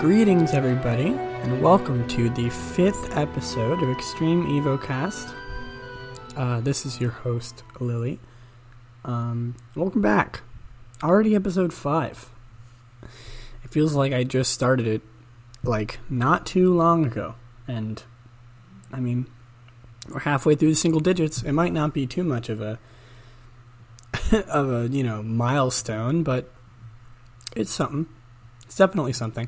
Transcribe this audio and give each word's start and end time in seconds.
Greetings, 0.00 0.54
everybody, 0.54 1.08
and 1.08 1.60
welcome 1.60 2.08
to 2.08 2.30
the 2.30 2.48
fifth 2.48 3.14
episode 3.18 3.82
of 3.82 3.90
Extreme 3.90 4.46
EvoCast. 4.46 5.34
Uh, 6.34 6.58
this 6.62 6.86
is 6.86 6.98
your 6.98 7.10
host, 7.10 7.64
Lily. 7.80 8.18
Um, 9.04 9.56
welcome 9.76 10.00
back. 10.00 10.40
Already 11.02 11.34
episode 11.34 11.74
five. 11.74 12.30
It 13.02 13.70
feels 13.70 13.94
like 13.94 14.14
I 14.14 14.24
just 14.24 14.52
started 14.52 14.86
it, 14.86 15.02
like, 15.62 15.98
not 16.08 16.46
too 16.46 16.72
long 16.72 17.04
ago. 17.04 17.34
And, 17.68 18.02
I 18.90 19.00
mean, 19.00 19.26
we're 20.08 20.20
halfway 20.20 20.54
through 20.54 20.70
the 20.70 20.76
single 20.76 21.00
digits. 21.00 21.42
It 21.42 21.52
might 21.52 21.74
not 21.74 21.92
be 21.92 22.06
too 22.06 22.24
much 22.24 22.48
of 22.48 22.62
a, 22.62 22.78
of 24.48 24.72
a, 24.72 24.88
you 24.88 25.02
know, 25.02 25.22
milestone, 25.22 26.22
but 26.22 26.50
it's 27.54 27.70
something. 27.70 28.06
It's 28.64 28.76
definitely 28.76 29.12
something. 29.12 29.46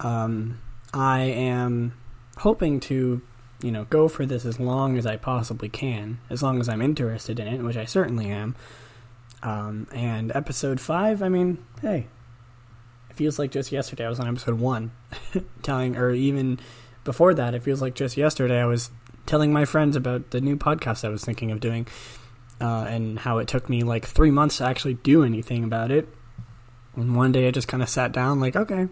Um, 0.00 0.60
I 0.92 1.20
am 1.20 1.94
hoping 2.38 2.80
to, 2.80 3.22
you 3.62 3.70
know, 3.70 3.84
go 3.84 4.08
for 4.08 4.26
this 4.26 4.44
as 4.44 4.60
long 4.60 4.98
as 4.98 5.06
I 5.06 5.16
possibly 5.16 5.68
can, 5.68 6.18
as 6.30 6.42
long 6.42 6.60
as 6.60 6.68
I'm 6.68 6.82
interested 6.82 7.40
in 7.40 7.48
it, 7.48 7.62
which 7.62 7.76
I 7.76 7.84
certainly 7.84 8.30
am. 8.30 8.54
Um, 9.42 9.86
and 9.92 10.32
episode 10.34 10.80
five, 10.80 11.22
I 11.22 11.28
mean, 11.28 11.64
hey, 11.80 12.06
it 13.10 13.16
feels 13.16 13.38
like 13.38 13.50
just 13.50 13.72
yesterday 13.72 14.06
I 14.06 14.08
was 14.08 14.20
on 14.20 14.28
episode 14.28 14.58
one, 14.58 14.92
telling, 15.62 15.96
or 15.96 16.10
even 16.10 16.58
before 17.04 17.34
that, 17.34 17.54
it 17.54 17.62
feels 17.62 17.80
like 17.80 17.94
just 17.94 18.16
yesterday 18.16 18.60
I 18.60 18.66
was 18.66 18.90
telling 19.24 19.52
my 19.52 19.64
friends 19.64 19.96
about 19.96 20.30
the 20.30 20.40
new 20.40 20.56
podcast 20.56 21.04
I 21.04 21.08
was 21.08 21.24
thinking 21.24 21.50
of 21.50 21.60
doing, 21.60 21.86
uh, 22.60 22.86
and 22.88 23.18
how 23.20 23.38
it 23.38 23.48
took 23.48 23.68
me 23.68 23.82
like 23.82 24.06
three 24.06 24.30
months 24.30 24.58
to 24.58 24.64
actually 24.64 24.94
do 24.94 25.22
anything 25.22 25.64
about 25.64 25.90
it. 25.90 26.08
And 26.94 27.14
one 27.14 27.32
day 27.32 27.46
I 27.46 27.50
just 27.50 27.68
kind 27.68 27.82
of 27.82 27.88
sat 27.88 28.12
down, 28.12 28.40
like, 28.40 28.56
okay, 28.56 28.88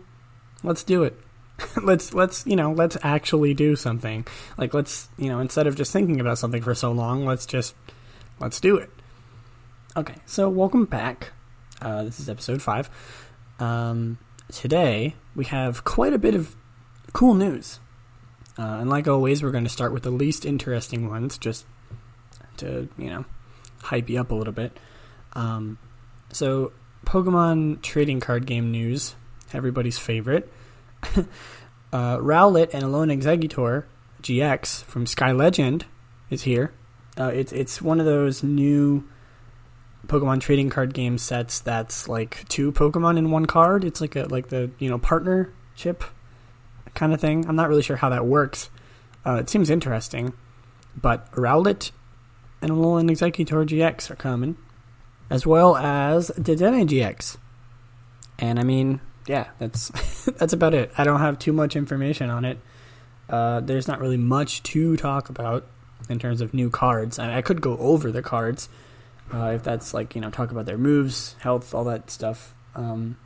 let's 0.64 0.82
do 0.82 1.04
it. 1.04 1.16
let's 1.82 2.12
let's 2.12 2.44
you 2.46 2.56
know 2.56 2.72
let's 2.72 2.96
actually 3.02 3.54
do 3.54 3.76
something. 3.76 4.26
Like 4.58 4.74
let's 4.74 5.08
you 5.16 5.28
know 5.28 5.38
instead 5.38 5.68
of 5.68 5.76
just 5.76 5.92
thinking 5.92 6.20
about 6.20 6.38
something 6.38 6.62
for 6.62 6.74
so 6.74 6.90
long, 6.90 7.24
let's 7.24 7.46
just 7.46 7.74
let's 8.40 8.58
do 8.58 8.76
it. 8.76 8.90
Okay, 9.96 10.16
so 10.26 10.48
welcome 10.48 10.86
back. 10.86 11.30
Uh, 11.80 12.02
this 12.02 12.18
is 12.18 12.28
episode 12.28 12.60
five. 12.60 12.90
Um, 13.60 14.18
today 14.50 15.14
we 15.36 15.44
have 15.44 15.84
quite 15.84 16.12
a 16.12 16.18
bit 16.18 16.34
of 16.34 16.56
cool 17.12 17.34
news, 17.34 17.78
uh, 18.58 18.78
and 18.80 18.90
like 18.90 19.06
always, 19.06 19.42
we're 19.42 19.52
going 19.52 19.64
to 19.64 19.70
start 19.70 19.92
with 19.92 20.02
the 20.02 20.10
least 20.10 20.44
interesting 20.44 21.08
ones, 21.08 21.38
just 21.38 21.66
to 22.56 22.88
you 22.98 23.10
know 23.10 23.24
hype 23.82 24.10
you 24.10 24.18
up 24.18 24.32
a 24.32 24.34
little 24.34 24.52
bit. 24.52 24.76
Um, 25.34 25.78
so 26.32 26.72
Pokemon 27.06 27.82
trading 27.82 28.18
card 28.18 28.46
game 28.46 28.72
news 28.72 29.14
everybody's 29.54 29.98
favorite. 29.98 30.50
uh, 31.92 32.18
Rowlet 32.18 32.74
and 32.74 32.84
Alolan 32.84 33.16
Exeggutor 33.16 33.84
GX 34.22 34.84
from 34.84 35.06
Sky 35.06 35.32
Legend 35.32 35.86
is 36.30 36.42
here. 36.42 36.72
Uh, 37.18 37.30
it's 37.32 37.52
it's 37.52 37.80
one 37.80 38.00
of 38.00 38.06
those 38.06 38.42
new 38.42 39.08
Pokemon 40.06 40.40
trading 40.40 40.70
card 40.70 40.94
game 40.94 41.18
sets 41.18 41.60
that's 41.60 42.08
like 42.08 42.46
two 42.48 42.72
Pokemon 42.72 43.18
in 43.18 43.30
one 43.30 43.46
card. 43.46 43.84
It's 43.84 44.00
like 44.00 44.16
a 44.16 44.24
like 44.24 44.48
the 44.48 44.70
you 44.78 44.88
know 44.88 44.98
partnership 44.98 46.04
kind 46.94 47.12
of 47.12 47.20
thing. 47.20 47.46
I'm 47.48 47.56
not 47.56 47.68
really 47.68 47.82
sure 47.82 47.96
how 47.96 48.10
that 48.10 48.26
works. 48.26 48.70
Uh, 49.24 49.36
it 49.36 49.48
seems 49.48 49.70
interesting, 49.70 50.32
but 51.00 51.30
Rowlet 51.32 51.92
and 52.60 52.70
Alolan 52.70 53.10
Exeggutor 53.10 53.66
GX 53.66 54.10
are 54.10 54.16
coming, 54.16 54.56
as 55.30 55.46
well 55.46 55.76
as 55.76 56.30
Dedenne 56.30 56.88
GX. 56.88 57.36
And 58.38 58.58
I 58.58 58.64
mean, 58.64 59.00
yeah, 59.26 59.48
that's 59.58 59.88
that's 60.38 60.52
about 60.52 60.74
it. 60.74 60.92
I 60.96 61.04
don't 61.04 61.20
have 61.20 61.38
too 61.38 61.52
much 61.52 61.76
information 61.76 62.30
on 62.30 62.44
it. 62.44 62.58
Uh, 63.28 63.60
there's 63.60 63.88
not 63.88 64.00
really 64.00 64.18
much 64.18 64.62
to 64.64 64.96
talk 64.96 65.28
about 65.28 65.66
in 66.08 66.18
terms 66.18 66.40
of 66.40 66.52
new 66.52 66.70
cards. 66.70 67.18
I, 67.18 67.38
I 67.38 67.42
could 67.42 67.60
go 67.60 67.76
over 67.78 68.12
the 68.12 68.22
cards 68.22 68.68
uh, 69.32 69.52
if 69.54 69.62
that's 69.62 69.94
like 69.94 70.14
you 70.14 70.20
know 70.20 70.30
talk 70.30 70.50
about 70.50 70.66
their 70.66 70.78
moves, 70.78 71.36
health, 71.40 71.74
all 71.74 71.84
that 71.84 72.10
stuff. 72.10 72.54
Um, 72.74 73.16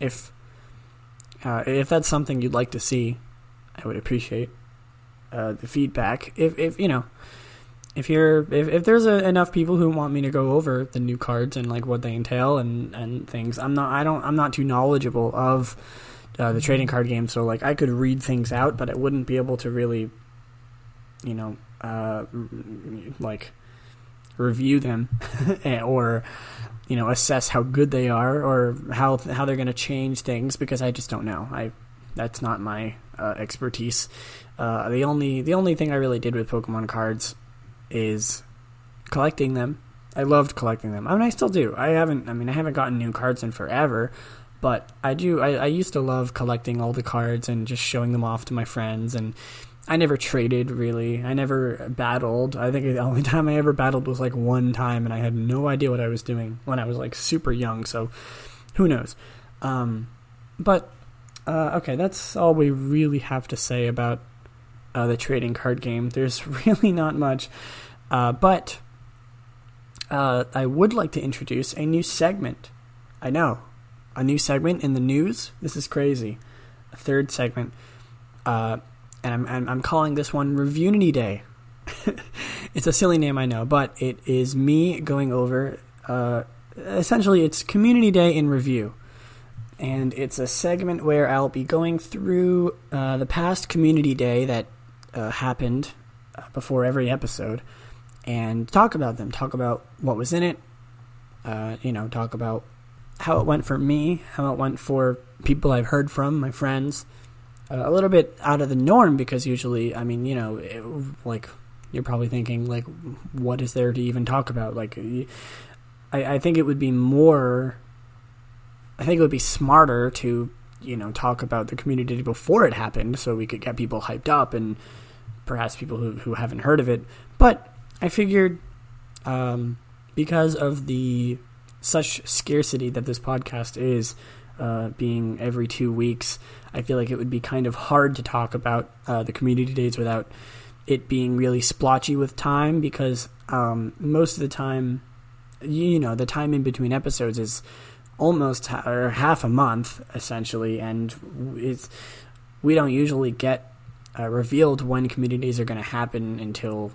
if 0.00 0.32
uh, 1.44 1.64
if 1.66 1.88
that's 1.88 2.08
something 2.08 2.42
you'd 2.42 2.54
like 2.54 2.70
to 2.72 2.80
see, 2.80 3.18
I 3.74 3.86
would 3.86 3.96
appreciate 3.96 4.50
uh, 5.32 5.52
the 5.52 5.66
feedback. 5.66 6.32
If 6.36 6.58
if 6.58 6.78
you 6.78 6.88
know 6.88 7.04
if 7.96 8.10
you're 8.10 8.40
if, 8.52 8.68
if 8.68 8.84
there's 8.84 9.06
a, 9.06 9.26
enough 9.26 9.50
people 9.50 9.76
who 9.76 9.88
want 9.88 10.12
me 10.12 10.20
to 10.20 10.30
go 10.30 10.52
over 10.52 10.84
the 10.84 11.00
new 11.00 11.16
cards 11.16 11.56
and 11.56 11.68
like 11.68 11.86
what 11.86 12.02
they 12.02 12.14
entail 12.14 12.58
and 12.58 12.94
and 12.94 13.28
things 13.28 13.58
i'm 13.58 13.74
not 13.74 13.90
i 13.90 14.04
don't 14.04 14.22
i'm 14.22 14.36
not 14.36 14.52
too 14.52 14.62
knowledgeable 14.62 15.34
of 15.34 15.76
uh, 16.38 16.52
the 16.52 16.60
trading 16.60 16.86
card 16.86 17.08
game. 17.08 17.26
So 17.28 17.44
like 17.44 17.62
i 17.62 17.74
could 17.74 17.88
read 17.88 18.22
things 18.22 18.52
out 18.52 18.76
but 18.76 18.90
i 18.90 18.94
wouldn't 18.94 19.26
be 19.26 19.38
able 19.38 19.56
to 19.58 19.70
really 19.70 20.10
you 21.24 21.34
know 21.34 21.56
uh, 21.80 22.24
like 23.18 23.52
review 24.36 24.78
them 24.80 25.08
or 25.64 26.24
you 26.88 26.96
know 26.96 27.08
assess 27.08 27.48
how 27.48 27.62
good 27.62 27.90
they 27.90 28.10
are 28.10 28.44
or 28.44 28.76
how 28.92 29.16
how 29.16 29.46
they're 29.46 29.56
going 29.56 29.66
to 29.66 29.72
change 29.72 30.20
things 30.20 30.56
because 30.56 30.82
i 30.82 30.90
just 30.90 31.08
don't 31.08 31.24
know. 31.24 31.48
I 31.50 31.72
that's 32.14 32.40
not 32.40 32.60
my 32.60 32.94
uh, 33.18 33.34
expertise. 33.36 34.08
Uh, 34.58 34.88
the 34.88 35.04
only 35.04 35.42
the 35.42 35.54
only 35.54 35.74
thing 35.74 35.92
i 35.92 35.96
really 35.96 36.18
did 36.18 36.34
with 36.34 36.50
pokemon 36.50 36.88
cards 36.88 37.34
is 37.90 38.42
collecting 39.10 39.54
them. 39.54 39.82
I 40.14 40.22
loved 40.22 40.56
collecting 40.56 40.92
them. 40.92 41.06
I 41.06 41.12
mean, 41.12 41.22
I 41.22 41.30
still 41.30 41.48
do. 41.48 41.74
I 41.76 41.88
haven't. 41.88 42.28
I 42.28 42.32
mean, 42.32 42.48
I 42.48 42.52
haven't 42.52 42.72
gotten 42.72 42.98
new 42.98 43.12
cards 43.12 43.42
in 43.42 43.52
forever, 43.52 44.10
but 44.60 44.90
I 45.04 45.14
do. 45.14 45.40
I, 45.40 45.54
I 45.54 45.66
used 45.66 45.92
to 45.92 46.00
love 46.00 46.32
collecting 46.32 46.80
all 46.80 46.92
the 46.92 47.02
cards 47.02 47.48
and 47.48 47.66
just 47.66 47.82
showing 47.82 48.12
them 48.12 48.24
off 48.24 48.46
to 48.46 48.54
my 48.54 48.64
friends. 48.64 49.14
And 49.14 49.34
I 49.86 49.96
never 49.96 50.16
traded 50.16 50.70
really. 50.70 51.22
I 51.22 51.34
never 51.34 51.88
battled. 51.90 52.56
I 52.56 52.70
think 52.70 52.86
the 52.86 52.98
only 52.98 53.22
time 53.34 53.48
I 53.48 53.56
ever 53.56 53.72
battled 53.72 54.06
was 54.06 54.18
like 54.18 54.34
one 54.34 54.72
time, 54.72 55.04
and 55.04 55.12
I 55.12 55.18
had 55.18 55.34
no 55.34 55.68
idea 55.68 55.90
what 55.90 56.00
I 56.00 56.08
was 56.08 56.22
doing 56.22 56.60
when 56.64 56.78
I 56.78 56.86
was 56.86 56.96
like 56.96 57.14
super 57.14 57.52
young. 57.52 57.84
So 57.84 58.10
who 58.74 58.88
knows? 58.88 59.16
Um, 59.60 60.08
but 60.58 60.90
uh, 61.46 61.72
okay, 61.76 61.96
that's 61.96 62.36
all 62.36 62.54
we 62.54 62.70
really 62.70 63.20
have 63.20 63.48
to 63.48 63.56
say 63.56 63.86
about 63.86 64.20
uh, 64.96 65.06
the 65.06 65.16
trading 65.16 65.54
card 65.54 65.80
game. 65.80 66.10
There's 66.10 66.46
really 66.66 66.90
not 66.90 67.14
much, 67.14 67.48
uh, 68.10 68.32
but 68.32 68.80
uh, 70.10 70.44
I 70.54 70.66
would 70.66 70.92
like 70.92 71.12
to 71.12 71.20
introduce 71.20 71.74
a 71.74 71.84
new 71.84 72.02
segment. 72.02 72.70
I 73.20 73.30
know, 73.30 73.58
a 74.16 74.24
new 74.24 74.38
segment 74.38 74.82
in 74.82 74.94
the 74.94 75.00
news. 75.00 75.52
This 75.60 75.76
is 75.76 75.86
crazy. 75.86 76.38
A 76.92 76.96
third 76.96 77.30
segment, 77.30 77.74
uh, 78.46 78.78
and 79.22 79.46
I'm, 79.48 79.68
I'm, 79.68 79.82
calling 79.82 80.14
this 80.14 80.32
one 80.32 80.56
Reviewity 80.56 81.12
Day. 81.12 81.42
it's 82.74 82.86
a 82.86 82.92
silly 82.92 83.18
name, 83.18 83.36
I 83.36 83.44
know, 83.44 83.66
but 83.66 83.94
it 84.00 84.18
is 84.24 84.56
me 84.56 85.00
going 85.00 85.32
over. 85.32 85.78
Uh, 86.08 86.44
essentially, 86.76 87.44
it's 87.44 87.62
Community 87.62 88.10
Day 88.10 88.34
in 88.34 88.48
review 88.48 88.94
and 89.78 90.14
it's 90.14 90.38
a 90.38 90.46
segment 90.46 91.04
where 91.04 91.28
I'll 91.28 91.50
be 91.50 91.64
going 91.64 91.98
through 91.98 92.74
uh, 92.90 93.18
the 93.18 93.26
past 93.26 93.68
community 93.68 94.14
day 94.14 94.46
that 94.46 94.66
uh, 95.16 95.30
happened 95.30 95.92
uh, 96.36 96.42
before 96.52 96.84
every 96.84 97.10
episode 97.10 97.62
and 98.24 98.68
talk 98.68 98.94
about 98.94 99.16
them. 99.16 99.30
Talk 99.32 99.54
about 99.54 99.86
what 100.00 100.16
was 100.16 100.32
in 100.32 100.42
it. 100.42 100.58
Uh, 101.44 101.76
you 101.82 101.92
know, 101.92 102.08
talk 102.08 102.34
about 102.34 102.64
how 103.18 103.40
it 103.40 103.46
went 103.46 103.64
for 103.64 103.78
me, 103.78 104.22
how 104.32 104.52
it 104.52 104.58
went 104.58 104.78
for 104.78 105.18
people 105.44 105.72
I've 105.72 105.86
heard 105.86 106.10
from, 106.10 106.38
my 106.38 106.50
friends. 106.50 107.06
Uh, 107.70 107.82
a 107.84 107.90
little 107.90 108.08
bit 108.10 108.36
out 108.42 108.60
of 108.60 108.68
the 108.68 108.76
norm 108.76 109.16
because 109.16 109.46
usually, 109.46 109.94
I 109.94 110.04
mean, 110.04 110.26
you 110.26 110.34
know, 110.34 110.56
it, 110.56 110.82
like 111.24 111.48
you're 111.92 112.02
probably 112.02 112.28
thinking, 112.28 112.66
like, 112.66 112.84
what 113.32 113.60
is 113.60 113.72
there 113.72 113.92
to 113.92 114.00
even 114.00 114.24
talk 114.24 114.50
about? 114.50 114.74
Like, 114.74 114.98
I, 114.98 115.26
I 116.34 116.38
think 116.38 116.58
it 116.58 116.62
would 116.62 116.78
be 116.78 116.90
more. 116.90 117.76
I 118.98 119.04
think 119.04 119.18
it 119.18 119.22
would 119.22 119.30
be 119.30 119.38
smarter 119.38 120.10
to 120.10 120.50
you 120.80 120.96
know 120.96 121.10
talk 121.10 121.42
about 121.42 121.68
the 121.68 121.76
community 121.76 122.22
before 122.22 122.66
it 122.66 122.74
happened 122.74 123.18
so 123.18 123.34
we 123.34 123.46
could 123.46 123.60
get 123.60 123.76
people 123.76 124.02
hyped 124.02 124.28
up 124.28 124.54
and 124.54 124.76
perhaps 125.46 125.76
people 125.76 125.96
who, 125.96 126.12
who 126.12 126.34
haven't 126.34 126.60
heard 126.60 126.80
of 126.80 126.88
it. 126.88 127.02
But 127.38 127.72
I 128.02 128.08
figured 128.08 128.58
um, 129.24 129.78
because 130.14 130.54
of 130.54 130.86
the 130.86 131.38
such 131.80 132.26
scarcity 132.26 132.90
that 132.90 133.06
this 133.06 133.18
podcast 133.18 133.76
is, 133.76 134.14
uh, 134.58 134.88
being 134.90 135.38
every 135.40 135.66
two 135.66 135.92
weeks, 135.92 136.38
I 136.72 136.82
feel 136.82 136.96
like 136.96 137.10
it 137.10 137.16
would 137.16 137.30
be 137.30 137.40
kind 137.40 137.66
of 137.66 137.74
hard 137.74 138.16
to 138.16 138.22
talk 138.22 138.54
about 138.54 138.90
uh, 139.06 139.22
the 139.22 139.32
community 139.32 139.74
days 139.74 139.98
without 139.98 140.30
it 140.86 141.08
being 141.08 141.36
really 141.36 141.60
splotchy 141.60 142.16
with 142.16 142.36
time 142.36 142.80
because 142.80 143.28
um, 143.48 143.92
most 143.98 144.36
of 144.36 144.40
the 144.40 144.48
time, 144.48 145.02
you 145.60 145.98
know, 145.98 146.14
the 146.14 146.26
time 146.26 146.54
in 146.54 146.62
between 146.62 146.92
episodes 146.92 147.38
is 147.38 147.62
almost 148.18 148.66
ha- 148.66 148.82
or 148.86 149.10
half 149.10 149.44
a 149.44 149.48
month 149.48 150.00
essentially, 150.14 150.80
and 150.80 151.14
it's 151.56 151.90
we 152.62 152.74
don't 152.74 152.92
usually 152.92 153.30
get 153.30 153.72
uh, 154.18 154.28
revealed 154.28 154.82
when 154.82 155.08
communities 155.08 155.60
are 155.60 155.64
going 155.64 155.82
to 155.82 155.90
happen 155.90 156.40
until 156.40 156.92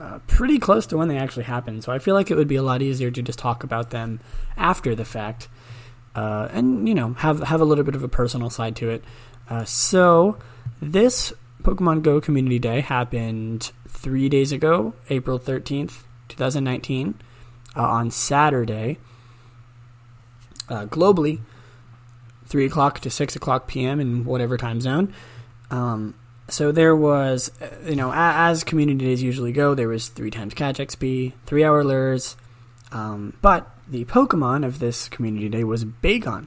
uh, 0.00 0.18
pretty 0.26 0.58
close 0.58 0.86
to 0.86 0.96
when 0.96 1.08
they 1.08 1.18
actually 1.18 1.44
happen. 1.44 1.82
So 1.82 1.92
I 1.92 1.98
feel 1.98 2.14
like 2.14 2.30
it 2.30 2.36
would 2.36 2.48
be 2.48 2.56
a 2.56 2.62
lot 2.62 2.82
easier 2.82 3.10
to 3.10 3.22
just 3.22 3.38
talk 3.38 3.64
about 3.64 3.90
them 3.90 4.20
after 4.56 4.94
the 4.94 5.04
fact. 5.04 5.48
uh, 6.14 6.48
and 6.52 6.88
you 6.88 6.94
know 6.94 7.14
have 7.14 7.40
have 7.42 7.60
a 7.60 7.64
little 7.64 7.84
bit 7.84 7.94
of 7.94 8.02
a 8.02 8.08
personal 8.08 8.50
side 8.50 8.76
to 8.76 8.90
it. 8.90 9.04
Uh, 9.48 9.64
so 9.64 10.38
this 10.80 11.32
Pokemon 11.62 12.02
Go 12.02 12.20
Community 12.20 12.58
Day 12.58 12.80
happened 12.80 13.72
three 13.88 14.28
days 14.28 14.52
ago, 14.52 14.94
April 15.10 15.38
thirteenth, 15.38 16.04
two 16.28 16.36
thousand 16.36 16.64
nineteen, 16.64 17.14
uh, 17.76 17.82
on 17.82 18.10
Saturday. 18.10 18.98
Uh, 20.68 20.86
globally, 20.86 21.40
three 22.46 22.66
o'clock 22.66 23.00
to 23.00 23.10
six 23.10 23.36
o'clock 23.36 23.66
p.m. 23.66 24.00
in 24.00 24.24
whatever 24.24 24.56
time 24.56 24.80
zone. 24.80 25.14
Um, 25.70 26.14
so 26.48 26.72
there 26.72 26.94
was, 26.94 27.50
uh, 27.60 27.68
you 27.88 27.96
know, 27.96 28.12
as 28.14 28.64
community 28.64 29.04
days 29.04 29.22
usually 29.22 29.52
go, 29.52 29.74
there 29.74 29.88
was 29.88 30.08
three 30.08 30.30
times 30.30 30.54
catch 30.54 30.78
XP, 30.78 31.32
three 31.46 31.64
hour 31.64 31.84
lures, 31.84 32.36
um, 32.90 33.36
but 33.42 33.70
the 33.88 34.04
Pokemon 34.04 34.64
of 34.64 34.78
this 34.78 35.08
community 35.08 35.48
day 35.48 35.64
was 35.64 35.84
Bagon, 35.84 36.46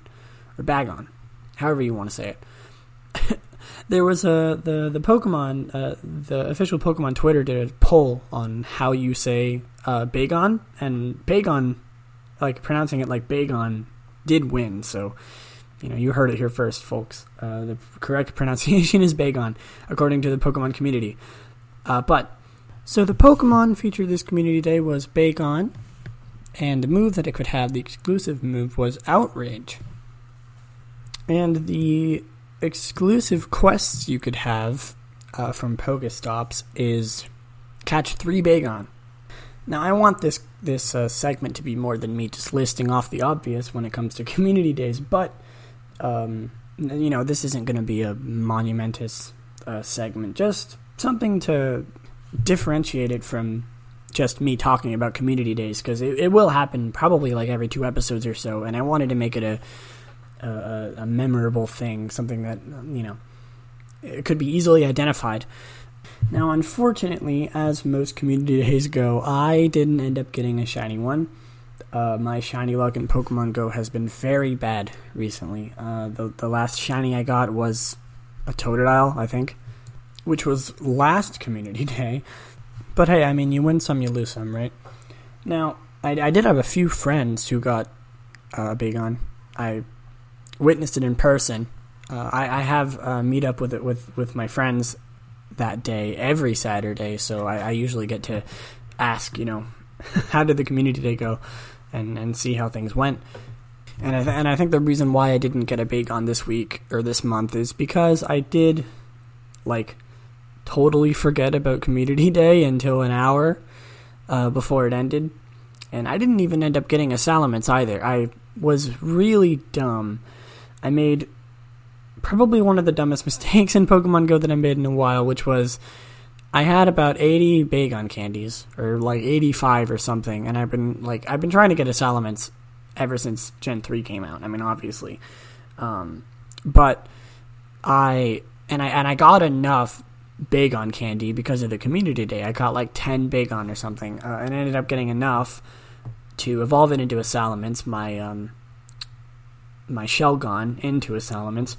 or 0.57 0.63
Bagon, 0.63 1.07
however 1.55 1.81
you 1.81 1.93
want 1.93 2.09
to 2.09 2.15
say 2.15 2.35
it. 3.13 3.39
there 3.89 4.03
was 4.03 4.23
a 4.23 4.59
the 4.61 4.89
the 4.91 4.99
Pokemon, 4.99 5.73
uh, 5.73 5.95
the 6.03 6.47
official 6.47 6.79
Pokemon 6.79 7.15
Twitter 7.15 7.43
did 7.43 7.69
a 7.69 7.73
poll 7.75 8.21
on 8.31 8.63
how 8.63 8.91
you 8.91 9.13
say 9.13 9.61
uh, 9.85 10.05
Bagon, 10.05 10.59
and 10.79 11.25
Bagon, 11.25 11.77
like 12.41 12.61
pronouncing 12.61 12.99
it 12.99 13.07
like 13.07 13.27
Bagon, 13.27 13.85
did 14.25 14.51
win. 14.51 14.83
So 14.83 15.15
you 15.81 15.89
know, 15.89 15.95
you 15.95 16.13
heard 16.13 16.29
it 16.29 16.37
here 16.37 16.49
first, 16.49 16.83
folks. 16.83 17.25
Uh, 17.39 17.65
the 17.65 17.77
correct 17.99 18.35
pronunciation 18.35 19.01
is 19.03 19.13
Bagon, 19.13 19.55
according 19.89 20.21
to 20.23 20.29
the 20.29 20.37
Pokemon 20.37 20.73
community. 20.73 21.17
Uh, 21.85 22.01
but, 22.01 22.37
so 22.85 23.05
the 23.05 23.13
Pokemon 23.13 23.77
featured 23.77 24.09
this 24.09 24.23
community 24.23 24.61
day 24.61 24.79
was 24.79 25.07
Bagon, 25.07 25.71
and 26.59 26.83
the 26.83 26.87
move 26.87 27.15
that 27.15 27.27
it 27.27 27.33
could 27.33 27.47
have, 27.47 27.73
the 27.73 27.79
exclusive 27.79 28.43
move, 28.43 28.77
was 28.77 28.97
Outrage. 29.07 29.79
And 31.27 31.67
the 31.67 32.23
exclusive 32.61 33.51
quests 33.51 34.07
you 34.07 34.19
could 34.19 34.37
have 34.37 34.95
uh, 35.33 35.51
from 35.51 35.77
Pokestops 35.77 36.63
is 36.75 37.25
catch 37.85 38.15
three 38.15 38.41
Bagon. 38.41 38.87
Now, 39.67 39.81
I 39.81 39.91
want 39.93 40.21
this 40.21 40.39
this 40.61 40.95
uh, 40.95 41.07
segment 41.07 41.55
to 41.55 41.63
be 41.63 41.75
more 41.75 41.97
than 41.97 42.15
me 42.15 42.27
just 42.27 42.53
listing 42.53 42.89
off 42.89 43.09
the 43.09 43.21
obvious 43.21 43.73
when 43.73 43.85
it 43.85 43.93
comes 43.93 44.15
to 44.15 44.23
community 44.35 44.73
days, 44.73 44.99
but 44.99 45.33
um, 45.99 46.51
you 46.77 47.09
know, 47.09 47.23
this 47.23 47.45
isn't 47.45 47.65
going 47.65 47.77
to 47.77 47.81
be 47.81 48.01
a 48.01 48.15
monumentous 48.15 49.33
uh, 49.65 49.81
segment. 49.81 50.35
Just 50.35 50.77
something 50.97 51.39
to 51.41 51.85
differentiate 52.43 53.11
it 53.11 53.23
from 53.23 53.65
just 54.11 54.39
me 54.39 54.55
talking 54.55 54.93
about 54.93 55.13
community 55.13 55.53
days 55.53 55.81
because 55.81 56.01
it, 56.01 56.17
it, 56.19 56.31
will 56.31 56.49
happen 56.49 56.91
probably 56.91 57.33
like 57.33 57.49
every 57.49 57.67
two 57.67 57.85
episodes 57.85 58.25
or 58.25 58.33
so, 58.33 58.63
and 58.63 58.75
I 58.75 58.81
wanted 58.81 59.09
to 59.09 59.15
make 59.15 59.35
it 59.35 59.43
a 59.43 59.59
a, 60.45 60.93
a 60.97 61.05
memorable 61.05 61.67
thing, 61.67 62.09
something 62.09 62.43
that 62.43 62.59
you 62.65 63.03
know 63.03 63.17
it 64.01 64.25
could 64.25 64.37
be 64.37 64.47
easily 64.47 64.85
identified. 64.85 65.45
Now, 66.31 66.51
unfortunately, 66.51 67.49
as 67.53 67.83
most 67.83 68.15
community 68.15 68.61
days 68.63 68.87
go, 68.87 69.21
I 69.21 69.67
didn't 69.67 69.99
end 69.99 70.17
up 70.17 70.31
getting 70.31 70.59
a 70.59 70.65
shiny 70.65 70.97
one 70.97 71.29
uh, 71.93 72.17
my 72.19 72.39
shiny 72.39 72.75
luck 72.75 72.95
in 72.95 73.07
Pokemon 73.07 73.53
Go 73.53 73.69
has 73.69 73.89
been 73.89 74.07
very 74.07 74.55
bad 74.55 74.91
recently. 75.13 75.73
Uh, 75.77 76.09
the 76.09 76.33
the 76.37 76.47
last 76.47 76.79
shiny 76.79 77.15
I 77.15 77.23
got 77.23 77.51
was 77.51 77.97
a 78.47 78.53
Totodile, 78.53 79.15
I 79.17 79.27
think, 79.27 79.57
which 80.23 80.45
was 80.45 80.79
last 80.81 81.39
Community 81.39 81.85
Day. 81.97 82.21
But 82.95 83.09
hey, 83.09 83.23
I 83.23 83.33
mean, 83.33 83.51
you 83.51 83.61
win 83.61 83.79
some, 83.79 84.01
you 84.01 84.09
lose 84.09 84.29
some, 84.29 84.55
right? 84.55 84.71
Now, 85.43 85.77
I, 86.03 86.11
I 86.11 86.29
did 86.31 86.45
have 86.45 86.57
a 86.57 86.63
few 86.63 86.87
friends 86.87 87.49
who 87.49 87.59
got 87.59 87.87
uh, 88.53 88.75
Bagon. 88.75 89.17
I 89.57 89.83
witnessed 90.59 90.97
it 90.97 91.03
in 91.03 91.15
person. 91.15 91.67
Uh, 92.09 92.29
I, 92.31 92.59
I 92.59 92.61
have 92.61 92.95
a 92.95 93.21
meetup 93.21 93.59
with 93.59 93.73
it 93.73 93.83
with 93.83 94.15
with 94.15 94.35
my 94.35 94.47
friends 94.47 94.95
that 95.57 95.83
day 95.83 96.15
every 96.15 96.55
Saturday, 96.55 97.17
so 97.17 97.47
I, 97.47 97.57
I 97.57 97.71
usually 97.71 98.07
get 98.07 98.23
to 98.23 98.43
ask, 98.99 99.37
you 99.37 99.45
know, 99.45 99.65
how 100.29 100.43
did 100.43 100.57
the 100.57 100.63
community 100.63 101.01
day 101.01 101.15
go? 101.15 101.39
and 101.95 102.17
and 102.17 102.35
see 102.35 102.53
how 102.53 102.69
things 102.69 102.95
went. 102.95 103.19
And 104.01 104.15
I 104.15 104.23
th- 104.23 104.35
and 104.35 104.47
I 104.47 104.55
think 104.55 104.71
the 104.71 104.79
reason 104.79 105.13
why 105.13 105.31
I 105.31 105.37
didn't 105.37 105.65
get 105.65 105.79
a 105.79 105.85
bake 105.85 106.07
Bagon 106.07 106.25
this 106.25 106.45
week 106.45 106.81
or 106.91 107.01
this 107.01 107.23
month 107.23 107.55
is 107.55 107.71
because 107.71 108.23
I 108.23 108.41
did 108.41 108.83
like 109.63 109.95
totally 110.65 111.13
forget 111.13 111.55
about 111.55 111.81
Community 111.81 112.29
Day 112.43 112.63
until 112.63 113.01
an 113.01 113.11
hour 113.11 113.59
uh, 114.27 114.49
before 114.49 114.85
it 114.85 114.93
ended, 114.93 115.31
and 115.91 116.07
I 116.07 116.17
didn't 116.17 116.41
even 116.41 116.61
end 116.61 116.75
up 116.75 116.87
getting 116.87 117.13
a 117.13 117.15
Salamence 117.15 117.69
either. 117.69 118.03
I 118.03 118.29
was 118.59 119.01
really 119.01 119.57
dumb. 119.71 120.19
I 120.83 120.89
made 120.89 121.29
probably 122.21 122.61
one 122.61 122.77
of 122.77 122.85
the 122.85 122.91
dumbest 122.91 123.25
mistakes 123.27 123.75
in 123.75 123.87
Pokemon 123.87 124.27
Go 124.27 124.37
that 124.37 124.51
I 124.51 124.55
made 124.55 124.77
in 124.77 124.85
a 124.85 124.91
while, 124.91 125.25
which 125.25 125.45
was 125.45 125.79
I 126.55 126.61
had 126.61 126.87
about 126.87 127.17
80 127.19 127.65
Bagon 127.65 128.09
candies, 128.09 128.65
or 128.77 128.97
like 128.97 129.21
85 129.21 129.91
or 129.91 129.97
something, 129.97 130.47
and 130.47 130.57
I've 130.57 130.71
been 130.71 131.03
like 131.03 131.29
I've 131.29 131.41
been 131.41 131.49
trying 131.49 131.67
to 131.67 131.75
get 131.75 131.89
a 131.89 131.91
Salamence 131.91 132.49
ever 132.95 133.17
since 133.17 133.51
Gen 133.59 133.81
3 133.81 134.01
came 134.03 134.23
out. 134.23 134.41
I 134.41 134.47
mean, 134.47 134.61
obviously, 134.61 135.19
um, 135.77 136.23
but 136.63 137.07
I 137.83 138.41
and 138.69 138.81
I 138.81 138.87
and 138.87 139.05
I 139.05 139.15
got 139.15 139.43
enough 139.43 140.01
Bagon 140.41 140.93
candy 140.93 141.33
because 141.33 141.61
of 141.61 141.71
the 141.71 141.77
community 141.77 142.25
day. 142.25 142.43
I 142.43 142.53
got 142.53 142.73
like 142.73 142.91
10 142.93 143.29
Bagon 143.29 143.69
or 143.69 143.75
something, 143.75 144.23
uh, 144.23 144.39
and 144.41 144.55
I 144.55 144.57
ended 144.59 144.77
up 144.77 144.87
getting 144.87 145.09
enough 145.09 145.61
to 146.37 146.61
evolve 146.61 146.93
it 146.93 147.01
into 147.01 147.17
a 147.17 147.23
Salamence. 147.23 147.85
My 147.85 148.17
um, 148.17 148.51
my 149.87 150.05
Shelgon 150.05 150.79
into 150.79 151.15
a 151.15 151.19
Salamence, 151.19 151.75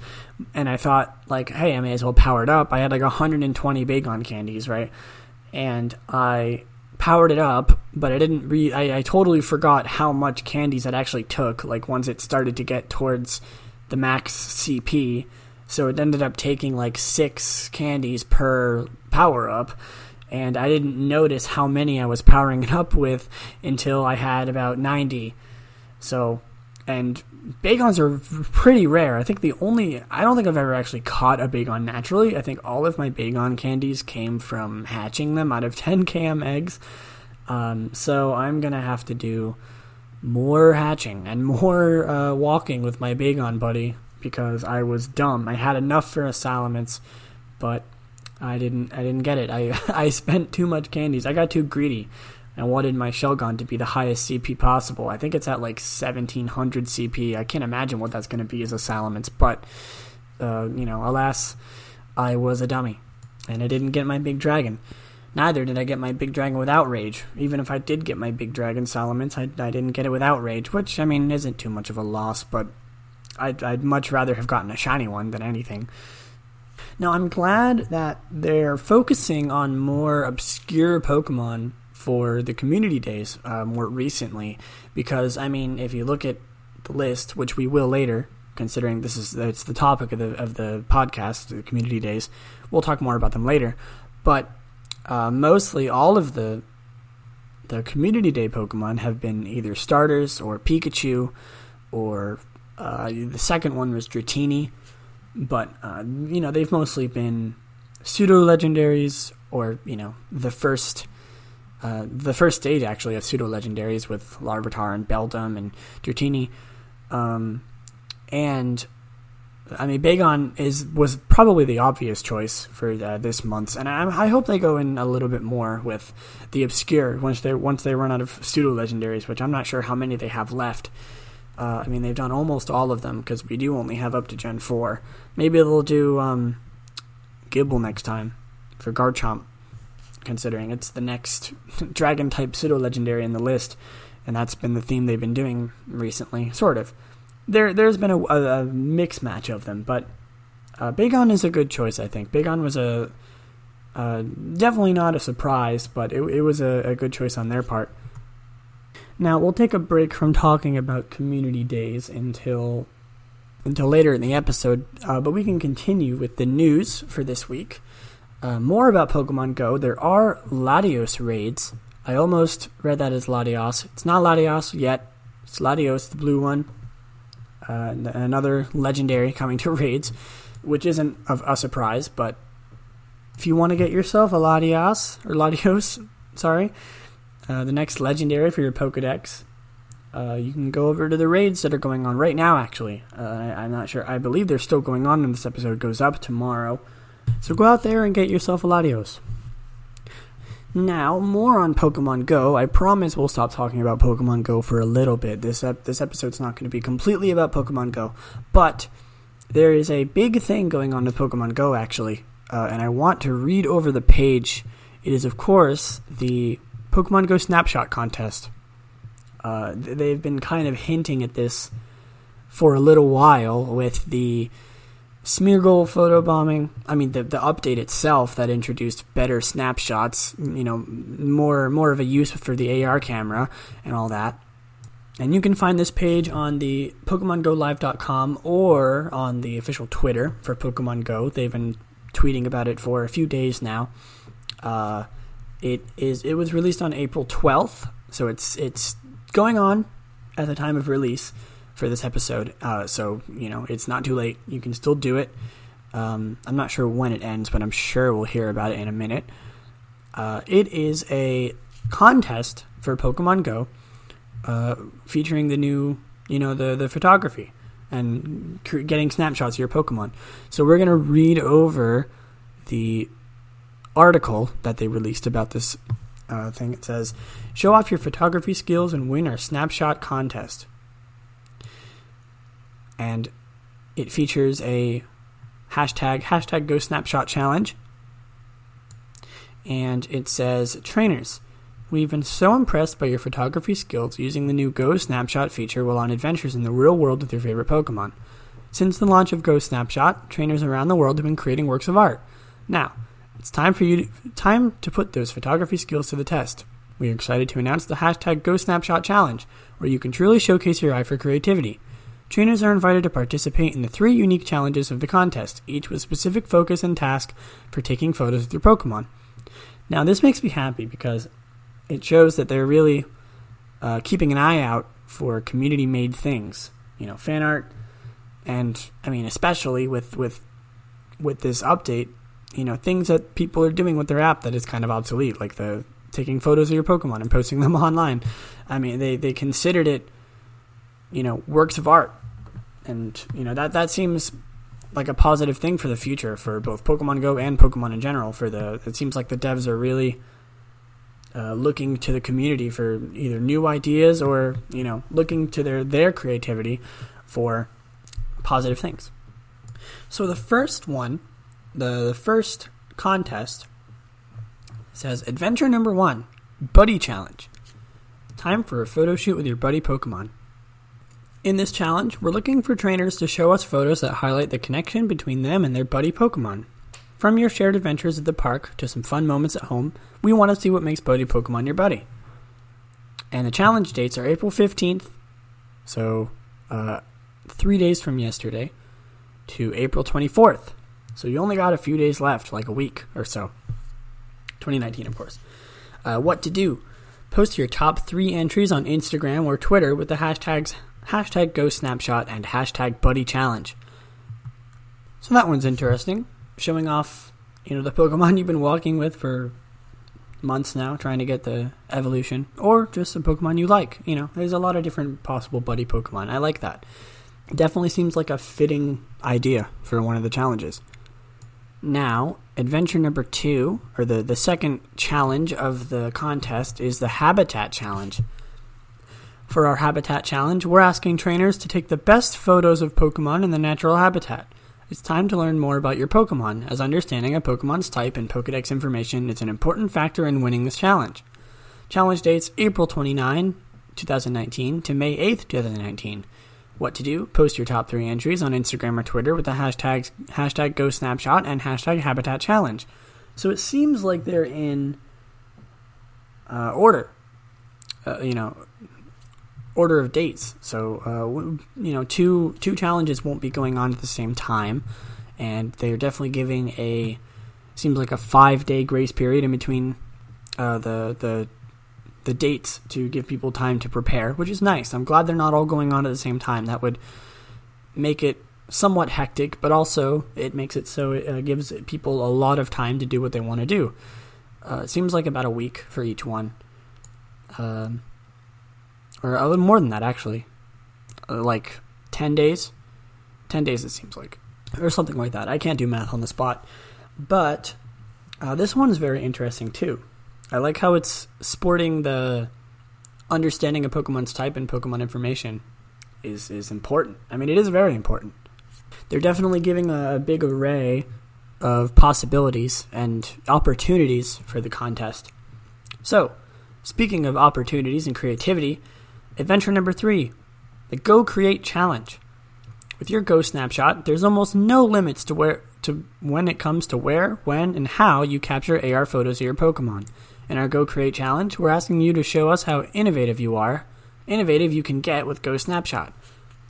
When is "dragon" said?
64.39-64.79, 66.33-66.57, 68.53-68.85, 141.93-142.29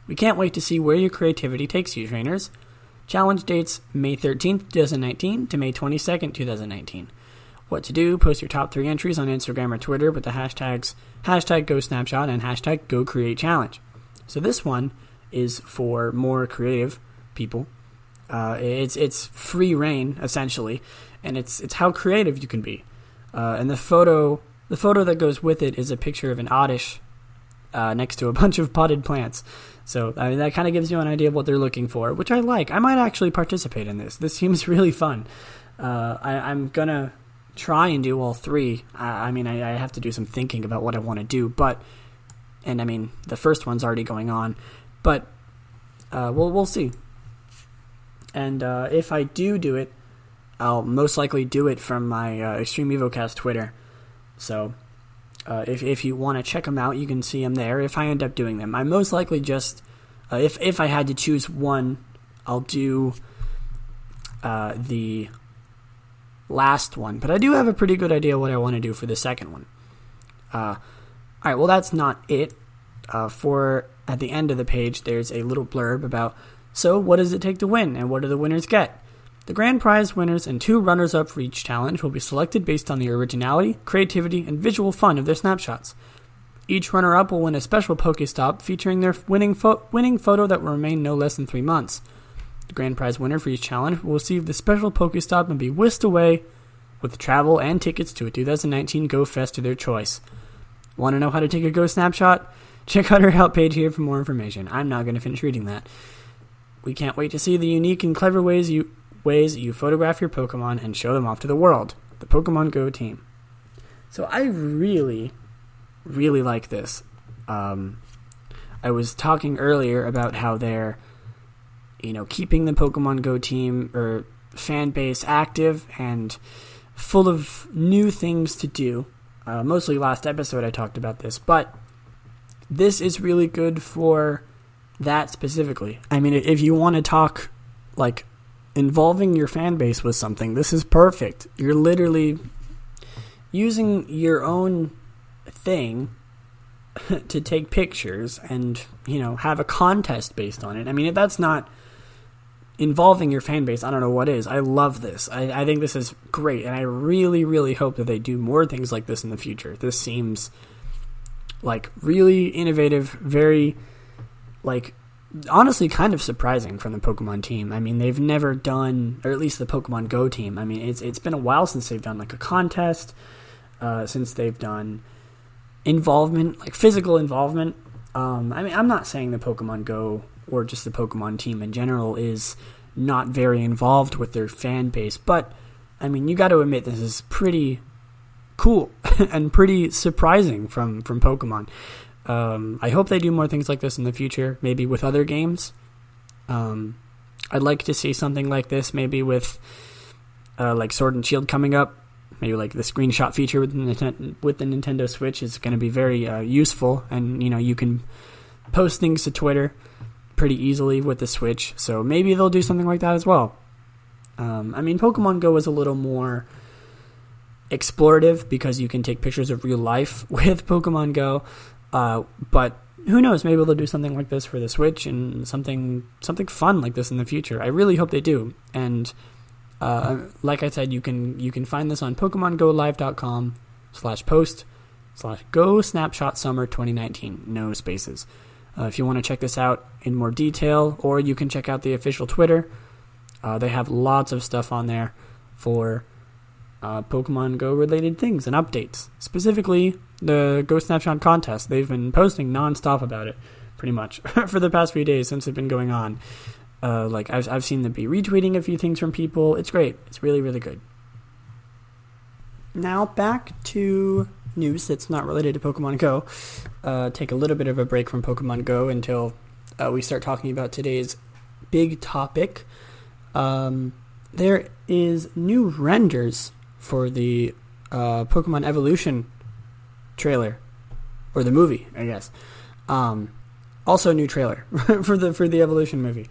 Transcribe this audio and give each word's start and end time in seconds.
We 0.07 0.15
can't 0.15 0.37
wait 0.37 0.53
to 0.55 0.61
see 0.61 0.79
where 0.79 0.95
your 0.95 1.09
creativity 1.09 1.67
takes 1.67 1.95
you, 1.95 2.07
trainers. 2.07 2.49
Challenge 3.07 3.43
dates 3.43 3.81
May 3.93 4.17
13th, 4.17 4.71
2019 4.71 5.47
to 5.47 5.57
May 5.57 5.71
22nd, 5.71 6.33
2019. 6.33 7.09
What 7.69 7.83
to 7.85 7.93
do? 7.93 8.17
Post 8.17 8.41
your 8.41 8.49
top 8.49 8.71
three 8.71 8.87
entries 8.87 9.19
on 9.19 9.27
Instagram 9.27 9.73
or 9.73 9.77
Twitter 9.77 10.11
with 10.11 10.23
the 10.23 10.31
hashtags 10.31 10.95
hashtag 11.23 11.65
Go 11.65 11.79
Snapshot 11.79 12.29
and 12.29 12.41
hashtag 12.41 12.87
Go 12.87 13.03
Create 13.05 13.37
Challenge. 13.37 13.81
So 14.27 14.39
this 14.39 14.63
one 14.63 14.91
is 15.31 15.59
for 15.61 16.11
more 16.11 16.47
creative 16.47 16.99
people. 17.35 17.67
Uh, 18.29 18.57
it's 18.59 18.97
it's 18.97 19.27
free 19.27 19.73
reign 19.73 20.17
essentially, 20.21 20.81
and 21.23 21.37
it's 21.37 21.59
it's 21.59 21.75
how 21.75 21.91
creative 21.91 22.39
you 22.39 22.47
can 22.47 22.61
be. 22.61 22.83
Uh, 23.33 23.55
and 23.59 23.69
the 23.69 23.77
photo, 23.77 24.41
the 24.69 24.77
photo 24.77 25.03
that 25.03 25.15
goes 25.15 25.41
with 25.41 25.61
it 25.61 25.77
is 25.77 25.91
a 25.91 25.97
picture 25.97 26.31
of 26.31 26.39
an 26.39 26.47
oddish 26.49 26.99
uh, 27.73 27.93
next 27.93 28.17
to 28.17 28.27
a 28.27 28.33
bunch 28.41 28.59
of 28.59 28.73
potted 28.73 29.05
plants. 29.05 29.43
So 29.85 30.13
I 30.17 30.29
mean, 30.29 30.39
that 30.39 30.53
kind 30.53 30.67
of 30.67 30.73
gives 30.73 30.91
you 30.91 30.99
an 30.99 31.07
idea 31.07 31.29
of 31.29 31.33
what 31.33 31.45
they're 31.45 31.57
looking 31.57 31.87
for, 31.87 32.13
which 32.13 32.31
I 32.31 32.41
like. 32.41 32.71
I 32.71 32.79
might 32.79 32.97
actually 32.97 33.31
participate 33.31 33.87
in 33.87 33.97
this. 33.97 34.17
This 34.17 34.35
seems 34.35 34.67
really 34.67 34.91
fun. 34.91 35.25
Uh, 35.79 36.17
I, 36.21 36.51
am 36.51 36.69
gonna 36.69 37.13
try 37.57 37.87
and 37.87 38.03
do 38.03 38.21
all 38.21 38.33
three. 38.33 38.85
I, 38.95 39.27
I 39.27 39.31
mean, 39.31 39.47
I, 39.47 39.73
I, 39.73 39.75
have 39.75 39.91
to 39.93 39.99
do 39.99 40.11
some 40.11 40.25
thinking 40.25 40.63
about 40.63 40.83
what 40.83 40.95
I 40.95 40.99
want 40.99 41.19
to 41.19 41.25
do, 41.25 41.49
but 41.49 41.81
and 42.65 42.81
I 42.81 42.85
mean, 42.85 43.11
the 43.27 43.37
first 43.37 43.65
one's 43.65 43.83
already 43.83 44.03
going 44.03 44.29
on, 44.29 44.55
but 45.03 45.27
uh, 46.11 46.31
we'll 46.33 46.51
we'll 46.51 46.65
see. 46.65 46.91
And 48.33 48.61
uh, 48.61 48.89
if 48.91 49.11
I 49.11 49.23
do 49.23 49.57
do 49.57 49.75
it, 49.75 49.91
I'll 50.59 50.83
most 50.83 51.17
likely 51.17 51.45
do 51.45 51.67
it 51.67 51.79
from 51.79 52.07
my 52.07 52.41
uh, 52.41 52.59
Extreme 52.59 52.89
EvoCast 52.89 53.35
Twitter. 53.35 53.73
So 54.37 54.73
uh, 55.45 55.65
if 55.67 55.83
if 55.83 56.05
you 56.05 56.15
want 56.15 56.37
to 56.37 56.43
check 56.43 56.65
them 56.65 56.77
out, 56.77 56.97
you 56.97 57.07
can 57.07 57.21
see 57.21 57.43
them 57.43 57.55
there. 57.55 57.79
If 57.79 57.97
I 57.97 58.07
end 58.07 58.23
up 58.23 58.35
doing 58.35 58.57
them, 58.57 58.75
I 58.75 58.83
most 58.83 59.11
likely 59.11 59.39
just 59.39 59.81
uh, 60.31 60.37
if 60.37 60.57
if 60.61 60.79
I 60.79 60.87
had 60.87 61.07
to 61.07 61.13
choose 61.13 61.49
one, 61.49 61.97
I'll 62.45 62.61
do 62.61 63.13
uh, 64.43 64.73
the 64.75 65.29
last 66.49 66.97
one. 66.97 67.19
But 67.19 67.31
I 67.31 67.37
do 67.37 67.53
have 67.53 67.67
a 67.67 67.73
pretty 67.73 67.95
good 67.95 68.11
idea 68.11 68.39
what 68.39 68.51
I 68.51 68.57
want 68.57 68.75
to 68.75 68.79
do 68.79 68.93
for 68.93 69.05
the 69.05 69.15
second 69.15 69.51
one. 69.51 69.65
Uh, 70.53 70.57
all 70.57 70.77
right, 71.43 71.55
well 71.55 71.67
that's 71.67 71.93
not 71.93 72.23
it. 72.27 72.53
Uh, 73.09 73.29
for 73.29 73.85
at 74.07 74.19
the 74.19 74.31
end 74.31 74.51
of 74.51 74.57
the 74.57 74.65
page, 74.65 75.03
there's 75.03 75.31
a 75.31 75.43
little 75.43 75.65
blurb 75.65 76.03
about 76.03 76.35
so 76.77 76.99
what 76.99 77.15
does 77.15 77.33
it 77.33 77.41
take 77.41 77.57
to 77.57 77.67
win, 77.67 77.95
and 77.95 78.07
what 78.07 78.21
do 78.21 78.27
the 78.27 78.37
winners 78.37 78.67
get? 78.67 79.03
The 79.47 79.53
grand 79.53 79.81
prize 79.81 80.15
winners 80.15 80.45
and 80.45 80.61
two 80.61 80.79
runners 80.79 81.15
up 81.15 81.27
for 81.27 81.39
each 81.39 81.63
challenge 81.63 82.03
will 82.03 82.11
be 82.11 82.19
selected 82.19 82.65
based 82.65 82.91
on 82.91 82.99
the 82.99 83.09
originality, 83.09 83.79
creativity, 83.83 84.45
and 84.45 84.59
visual 84.59 84.91
fun 84.91 85.17
of 85.17 85.25
their 85.25 85.33
snapshots. 85.33 85.95
Each 86.67 86.93
runner 86.93 87.15
up 87.15 87.31
will 87.31 87.41
win 87.41 87.55
a 87.55 87.61
special 87.61 87.95
Pokestop 87.95 88.61
featuring 88.61 88.99
their 88.99 89.15
winning, 89.27 89.55
fo- 89.55 89.81
winning 89.91 90.19
photo 90.19 90.45
that 90.45 90.61
will 90.61 90.73
remain 90.73 91.01
no 91.01 91.15
less 91.15 91.35
than 91.35 91.47
three 91.47 91.63
months. 91.63 92.01
The 92.67 92.73
grand 92.73 92.97
prize 92.97 93.19
winner 93.19 93.39
for 93.39 93.49
each 93.49 93.61
challenge 93.61 94.03
will 94.03 94.13
receive 94.13 94.45
the 94.45 94.53
special 94.53 94.91
Pokestop 94.91 95.49
and 95.49 95.57
be 95.57 95.69
whisked 95.69 96.03
away 96.03 96.43
with 97.01 97.17
travel 97.17 97.59
and 97.59 97.81
tickets 97.81 98.11
to 98.13 98.25
a 98.25 98.31
2019 98.31 99.07
Go 99.07 99.25
Fest 99.25 99.57
of 99.57 99.63
their 99.63 99.75
choice. 99.75 100.19
Want 100.95 101.13
to 101.13 101.19
know 101.19 101.29
how 101.29 101.39
to 101.39 101.47
take 101.47 101.63
a 101.63 101.71
Go 101.71 101.87
snapshot? 101.87 102.53
Check 102.85 103.11
out 103.11 103.23
our 103.23 103.31
help 103.31 103.53
page 103.53 103.75
here 103.75 103.91
for 103.91 104.01
more 104.01 104.19
information. 104.19 104.67
I'm 104.71 104.89
not 104.89 105.03
going 105.03 105.15
to 105.15 105.21
finish 105.21 105.43
reading 105.43 105.65
that. 105.65 105.87
We 106.83 106.93
can't 106.93 107.17
wait 107.17 107.31
to 107.31 107.39
see 107.39 107.57
the 107.57 107.67
unique 107.67 108.03
and 108.03 108.15
clever 108.15 108.41
ways 108.41 108.69
you 108.69 108.91
ways 109.23 109.57
you 109.57 109.73
photograph 109.73 110.21
your 110.21 110.29
Pokemon 110.29 110.81
and 110.81 110.95
show 110.95 111.13
them 111.13 111.27
off 111.27 111.41
to 111.41 111.47
the 111.47 111.55
world. 111.55 111.95
The 112.19 112.25
Pokemon 112.25 112.71
Go 112.71 112.89
team. 112.89 113.25
So 114.09 114.23
I 114.31 114.43
really, 114.43 115.33
really 116.05 116.41
like 116.41 116.69
this. 116.69 117.03
Um, 117.47 118.01
I 118.81 118.91
was 118.91 119.13
talking 119.13 119.57
earlier 119.57 120.05
about 120.05 120.35
how 120.35 120.57
they're, 120.57 120.97
you 122.07 122.13
know, 122.13 122.23
keeping 122.25 122.63
the 122.63 122.71
Pokemon 122.71 123.21
Go 123.21 123.37
team 123.37 123.91
or 123.93 124.25
fan 124.51 124.91
base 124.91 125.25
active 125.25 125.85
and 125.97 126.37
full 126.95 127.27
of 127.27 127.67
new 127.73 128.09
things 128.09 128.55
to 128.55 128.67
do. 128.67 129.05
Uh, 129.45 129.61
mostly 129.61 129.97
last 129.97 130.25
episode 130.25 130.63
I 130.63 130.69
talked 130.69 130.97
about 130.97 131.19
this, 131.19 131.37
but 131.37 131.75
this 132.69 133.01
is 133.01 133.19
really 133.19 133.47
good 133.47 133.83
for 133.83 134.41
that 135.01 135.29
specifically. 135.29 135.99
I 136.09 136.21
mean, 136.21 136.33
if 136.33 136.61
you 136.61 136.73
want 136.73 136.95
to 136.95 137.01
talk 137.01 137.49
like 137.97 138.25
involving 138.73 139.35
your 139.35 139.47
fan 139.47 139.75
base 139.75 140.01
with 140.01 140.15
something, 140.15 140.53
this 140.53 140.71
is 140.71 140.85
perfect. 140.85 141.47
You're 141.57 141.75
literally 141.75 142.39
using 143.51 144.07
your 144.07 144.45
own 144.45 144.91
thing 145.45 146.15
to 147.27 147.41
take 147.41 147.69
pictures 147.69 148.39
and, 148.49 148.81
you 149.05 149.19
know, 149.19 149.35
have 149.35 149.59
a 149.59 149.65
contest 149.65 150.37
based 150.37 150.63
on 150.63 150.77
it. 150.77 150.87
I 150.87 150.93
mean, 150.93 151.13
that's 151.13 151.37
not 151.37 151.69
involving 152.77 153.31
your 153.31 153.41
fan 153.41 153.65
base, 153.65 153.83
I 153.83 153.91
don't 153.91 154.01
know 154.01 154.09
what 154.09 154.29
is. 154.29 154.47
I 154.47 154.59
love 154.59 155.01
this. 155.01 155.29
I, 155.31 155.61
I 155.61 155.65
think 155.65 155.79
this 155.79 155.95
is 155.95 156.13
great, 156.31 156.65
and 156.65 156.75
I 156.75 156.81
really, 156.81 157.43
really 157.43 157.73
hope 157.73 157.95
that 157.95 158.07
they 158.07 158.19
do 158.19 158.37
more 158.37 158.65
things 158.65 158.91
like 158.91 159.05
this 159.05 159.23
in 159.23 159.29
the 159.29 159.37
future. 159.37 159.75
This 159.75 159.99
seems 159.99 160.51
like 161.61 161.91
really 162.01 162.47
innovative, 162.47 163.11
very 163.11 163.75
like 164.63 164.93
honestly 165.49 165.87
kind 165.89 166.13
of 166.13 166.21
surprising 166.21 166.77
from 166.77 166.93
the 166.93 166.99
Pokemon 166.99 167.43
team. 167.43 167.71
I 167.71 167.79
mean, 167.79 167.97
they've 167.97 168.19
never 168.19 168.53
done, 168.53 169.21
or 169.23 169.31
at 169.31 169.39
least 169.39 169.59
the 169.59 169.65
Pokemon 169.65 170.09
Go 170.09 170.29
team. 170.29 170.57
I 170.57 170.65
mean, 170.65 170.81
it's 170.81 171.01
it's 171.01 171.19
been 171.19 171.33
a 171.33 171.37
while 171.37 171.65
since 171.65 171.89
they've 171.89 172.01
done 172.01 172.17
like 172.17 172.33
a 172.33 172.37
contest, 172.37 173.13
uh, 173.81 174.05
since 174.05 174.33
they've 174.33 174.57
done 174.57 175.03
involvement, 175.83 176.59
like 176.59 176.75
physical 176.75 177.17
involvement. 177.17 177.75
Um, 178.13 178.53
I 178.53 178.63
mean, 178.63 178.73
I'm 178.73 178.87
not 178.87 179.07
saying 179.07 179.31
the 179.31 179.39
Pokemon 179.39 179.85
Go 179.85 180.23
or 180.49 180.63
just 180.63 180.85
the 180.85 180.91
Pokemon 180.91 181.39
team 181.39 181.61
in 181.61 181.71
general, 181.71 182.15
is 182.15 182.55
not 182.95 183.27
very 183.27 183.63
involved 183.63 184.15
with 184.15 184.33
their 184.33 184.47
fan 184.47 184.89
base. 184.89 185.17
But 185.17 185.51
I 185.99 186.09
mean, 186.09 186.27
you 186.27 186.35
got 186.35 186.49
to 186.49 186.61
admit 186.61 186.85
this 186.85 186.99
is 186.99 187.21
pretty 187.29 187.79
cool 188.57 188.91
and 189.31 189.53
pretty 189.53 189.91
surprising 189.91 190.67
from 190.67 191.01
from 191.01 191.21
Pokemon. 191.21 191.69
Um, 192.25 192.79
I 192.81 192.89
hope 192.89 193.07
they 193.07 193.19
do 193.19 193.31
more 193.31 193.47
things 193.47 193.69
like 193.69 193.79
this 193.79 193.97
in 193.97 194.03
the 194.03 194.11
future, 194.11 194.57
maybe 194.61 194.85
with 194.85 195.03
other 195.03 195.23
games. 195.23 195.71
Um, 196.49 196.97
I'd 197.51 197.63
like 197.63 197.83
to 197.83 197.93
see 197.93 198.11
something 198.11 198.49
like 198.49 198.67
this, 198.67 198.93
maybe 198.93 199.23
with 199.23 199.57
uh, 200.59 200.75
like 200.75 200.91
Sword 200.91 201.15
and 201.15 201.25
Shield 201.25 201.47
coming 201.47 201.73
up. 201.73 201.95
Maybe 202.41 202.55
like 202.55 202.73
the 202.73 202.83
screenshot 202.83 203.33
feature 203.33 203.59
with 203.59 203.71
the, 203.71 204.35
with 204.43 204.59
the 204.59 204.65
Nintendo 204.65 205.09
Switch 205.09 205.41
is 205.41 205.57
going 205.57 205.71
to 205.71 205.77
be 205.77 205.89
very 205.89 206.27
uh, 206.27 206.39
useful, 206.41 207.03
and 207.09 207.41
you 207.41 207.49
know 207.49 207.57
you 207.57 207.73
can 207.73 208.03
post 208.71 208.99
things 208.99 209.23
to 209.23 209.31
Twitter 209.31 209.73
pretty 210.37 210.55
easily 210.55 211.01
with 211.01 211.19
the 211.19 211.27
Switch. 211.27 211.73
So 211.75 212.01
maybe 212.01 212.33
they'll 212.33 212.49
do 212.49 212.61
something 212.61 212.87
like 212.87 213.01
that 213.01 213.15
as 213.15 213.25
well. 213.25 213.57
Um, 214.37 214.73
I 214.75 214.81
mean, 214.81 214.97
Pokemon 214.97 215.41
Go 215.41 215.57
is 215.57 215.65
a 215.65 215.71
little 215.71 215.95
more 215.95 216.45
explorative 217.69 218.47
because 218.47 218.79
you 218.79 218.87
can 218.87 219.03
take 219.03 219.19
pictures 219.19 219.49
of 219.49 219.65
real 219.65 219.77
life 219.77 220.29
with 220.31 220.65
Pokemon 220.65 221.11
Go. 221.11 221.43
Uh, 221.91 222.23
but 222.51 222.77
who 223.07 223.21
knows? 223.21 223.43
Maybe 223.43 223.63
they'll 223.63 223.75
do 223.75 223.87
something 223.87 224.15
like 224.15 224.29
this 224.29 224.45
for 224.45 224.59
the 224.59 224.69
Switch 224.69 225.05
and 225.05 225.47
something 225.47 226.03
something 226.21 226.47
fun 226.47 226.81
like 226.81 226.93
this 226.93 227.11
in 227.11 227.17
the 227.17 227.25
future. 227.25 227.61
I 227.61 227.67
really 227.67 227.95
hope 227.95 228.11
they 228.11 228.21
do. 228.21 228.53
And 228.73 229.11
uh, 229.81 230.17
like 230.43 230.63
I 230.63 230.69
said, 230.69 230.93
you 230.93 231.01
can 231.01 231.39
you 231.39 231.51
can 231.51 231.65
find 231.65 231.89
this 231.89 232.01
on 232.01 232.15
PokemonGoLive.com 232.15 233.55
slash 233.93 234.25
post 234.25 234.65
slash 235.15 235.39
Go 235.51 235.81
Snapshot 235.81 236.37
Summer 236.37 236.67
2019. 236.67 237.43
No 237.47 237.73
spaces. 237.73 238.27
Uh, 238.77 238.83
if 238.85 238.97
you 238.99 239.05
want 239.05 239.17
to 239.17 239.21
check 239.21 239.39
this 239.39 239.57
out 239.57 239.85
in 240.03 240.13
more 240.13 240.31
detail, 240.31 240.95
or 240.99 241.19
you 241.19 241.33
can 241.35 241.49
check 241.49 241.67
out 241.67 241.81
the 241.81 241.93
official 241.93 242.27
Twitter. 242.27 242.69
Uh, 243.43 243.57
they 243.57 243.69
have 243.69 243.89
lots 243.89 244.31
of 244.31 244.43
stuff 244.43 244.71
on 244.71 244.87
there 244.87 245.13
for 245.55 246.03
uh, 246.81 247.01
Pokemon 247.03 247.57
Go 247.57 247.73
related 247.73 248.17
things 248.17 248.45
and 248.47 248.55
updates. 248.55 249.09
Specifically, 249.19 249.95
the 250.21 250.63
Go 250.67 250.79
Snapshot 250.79 251.21
contest. 251.21 251.69
They've 251.69 251.87
been 251.87 252.11
posting 252.11 252.51
nonstop 252.51 253.01
about 253.01 253.27
it, 253.27 253.35
pretty 253.77 253.91
much, 253.91 254.19
for 254.47 254.59
the 254.59 254.69
past 254.69 254.93
few 254.93 255.03
days 255.03 255.27
since 255.27 255.47
it's 255.47 255.55
been 255.55 255.67
going 255.67 255.91
on. 255.91 256.19
Uh, 256.81 257.07
like 257.07 257.31
I've 257.31 257.49
I've 257.49 257.63
seen 257.63 257.81
them 257.81 257.91
be 257.91 258.05
retweeting 258.05 258.55
a 258.55 258.61
few 258.61 258.77
things 258.77 258.99
from 258.99 259.11
people. 259.11 259.55
It's 259.55 259.71
great. 259.71 259.95
It's 260.05 260.21
really 260.21 260.41
really 260.41 260.59
good. 260.59 260.79
Now 262.75 263.07
back 263.07 263.61
to 263.65 264.29
news 264.55 264.87
that's 264.87 265.09
not 265.09 265.25
related 265.25 265.55
to 265.55 265.59
Pokemon 265.59 265.97
Go. 265.97 266.25
Uh, 266.87 267.09
take 267.09 267.33
a 267.33 267.35
little 267.35 267.57
bit 267.57 267.67
of 267.67 267.77
a 267.77 267.83
break 267.83 268.09
from 268.09 268.21
Pokemon 268.21 268.63
Go 268.63 268.87
until 268.87 269.33
uh, 269.77 269.91
we 269.91 270.01
start 270.01 270.23
talking 270.23 270.51
about 270.51 270.71
today's 270.71 271.17
big 271.69 271.99
topic. 271.99 272.65
Um, 273.35 273.91
there 274.33 274.69
is 274.87 275.27
new 275.35 275.67
renders 275.67 276.53
for 276.77 277.09
the 277.09 277.53
uh, 277.91 278.23
Pokemon 278.23 278.65
Evolution 278.65 279.29
trailer 280.15 280.59
or 281.35 281.43
the 281.43 281.51
movie, 281.51 281.87
I 281.93 282.05
guess. 282.05 282.31
Um, 282.87 283.33
also, 283.85 284.11
a 284.11 284.13
new 284.13 284.27
trailer 284.27 284.65
for 285.03 285.17
the 285.17 285.33
for 285.33 285.49
the 285.49 285.61
Evolution 285.61 286.01
movie. 286.01 286.29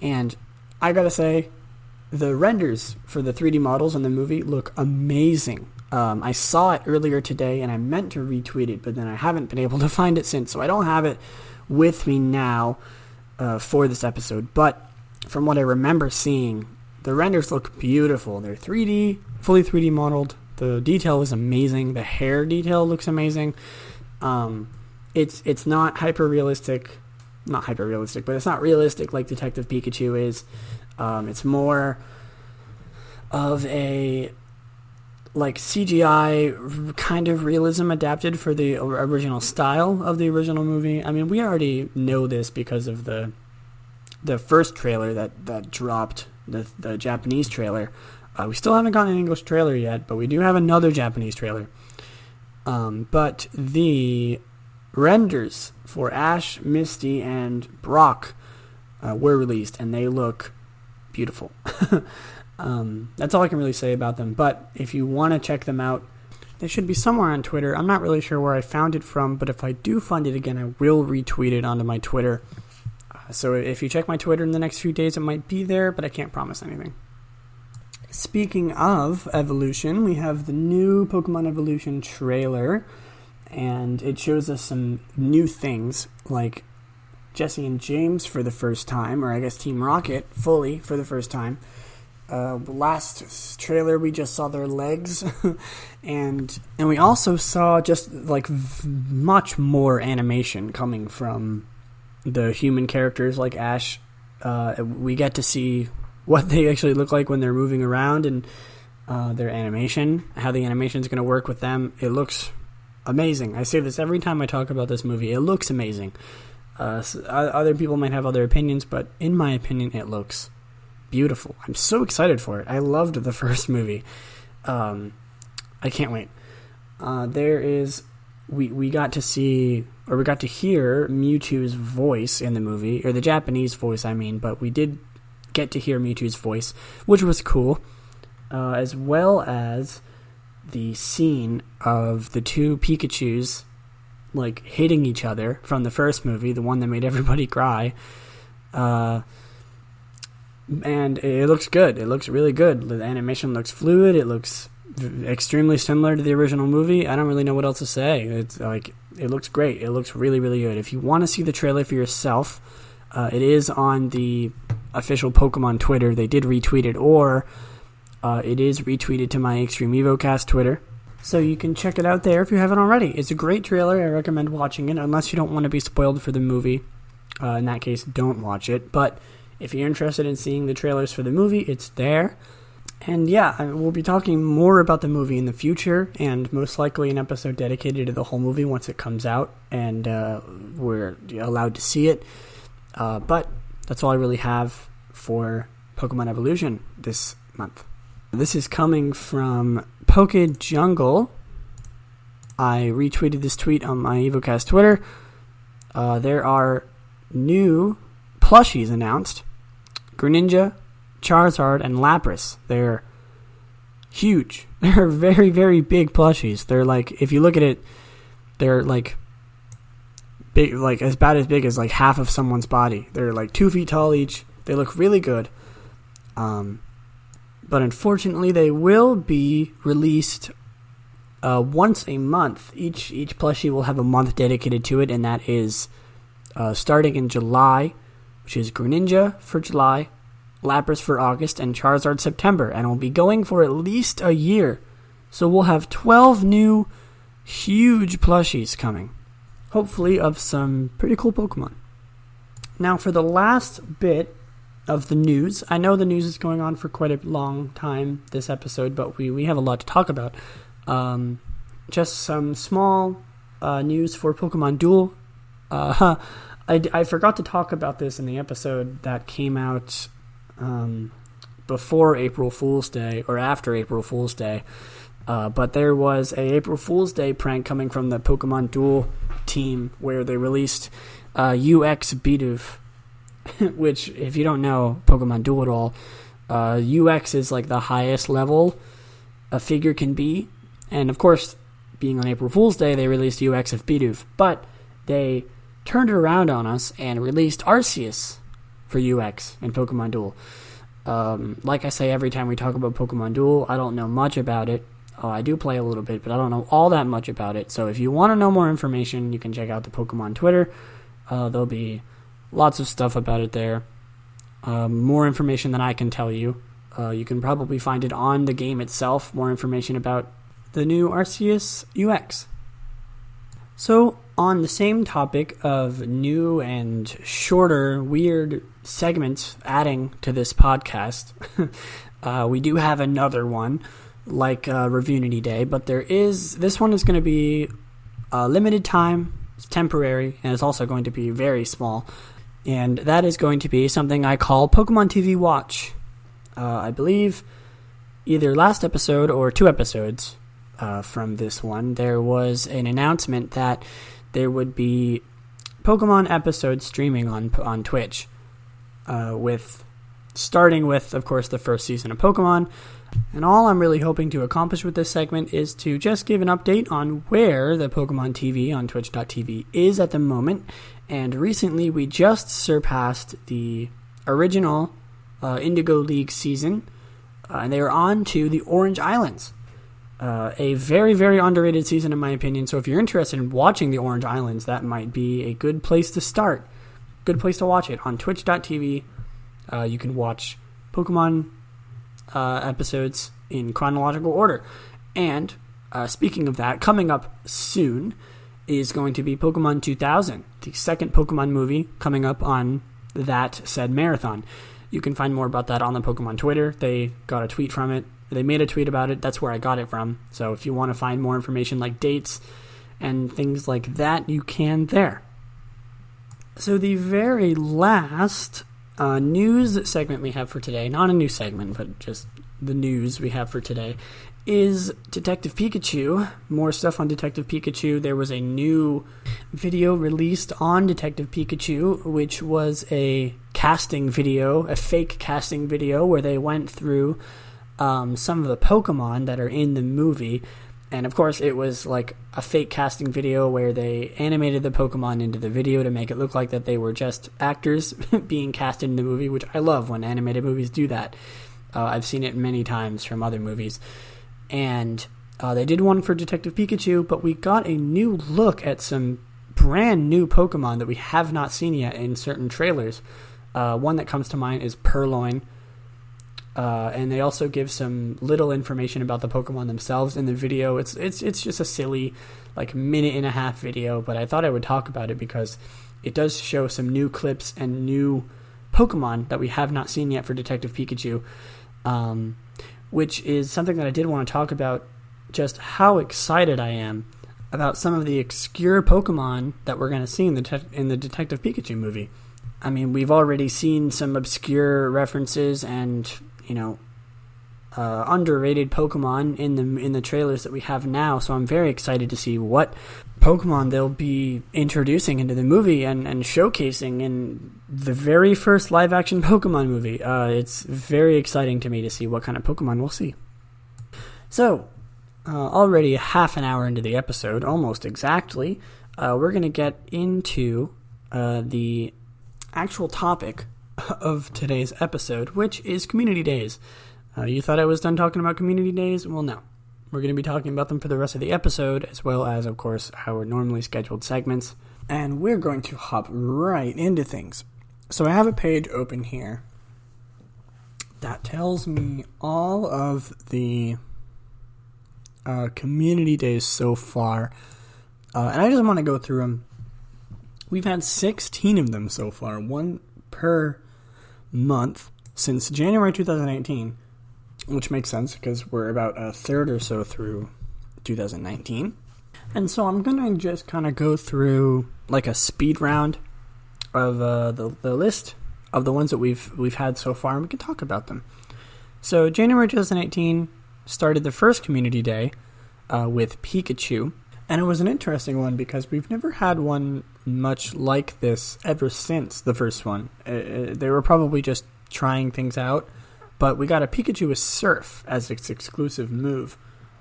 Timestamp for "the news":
255.08-255.62, 255.94-256.24, 422.60-423.20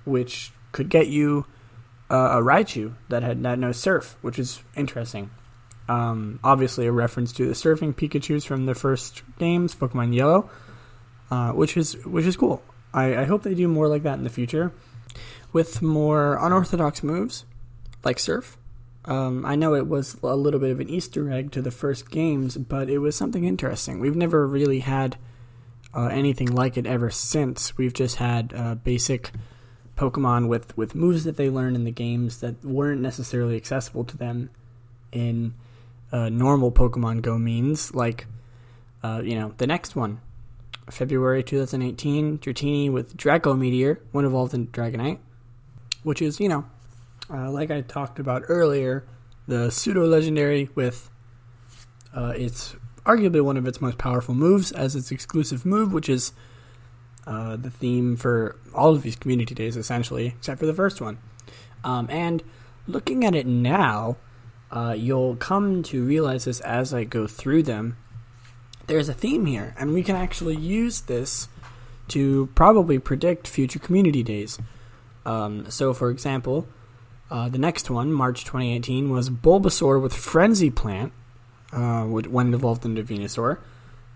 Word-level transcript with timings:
which 0.05 0.51
could 0.71 0.89
get 0.89 1.07
you 1.07 1.45
uh, 2.09 2.37
a 2.39 2.41
Raichu 2.41 2.93
that 3.09 3.23
had, 3.23 3.39
no 3.39 3.71
Surf, 3.71 4.17
which 4.21 4.37
is 4.37 4.61
interesting. 4.75 5.31
Um, 5.89 6.39
obviously, 6.43 6.85
a 6.85 6.91
reference 6.91 7.31
to 7.33 7.47
the 7.47 7.53
surfing 7.53 7.95
Pikachu's 7.95 8.45
from 8.45 8.65
the 8.65 8.75
first 8.75 9.23
games, 9.39 9.73
Pokemon 9.73 10.13
Yellow, 10.13 10.49
uh, 11.31 11.51
which 11.51 11.77
is 11.77 12.05
which 12.05 12.25
is 12.25 12.35
cool. 12.35 12.61
I, 12.93 13.21
I 13.21 13.23
hope 13.23 13.43
they 13.43 13.55
do 13.55 13.67
more 13.67 13.87
like 13.87 14.03
that 14.03 14.17
in 14.17 14.23
the 14.23 14.29
future, 14.29 14.73
with 15.53 15.81
more 15.81 16.37
unorthodox 16.41 17.03
moves 17.03 17.45
like 18.03 18.19
Surf. 18.19 18.57
Um, 19.05 19.45
I 19.45 19.55
know 19.55 19.73
it 19.73 19.87
was 19.87 20.17
a 20.21 20.35
little 20.35 20.59
bit 20.59 20.71
of 20.71 20.79
an 20.79 20.89
Easter 20.89 21.31
egg 21.31 21.51
to 21.53 21.61
the 21.61 21.71
first 21.71 22.11
games, 22.11 22.57
but 22.57 22.89
it 22.89 22.97
was 22.97 23.15
something 23.15 23.45
interesting. 23.45 23.99
We've 23.99 24.15
never 24.15 24.45
really 24.45 24.79
had 24.79 25.17
uh, 25.93 26.07
anything 26.07 26.53
like 26.53 26.77
it 26.77 26.85
ever 26.85 27.09
since. 27.09 27.77
We've 27.77 27.93
just 27.93 28.17
had 28.17 28.53
uh, 28.55 28.75
basic 28.75 29.31
Pokemon 29.95 30.49
with, 30.49 30.75
with 30.77 30.93
moves 30.93 31.23
that 31.23 31.37
they 31.37 31.49
learn 31.49 31.75
in 31.75 31.85
the 31.85 31.91
games 31.91 32.41
that 32.41 32.63
weren't 32.65 33.01
necessarily 33.01 33.55
accessible 33.55 34.03
to 34.03 34.17
them 34.17 34.49
in 35.11 35.53
uh, 36.11 36.29
normal 36.29 36.71
Pokemon 36.71 37.21
Go 37.21 37.37
means, 37.37 37.95
like, 37.95 38.27
uh, 39.03 39.21
you 39.23 39.35
know, 39.35 39.53
the 39.57 39.67
next 39.67 39.95
one. 39.95 40.21
February 40.89 41.43
2018, 41.43 42.39
Dratini 42.39 42.91
with 42.91 43.17
Draco 43.17 43.55
Meteor, 43.55 43.99
one 44.11 44.23
evolved 44.23 44.53
into 44.53 44.71
Dragonite, 44.71 45.19
which 46.07 46.21
is, 46.21 46.39
you 46.39 46.47
know, 46.47 46.63
uh, 47.29 47.51
like 47.51 47.69
I 47.69 47.81
talked 47.81 48.17
about 48.17 48.43
earlier, 48.47 49.03
the 49.45 49.69
pseudo 49.69 50.05
legendary 50.05 50.69
with 50.73 51.09
uh, 52.15 52.33
its 52.33 52.77
arguably 53.05 53.43
one 53.43 53.57
of 53.57 53.67
its 53.67 53.81
most 53.81 53.97
powerful 53.97 54.33
moves 54.33 54.71
as 54.71 54.95
its 54.95 55.11
exclusive 55.11 55.65
move, 55.65 55.91
which 55.91 56.07
is 56.07 56.31
uh, 57.25 57.57
the 57.57 57.69
theme 57.69 58.15
for 58.15 58.55
all 58.73 58.95
of 58.95 59.01
these 59.01 59.17
community 59.17 59.53
days, 59.53 59.75
essentially, 59.75 60.27
except 60.27 60.61
for 60.61 60.65
the 60.65 60.73
first 60.73 61.01
one. 61.01 61.17
Um, 61.83 62.07
and 62.09 62.41
looking 62.87 63.25
at 63.25 63.35
it 63.35 63.45
now, 63.45 64.15
uh, 64.71 64.95
you'll 64.97 65.35
come 65.35 65.83
to 65.83 66.05
realize 66.05 66.45
this 66.45 66.61
as 66.61 66.93
I 66.93 67.03
go 67.03 67.27
through 67.27 67.63
them. 67.63 67.97
There's 68.87 69.09
a 69.09 69.13
theme 69.13 69.45
here, 69.45 69.75
and 69.77 69.93
we 69.93 70.03
can 70.03 70.15
actually 70.15 70.55
use 70.55 71.01
this 71.01 71.49
to 72.07 72.47
probably 72.55 72.97
predict 72.97 73.45
future 73.45 73.79
community 73.79 74.23
days. 74.23 74.57
Um, 75.27 75.69
so, 75.69 75.93
for 75.93 76.09
example, 76.09 76.67
uh, 77.29 77.49
the 77.49 77.57
next 77.57 77.89
one, 77.89 78.13
March 78.13 78.45
2018, 78.45 79.09
was 79.09 79.29
Bulbasaur 79.29 80.01
with 80.01 80.13
Frenzy 80.15 80.71
Plant, 80.71 81.11
uh, 81.73 82.05
when 82.05 82.53
evolved 82.53 82.85
into 82.85 83.03
Venusaur. 83.03 83.59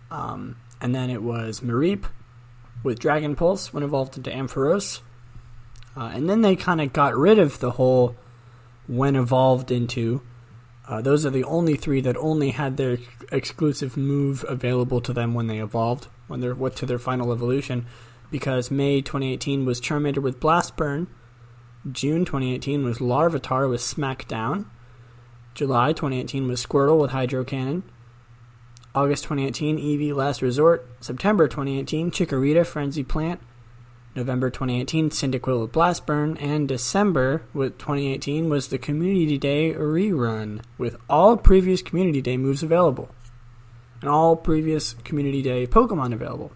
Um, 0.10 0.56
and 0.80 0.96
then 0.96 1.10
it 1.10 1.22
was 1.22 1.60
Mareep 1.60 2.06
with 2.82 2.98
Dragon 2.98 3.36
Pulse 3.36 3.74
when 3.74 3.84
evolved 3.84 4.16
into 4.16 4.30
Ampharos. 4.30 5.02
Uh, 5.98 6.12
and 6.14 6.30
then 6.30 6.42
they 6.42 6.56
kind 6.56 6.80
of 6.80 6.94
got 6.94 7.16
rid 7.16 7.38
of 7.38 7.60
the 7.60 7.72
whole 7.72 8.16
when 8.88 9.18
evolved 9.18 9.70
into. 9.70 10.22
Uh, 10.88 11.02
those 11.02 11.26
are 11.26 11.30
the 11.30 11.44
only 11.44 11.76
three 11.76 12.00
that 12.00 12.16
only 12.18 12.52
had 12.52 12.78
their 12.78 12.98
exclusive 13.34 13.98
move 13.98 14.46
available 14.48 15.02
to 15.02 15.12
them 15.12 15.34
when 15.34 15.48
they 15.48 15.60
evolved, 15.60 16.08
when 16.28 16.40
they 16.40 16.52
went 16.54 16.78
to 16.78 16.86
their 16.86 17.00
final 17.00 17.34
evolution. 17.34 17.86
Because 18.32 18.72
May 18.72 19.02
2018 19.02 19.66
was 19.66 19.80
Charmander 19.80 20.20
with 20.20 20.40
Blast 20.40 20.76
Burn, 20.76 21.08
June 21.92 22.26
2018 22.26 22.84
was 22.84 23.00
Larvitar 23.00 23.70
with 23.70 23.82
Smackdown, 23.82 24.66
July 25.54 25.92
2018 25.92 26.48
was 26.48 26.66
Squirtle 26.66 27.00
with 27.00 27.12
Hydro 27.12 27.44
Cannon. 27.44 27.84
August 28.96 29.24
2018, 29.26 29.78
Eevee 29.78 30.16
Last 30.16 30.42
Resort. 30.42 30.88
September 31.02 31.48
2018, 31.48 32.12
Chikorita 32.12 32.66
Frenzy 32.66 33.04
Plant. 33.04 33.42
November 34.16 34.50
2018, 34.50 35.10
Cyndaquil 35.10 35.62
with 35.62 35.72
Blast 35.74 36.06
Burn. 36.06 36.38
And 36.38 36.68
December 36.68 37.44
with 37.54 37.78
2018 37.78 38.50
was 38.50 38.70
the 38.70 38.78
Community 38.78 39.38
Day 39.38 39.74
rerun 39.74 40.62
with 40.78 40.96
all 41.10 41.36
previous 41.36 41.82
Community 41.82 42.22
Day 42.22 42.38
moves 42.38 42.64
available 42.64 43.14
and 44.00 44.10
all 44.10 44.36
previous 44.36 44.94
Community 45.04 45.42
Day 45.42 45.68
Pokemon 45.68 46.14
available. 46.14 46.54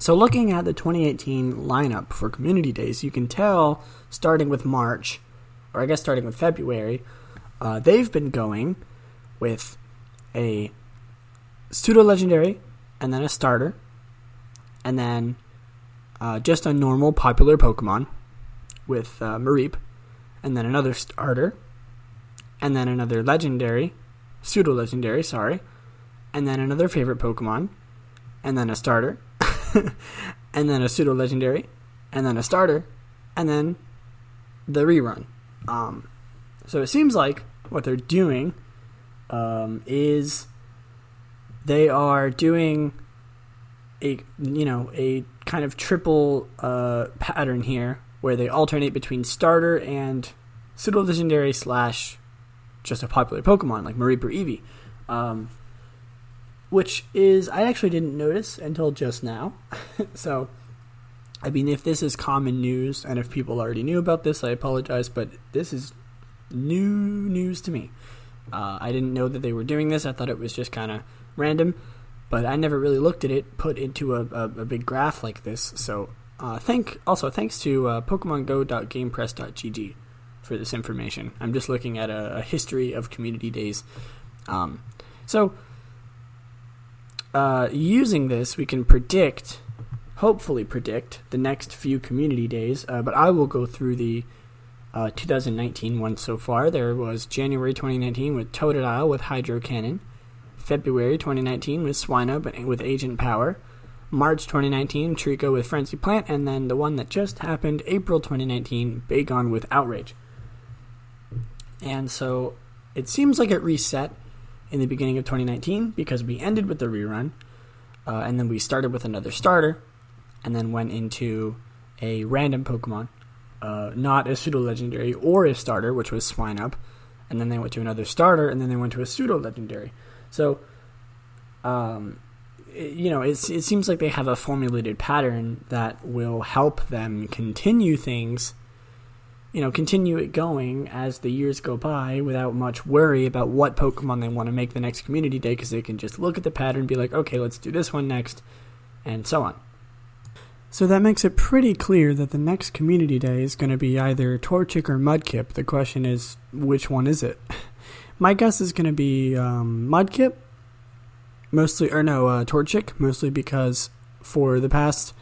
So, 0.00 0.14
looking 0.14 0.52
at 0.52 0.64
the 0.64 0.72
2018 0.72 1.54
lineup 1.54 2.12
for 2.12 2.30
Community 2.30 2.70
Days, 2.70 3.02
you 3.02 3.10
can 3.10 3.26
tell 3.26 3.82
starting 4.10 4.48
with 4.48 4.64
March, 4.64 5.20
or 5.74 5.82
I 5.82 5.86
guess 5.86 6.00
starting 6.00 6.24
with 6.24 6.36
February, 6.36 7.02
uh, 7.60 7.80
they've 7.80 8.10
been 8.10 8.30
going 8.30 8.76
with 9.40 9.76
a 10.36 10.70
pseudo 11.70 12.02
legendary 12.02 12.60
and 13.00 13.12
then 13.12 13.22
a 13.22 13.28
starter 13.28 13.74
and 14.84 14.96
then 14.96 15.34
uh, 16.20 16.38
just 16.38 16.64
a 16.64 16.72
normal 16.72 17.12
popular 17.12 17.56
Pokemon 17.56 18.06
with 18.86 19.20
uh, 19.20 19.36
Mareep 19.36 19.74
and 20.42 20.56
then 20.56 20.64
another 20.64 20.94
starter 20.94 21.56
and 22.60 22.76
then 22.76 22.86
another 22.86 23.22
legendary, 23.22 23.92
pseudo 24.42 24.72
legendary, 24.72 25.22
sorry, 25.22 25.60
and 26.32 26.46
then 26.46 26.60
another 26.60 26.88
favorite 26.88 27.18
Pokemon 27.18 27.68
and 28.44 28.56
then 28.56 28.70
a 28.70 28.76
starter 28.76 29.18
and 30.54 30.68
then 30.68 30.82
a 30.82 30.88
pseudo 30.88 31.14
legendary 31.14 31.66
and 32.12 32.26
then 32.26 32.36
a 32.36 32.42
starter 32.42 32.86
and 33.36 33.48
then 33.48 33.76
the 34.66 34.80
rerun. 34.80 35.26
Um, 35.66 36.08
so 36.66 36.82
it 36.82 36.88
seems 36.88 37.14
like 37.14 37.42
what 37.70 37.84
they're 37.84 37.96
doing 37.96 38.54
um, 39.30 39.82
is 39.86 40.46
they 41.64 41.88
are 41.88 42.30
doing 42.30 42.92
a 44.02 44.18
you 44.38 44.64
know 44.64 44.90
a 44.94 45.24
kind 45.44 45.64
of 45.64 45.76
triple 45.76 46.48
uh, 46.60 47.06
pattern 47.18 47.62
here 47.62 48.00
where 48.20 48.36
they 48.36 48.48
alternate 48.48 48.92
between 48.92 49.24
starter 49.24 49.78
and 49.80 50.32
pseudo 50.76 51.02
legendary 51.02 51.52
slash 51.52 52.18
just 52.82 53.02
a 53.02 53.08
popular 53.08 53.42
Pokemon 53.42 53.84
like 53.84 53.96
or 53.96 54.30
Eevee. 54.30 54.62
Um, 55.08 55.50
which 56.70 57.04
is 57.14 57.48
I 57.48 57.62
actually 57.62 57.90
didn't 57.90 58.16
notice 58.16 58.58
until 58.58 58.90
just 58.90 59.22
now. 59.22 59.54
so 60.14 60.48
I 61.42 61.50
mean 61.50 61.68
if 61.68 61.82
this 61.82 62.02
is 62.02 62.16
common 62.16 62.60
news 62.60 63.04
and 63.04 63.18
if 63.18 63.30
people 63.30 63.60
already 63.60 63.82
knew 63.82 63.98
about 63.98 64.24
this, 64.24 64.44
I 64.44 64.50
apologize, 64.50 65.08
but 65.08 65.30
this 65.52 65.72
is 65.72 65.92
new 66.50 66.88
news 66.88 67.60
to 67.62 67.70
me. 67.70 67.90
Uh, 68.52 68.78
I 68.80 68.92
didn't 68.92 69.12
know 69.12 69.28
that 69.28 69.40
they 69.40 69.52
were 69.52 69.64
doing 69.64 69.88
this. 69.88 70.06
I 70.06 70.12
thought 70.12 70.30
it 70.30 70.38
was 70.38 70.52
just 70.52 70.72
kind 70.72 70.90
of 70.90 71.02
random, 71.36 71.74
but 72.30 72.46
I 72.46 72.56
never 72.56 72.78
really 72.78 72.98
looked 72.98 73.24
at 73.24 73.30
it 73.30 73.58
put 73.58 73.78
into 73.78 74.14
a, 74.14 74.24
a, 74.24 74.44
a 74.44 74.64
big 74.64 74.86
graph 74.86 75.22
like 75.22 75.42
this. 75.44 75.72
So 75.76 76.10
uh, 76.40 76.58
thank 76.58 77.00
also 77.06 77.30
thanks 77.30 77.60
to 77.60 77.88
uh, 77.88 78.00
PokemonGo.GamePress.gg 78.02 79.94
for 80.42 80.56
this 80.56 80.72
information. 80.72 81.32
I'm 81.40 81.52
just 81.52 81.68
looking 81.68 81.98
at 81.98 82.10
a, 82.10 82.36
a 82.36 82.42
history 82.42 82.92
of 82.92 83.10
community 83.10 83.50
days. 83.50 83.84
Um, 84.46 84.82
so 85.26 85.52
uh, 87.34 87.68
using 87.72 88.28
this, 88.28 88.56
we 88.56 88.66
can 88.66 88.84
predict, 88.84 89.60
hopefully 90.16 90.64
predict 90.64 91.20
the 91.30 91.38
next 91.38 91.74
few 91.74 91.98
community 91.98 92.48
days. 92.48 92.84
Uh, 92.88 93.02
but 93.02 93.14
I 93.14 93.30
will 93.30 93.46
go 93.46 93.66
through 93.66 93.96
the 93.96 94.24
uh, 94.94 95.10
2019 95.14 96.00
one 96.00 96.16
so 96.16 96.36
far. 96.36 96.70
There 96.70 96.94
was 96.94 97.26
January 97.26 97.74
2019 97.74 98.34
with 98.34 98.52
Totodile 98.52 99.08
with 99.08 99.22
Hydro 99.22 99.60
Cannon. 99.60 100.00
February 100.56 101.16
2019 101.16 101.82
with 101.82 101.96
Swinub 101.96 102.64
with 102.64 102.82
Ancient 102.82 103.18
Power. 103.18 103.58
March 104.10 104.46
2019, 104.46 105.16
Treecko 105.16 105.52
with 105.52 105.66
Frenzy 105.66 105.96
Plant, 105.96 106.26
and 106.28 106.48
then 106.48 106.68
the 106.68 106.76
one 106.76 106.96
that 106.96 107.10
just 107.10 107.40
happened, 107.40 107.82
April 107.84 108.20
2019, 108.20 109.02
Bagon 109.06 109.50
with 109.50 109.66
Outrage. 109.70 110.14
And 111.82 112.10
so 112.10 112.54
it 112.94 113.08
seems 113.08 113.38
like 113.38 113.50
it 113.50 113.62
reset 113.62 114.12
in 114.70 114.80
the 114.80 114.86
beginning 114.86 115.18
of 115.18 115.24
2019 115.24 115.90
because 115.90 116.22
we 116.22 116.38
ended 116.38 116.66
with 116.66 116.78
the 116.78 116.86
rerun, 116.86 117.32
uh, 118.06 118.16
and 118.20 118.38
then 118.38 118.48
we 118.48 118.58
started 118.58 118.92
with 118.92 119.04
another 119.04 119.30
starter, 119.30 119.82
and 120.44 120.54
then 120.54 120.72
went 120.72 120.92
into 120.92 121.56
a 122.00 122.24
random 122.24 122.64
Pokemon, 122.64 123.08
uh, 123.60 123.90
not 123.94 124.28
a 124.28 124.36
pseudo 124.36 124.60
legendary 124.60 125.12
or 125.14 125.46
a 125.46 125.54
starter, 125.54 125.92
which 125.92 126.12
was 126.12 126.30
Swinub, 126.30 126.74
and 127.28 127.40
then 127.40 127.48
they 127.48 127.58
went 127.58 127.72
to 127.72 127.80
another 127.80 128.04
starter, 128.04 128.48
and 128.48 128.60
then 128.60 128.68
they 128.68 128.76
went 128.76 128.92
to 128.92 129.02
a 129.02 129.06
pseudo 129.06 129.38
legendary. 129.38 129.92
So, 130.30 130.60
um, 131.64 132.20
it, 132.74 132.92
you 132.92 133.10
know, 133.10 133.22
it 133.22 133.36
seems 133.36 133.88
like 133.88 133.98
they 133.98 134.08
have 134.08 134.28
a 134.28 134.36
formulated 134.36 134.98
pattern 134.98 135.64
that 135.68 136.04
will 136.04 136.42
help 136.42 136.86
them 136.88 137.28
continue 137.28 137.96
things, 137.96 138.54
you 139.58 139.64
know, 139.64 139.72
continue 139.72 140.18
it 140.18 140.30
going 140.30 140.86
as 140.86 141.18
the 141.18 141.32
years 141.32 141.60
go 141.60 141.76
by 141.76 142.20
without 142.20 142.54
much 142.54 142.86
worry 142.86 143.26
about 143.26 143.48
what 143.48 143.74
Pokemon 143.74 144.20
they 144.20 144.28
want 144.28 144.46
to 144.46 144.52
make 144.52 144.72
the 144.72 144.78
next 144.78 145.00
community 145.00 145.40
day 145.40 145.56
because 145.56 145.70
they 145.70 145.82
can 145.82 145.98
just 145.98 146.16
look 146.16 146.38
at 146.38 146.44
the 146.44 146.50
pattern 146.52 146.82
and 146.82 146.88
be 146.88 146.94
like, 146.94 147.12
okay, 147.12 147.40
let's 147.40 147.58
do 147.58 147.72
this 147.72 147.92
one 147.92 148.06
next, 148.06 148.40
and 149.04 149.26
so 149.26 149.42
on. 149.42 149.56
So 150.70 150.86
that 150.86 151.02
makes 151.02 151.24
it 151.24 151.36
pretty 151.36 151.74
clear 151.74 152.14
that 152.14 152.30
the 152.30 152.38
next 152.38 152.70
community 152.70 153.18
day 153.18 153.42
is 153.42 153.56
going 153.56 153.70
to 153.70 153.76
be 153.76 153.98
either 153.98 154.38
Torchic 154.38 154.88
or 154.88 154.96
Mudkip. 154.96 155.54
The 155.54 155.64
question 155.64 156.06
is, 156.06 156.36
which 156.52 156.88
one 156.88 157.08
is 157.08 157.24
it? 157.24 157.40
My 158.20 158.34
guess 158.34 158.60
is 158.60 158.72
going 158.72 158.86
to 158.86 158.92
be 158.92 159.36
um, 159.36 159.88
Mudkip, 159.90 160.34
mostly, 161.50 161.90
or 161.90 162.04
no, 162.04 162.28
uh, 162.28 162.44
Torchic, 162.44 162.92
mostly 163.00 163.28
because 163.28 163.90
for 164.22 164.60
the 164.60 164.68
past 164.68 165.14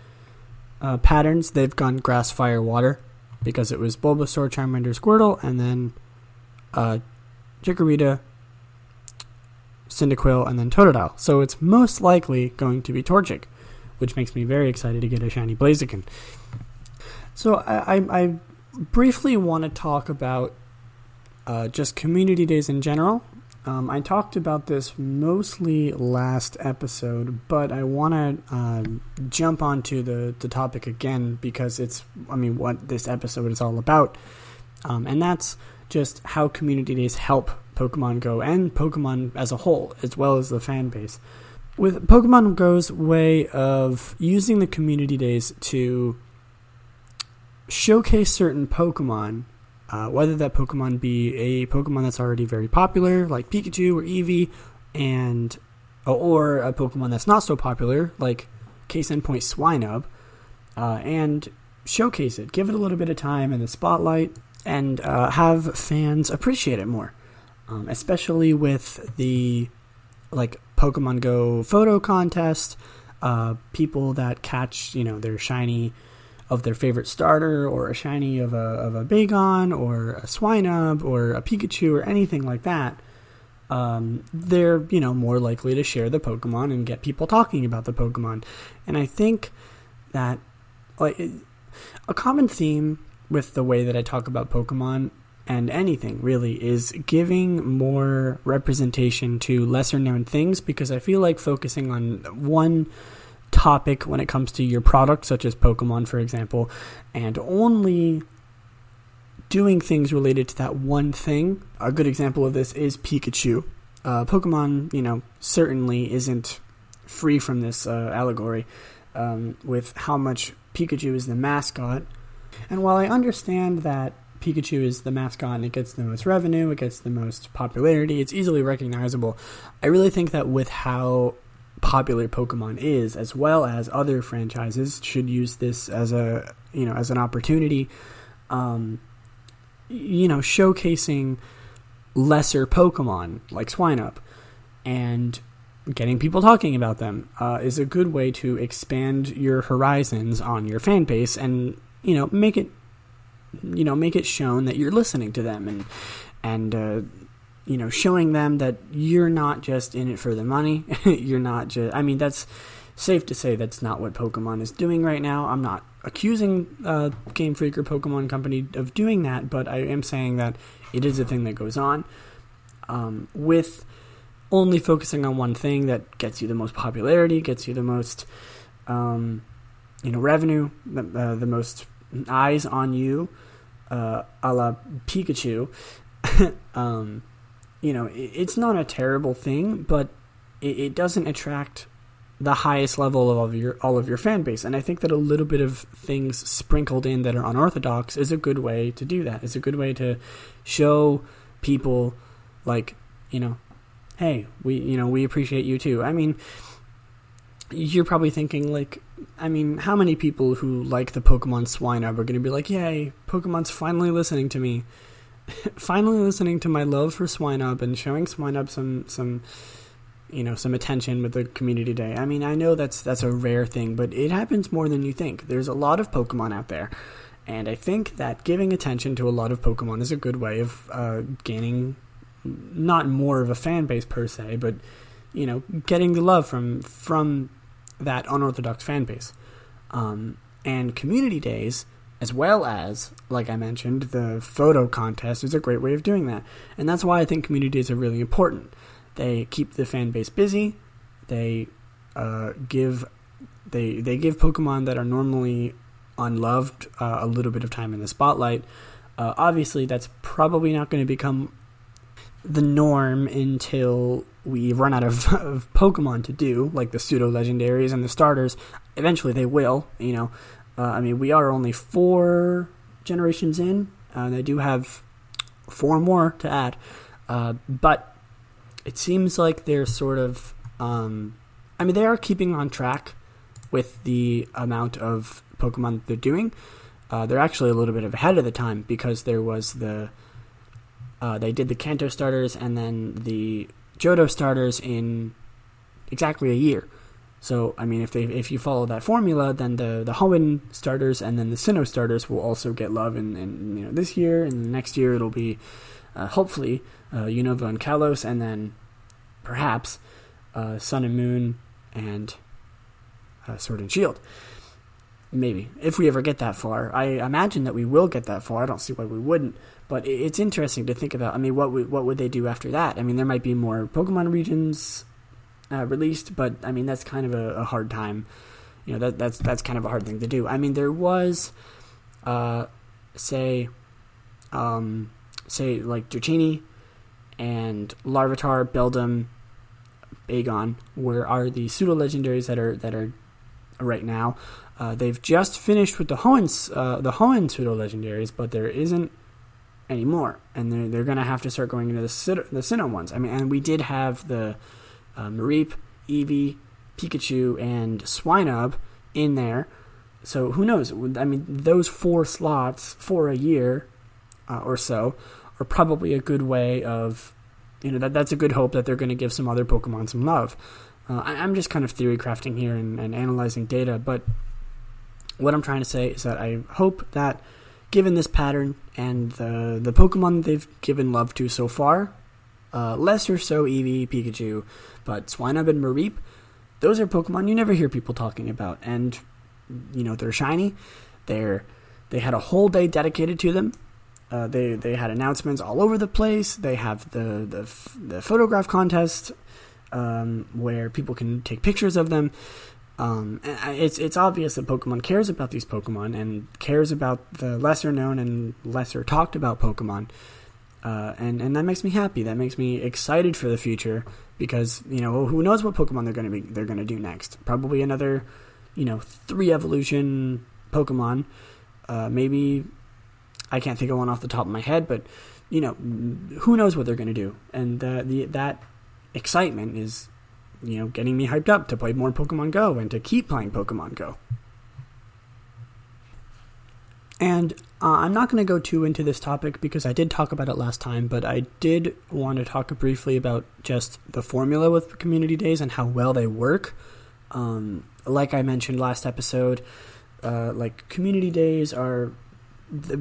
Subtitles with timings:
[0.82, 3.01] uh, patterns they've gone Grass, Fire, Water,
[3.43, 5.93] because it was Bulbasaur, Charmander, Squirtle, and then
[6.74, 6.99] uh,
[7.62, 8.20] Chikorita,
[9.89, 11.18] Cyndaquil, and then Totodile.
[11.18, 13.45] So it's most likely going to be Torchic,
[13.99, 16.05] which makes me very excited to get a shiny Blaziken.
[17.34, 18.34] So I, I, I
[18.72, 20.55] briefly want to talk about
[21.47, 23.22] uh, just community days in general.
[23.67, 28.85] Um, I talked about this mostly last episode, but I want to uh,
[29.29, 33.79] jump onto the, the topic again because it's, I mean, what this episode is all
[33.79, 34.17] about.
[34.85, 35.57] Um, and that's
[35.89, 40.49] just how community days help Pokemon Go and Pokemon as a whole, as well as
[40.49, 41.19] the fan base.
[41.77, 46.17] With Pokemon Go's way of using the community days to
[47.69, 49.45] showcase certain Pokemon
[49.91, 54.51] uh, whether that Pokemon be a Pokemon that's already very popular, like Pikachu or Eevee,
[54.95, 55.57] and
[56.05, 58.49] or a Pokemon that's not so popular, like
[58.89, 60.05] case in point Swinub,
[60.76, 61.49] uh, and
[61.84, 64.32] showcase it, give it a little bit of time in the spotlight,
[64.64, 67.12] and uh, have fans appreciate it more.
[67.68, 69.68] Um, especially with the
[70.30, 72.76] like Pokemon Go photo contest,
[73.22, 75.93] uh, people that catch you know their shiny
[76.49, 81.05] of their favorite starter or a shiny of a, of a Bagon or a Swinub
[81.05, 82.99] or a Pikachu or anything like that,
[83.69, 87.85] um, they're, you know, more likely to share the Pokemon and get people talking about
[87.85, 88.45] the Pokemon.
[88.87, 89.51] And I think
[90.13, 90.39] that
[90.99, 91.21] like
[92.09, 95.11] a common theme with the way that I talk about Pokemon
[95.49, 101.39] and anything really is giving more representation to lesser known things because I feel like
[101.39, 102.87] focusing on one
[103.51, 106.71] topic when it comes to your product, such as Pokemon, for example,
[107.15, 108.23] and only
[109.49, 111.63] doing things related to that one thing.
[111.81, 113.65] A good example of this is Pikachu.
[114.05, 116.61] Uh, Pokemon, you know, certainly isn't
[117.07, 118.67] free from this uh, allegory
[119.15, 122.03] um, with how much Pikachu is the mascot.
[122.71, 126.71] And while I understand that Pikachu is the mascot and it gets the most revenue,
[126.71, 129.37] it gets the most popularity, it's easily recognizable,
[129.83, 131.35] I really think that with how
[131.81, 136.95] popular Pokemon is, as well as other franchises, should use this as a you know
[136.95, 137.89] as an opportunity,
[138.51, 139.01] um,
[139.89, 141.39] you know, showcasing
[142.14, 144.16] lesser Pokemon like Swinub
[144.85, 145.41] and
[145.95, 150.66] getting people talking about them uh, is a good way to expand your horizons on
[150.66, 152.68] your fan base and you know make it
[153.62, 155.85] you know make it shown that you're listening to them and
[156.43, 157.01] and uh,
[157.67, 160.85] you know, showing them that you're not just in it for the money.
[161.05, 162.47] you're not just, I mean, that's
[162.95, 165.47] safe to say that's not what Pokemon is doing right now.
[165.47, 170.03] I'm not accusing uh, Game Freak or Pokemon Company of doing that, but I am
[170.03, 170.57] saying that
[170.93, 172.05] it is a thing that goes on.
[172.89, 173.85] Um, with
[174.53, 178.27] only focusing on one thing that gets you the most popularity, gets you the most,
[178.87, 179.43] um,
[180.05, 181.87] you know, revenue, the, uh, the most
[182.29, 183.29] eyes on you,
[183.91, 185.69] uh, a la Pikachu.
[186.77, 187.23] um,
[187.87, 190.09] you know, it's not a terrible thing, but
[190.61, 191.87] it, doesn't attract
[192.41, 194.64] the highest level of your all of your fan base.
[194.64, 198.32] And I think that a little bit of things sprinkled in that are unorthodox is
[198.32, 199.45] a good way to do that.
[199.45, 200.18] It's a good way to
[200.64, 201.22] show
[201.61, 202.14] people
[202.64, 202.97] like,
[203.30, 203.57] you know,
[204.16, 206.03] hey, we you know we appreciate you too.
[206.03, 206.34] I mean,
[207.70, 209.01] you're probably thinking like,
[209.39, 212.68] I mean, how many people who like the Pokemon Swinub are going to be like,
[212.68, 214.82] yay, Pokemon's finally listening to me,
[215.77, 219.43] finally listening to my love for Swinub and showing Swinub some some
[220.31, 222.15] you know some attention with the community day.
[222.15, 225.13] I mean, I know that's that's a rare thing, but it happens more than you
[225.13, 225.49] think.
[225.49, 226.91] There's a lot of Pokemon out there,
[227.47, 230.61] and I think that giving attention to a lot of Pokemon is a good way
[230.61, 231.97] of uh, gaining
[232.45, 234.75] not more of a fan base per se, but
[235.33, 237.51] you know, getting the love from from
[238.01, 239.33] that unorthodox fan base.
[239.91, 241.87] Um, and community days,
[242.21, 246.27] as well as, like I mentioned, the photo contest is a great way of doing
[246.27, 246.43] that.
[246.79, 248.73] And that's why I think community days are really important.
[249.17, 250.77] They keep the fan base busy.
[251.29, 251.69] They
[252.14, 253.05] uh, give
[253.71, 255.75] they they give Pokemon that are normally
[256.19, 258.64] unloved uh, a little bit of time in the spotlight.
[259.19, 261.53] Uh, obviously, that's probably not going to become
[262.45, 267.93] the norm until we run out of, of Pokemon to do, like the pseudo legendaries
[267.93, 268.57] and the starters.
[268.97, 269.87] Eventually, they will.
[269.99, 270.31] You know,
[270.79, 272.68] uh, I mean, we are only four
[273.05, 275.03] generations in, and they do have
[275.68, 276.77] four more to add.
[277.29, 278.14] Uh, but
[278.85, 281.37] it seems like they're sort of, um,
[281.79, 283.14] I mean, they are keeping on track
[283.70, 286.53] with the amount of Pokemon they're doing.
[287.11, 290.11] Uh, they're actually a little bit ahead of the time because there was the,
[291.20, 293.68] uh, they did the Kanto starters and then the
[293.99, 295.35] Johto starters in
[296.11, 296.89] exactly a year.
[297.41, 301.22] So I mean, if they if you follow that formula, then the the Hoenn starters
[301.22, 303.37] and then the Sinnoh starters will also get love in
[303.76, 305.59] you know this year and next year it'll be
[306.16, 306.82] uh, hopefully
[307.12, 308.74] uh, Unova and Kalos, and then
[309.45, 309.99] perhaps
[310.55, 311.59] uh, Sun and Moon
[311.93, 312.34] and
[313.47, 314.18] uh, Sword and Shield.
[315.30, 318.62] Maybe if we ever get that far, I imagine that we will get that far.
[318.62, 319.57] I don't see why we wouldn't.
[319.89, 321.34] But it's interesting to think about.
[321.34, 322.99] I mean, what would what would they do after that?
[322.99, 325.05] I mean, there might be more Pokemon regions
[325.71, 328.27] uh, released, but I mean that's kind of a, a, hard time.
[328.85, 330.47] You know, that that's that's kind of a hard thing to do.
[330.47, 331.53] I mean, there was,
[332.25, 332.67] uh,
[333.14, 333.69] say,
[334.53, 335.11] um,
[335.49, 336.62] say like Dratini
[337.39, 339.27] and Larvitar, Beldum,
[340.29, 343.12] Bagon, where are the pseudo legendaries that are that are
[343.81, 344.37] right now.
[344.79, 349.11] Uh, they've just finished with the Hoenn uh, the Hoenn pseudo legendaries, but there isn't
[349.89, 353.12] anymore, and they're they're gonna have to start going into the the Sinnoh ones.
[353.12, 354.57] I mean, and we did have the
[355.17, 355.73] uh, Mareep,
[356.09, 356.57] Eevee,
[356.97, 358.75] Pikachu, and Swinub
[359.14, 359.69] in there.
[360.23, 360.93] So who knows?
[360.93, 363.87] I mean, those four slots for a year
[364.49, 365.14] uh, or so
[365.61, 367.35] are probably a good way of,
[367.83, 370.09] you know, that that's a good hope that they're going to give some other Pokemon
[370.09, 370.57] some love.
[371.09, 374.23] Uh, I, am just kind of theory crafting here and, and analyzing data, but
[375.39, 377.41] what I'm trying to say is that I hope that
[377.91, 382.12] given this pattern and the the Pokemon they've given love to so far,
[382.73, 384.64] uh, less or so Eevee, Pikachu,
[385.05, 386.14] but Swinub and Mareep,
[386.81, 389.19] those are Pokemon you never hear people talking about, and
[389.93, 390.75] you know they're shiny.
[391.27, 391.64] They're
[392.11, 393.73] they had a whole day dedicated to them.
[394.31, 396.57] Uh, they they had announcements all over the place.
[396.57, 399.33] They have the the, the photograph contest
[399.93, 402.31] um, where people can take pictures of them.
[402.99, 407.93] Um, it's it's obvious that Pokemon cares about these Pokemon and cares about the lesser
[407.93, 410.09] known and lesser talked about Pokemon,
[410.87, 412.22] uh, and and that makes me happy.
[412.22, 414.05] That makes me excited for the future
[414.39, 417.45] because you know who knows what Pokemon they're to be they're to do next.
[417.45, 418.24] Probably another,
[418.76, 421.24] you know, three evolution Pokemon.
[421.89, 422.64] Uh, maybe
[423.51, 425.03] I can't think of one off the top of my head, but
[425.51, 425.74] you know,
[426.41, 428.62] who knows what they're to do, and uh, the that
[429.12, 430.09] excitement is
[430.62, 433.51] you know, getting me hyped up to play more Pokemon Go and to keep playing
[433.51, 434.18] Pokemon Go.
[437.20, 440.33] And uh, I'm not going to go too into this topic because I did talk
[440.33, 444.70] about it last time, but I did want to talk briefly about just the formula
[444.70, 446.74] with community days and how well they work.
[447.33, 449.62] Um, like I mentioned last episode,
[450.22, 452.12] uh, like community days are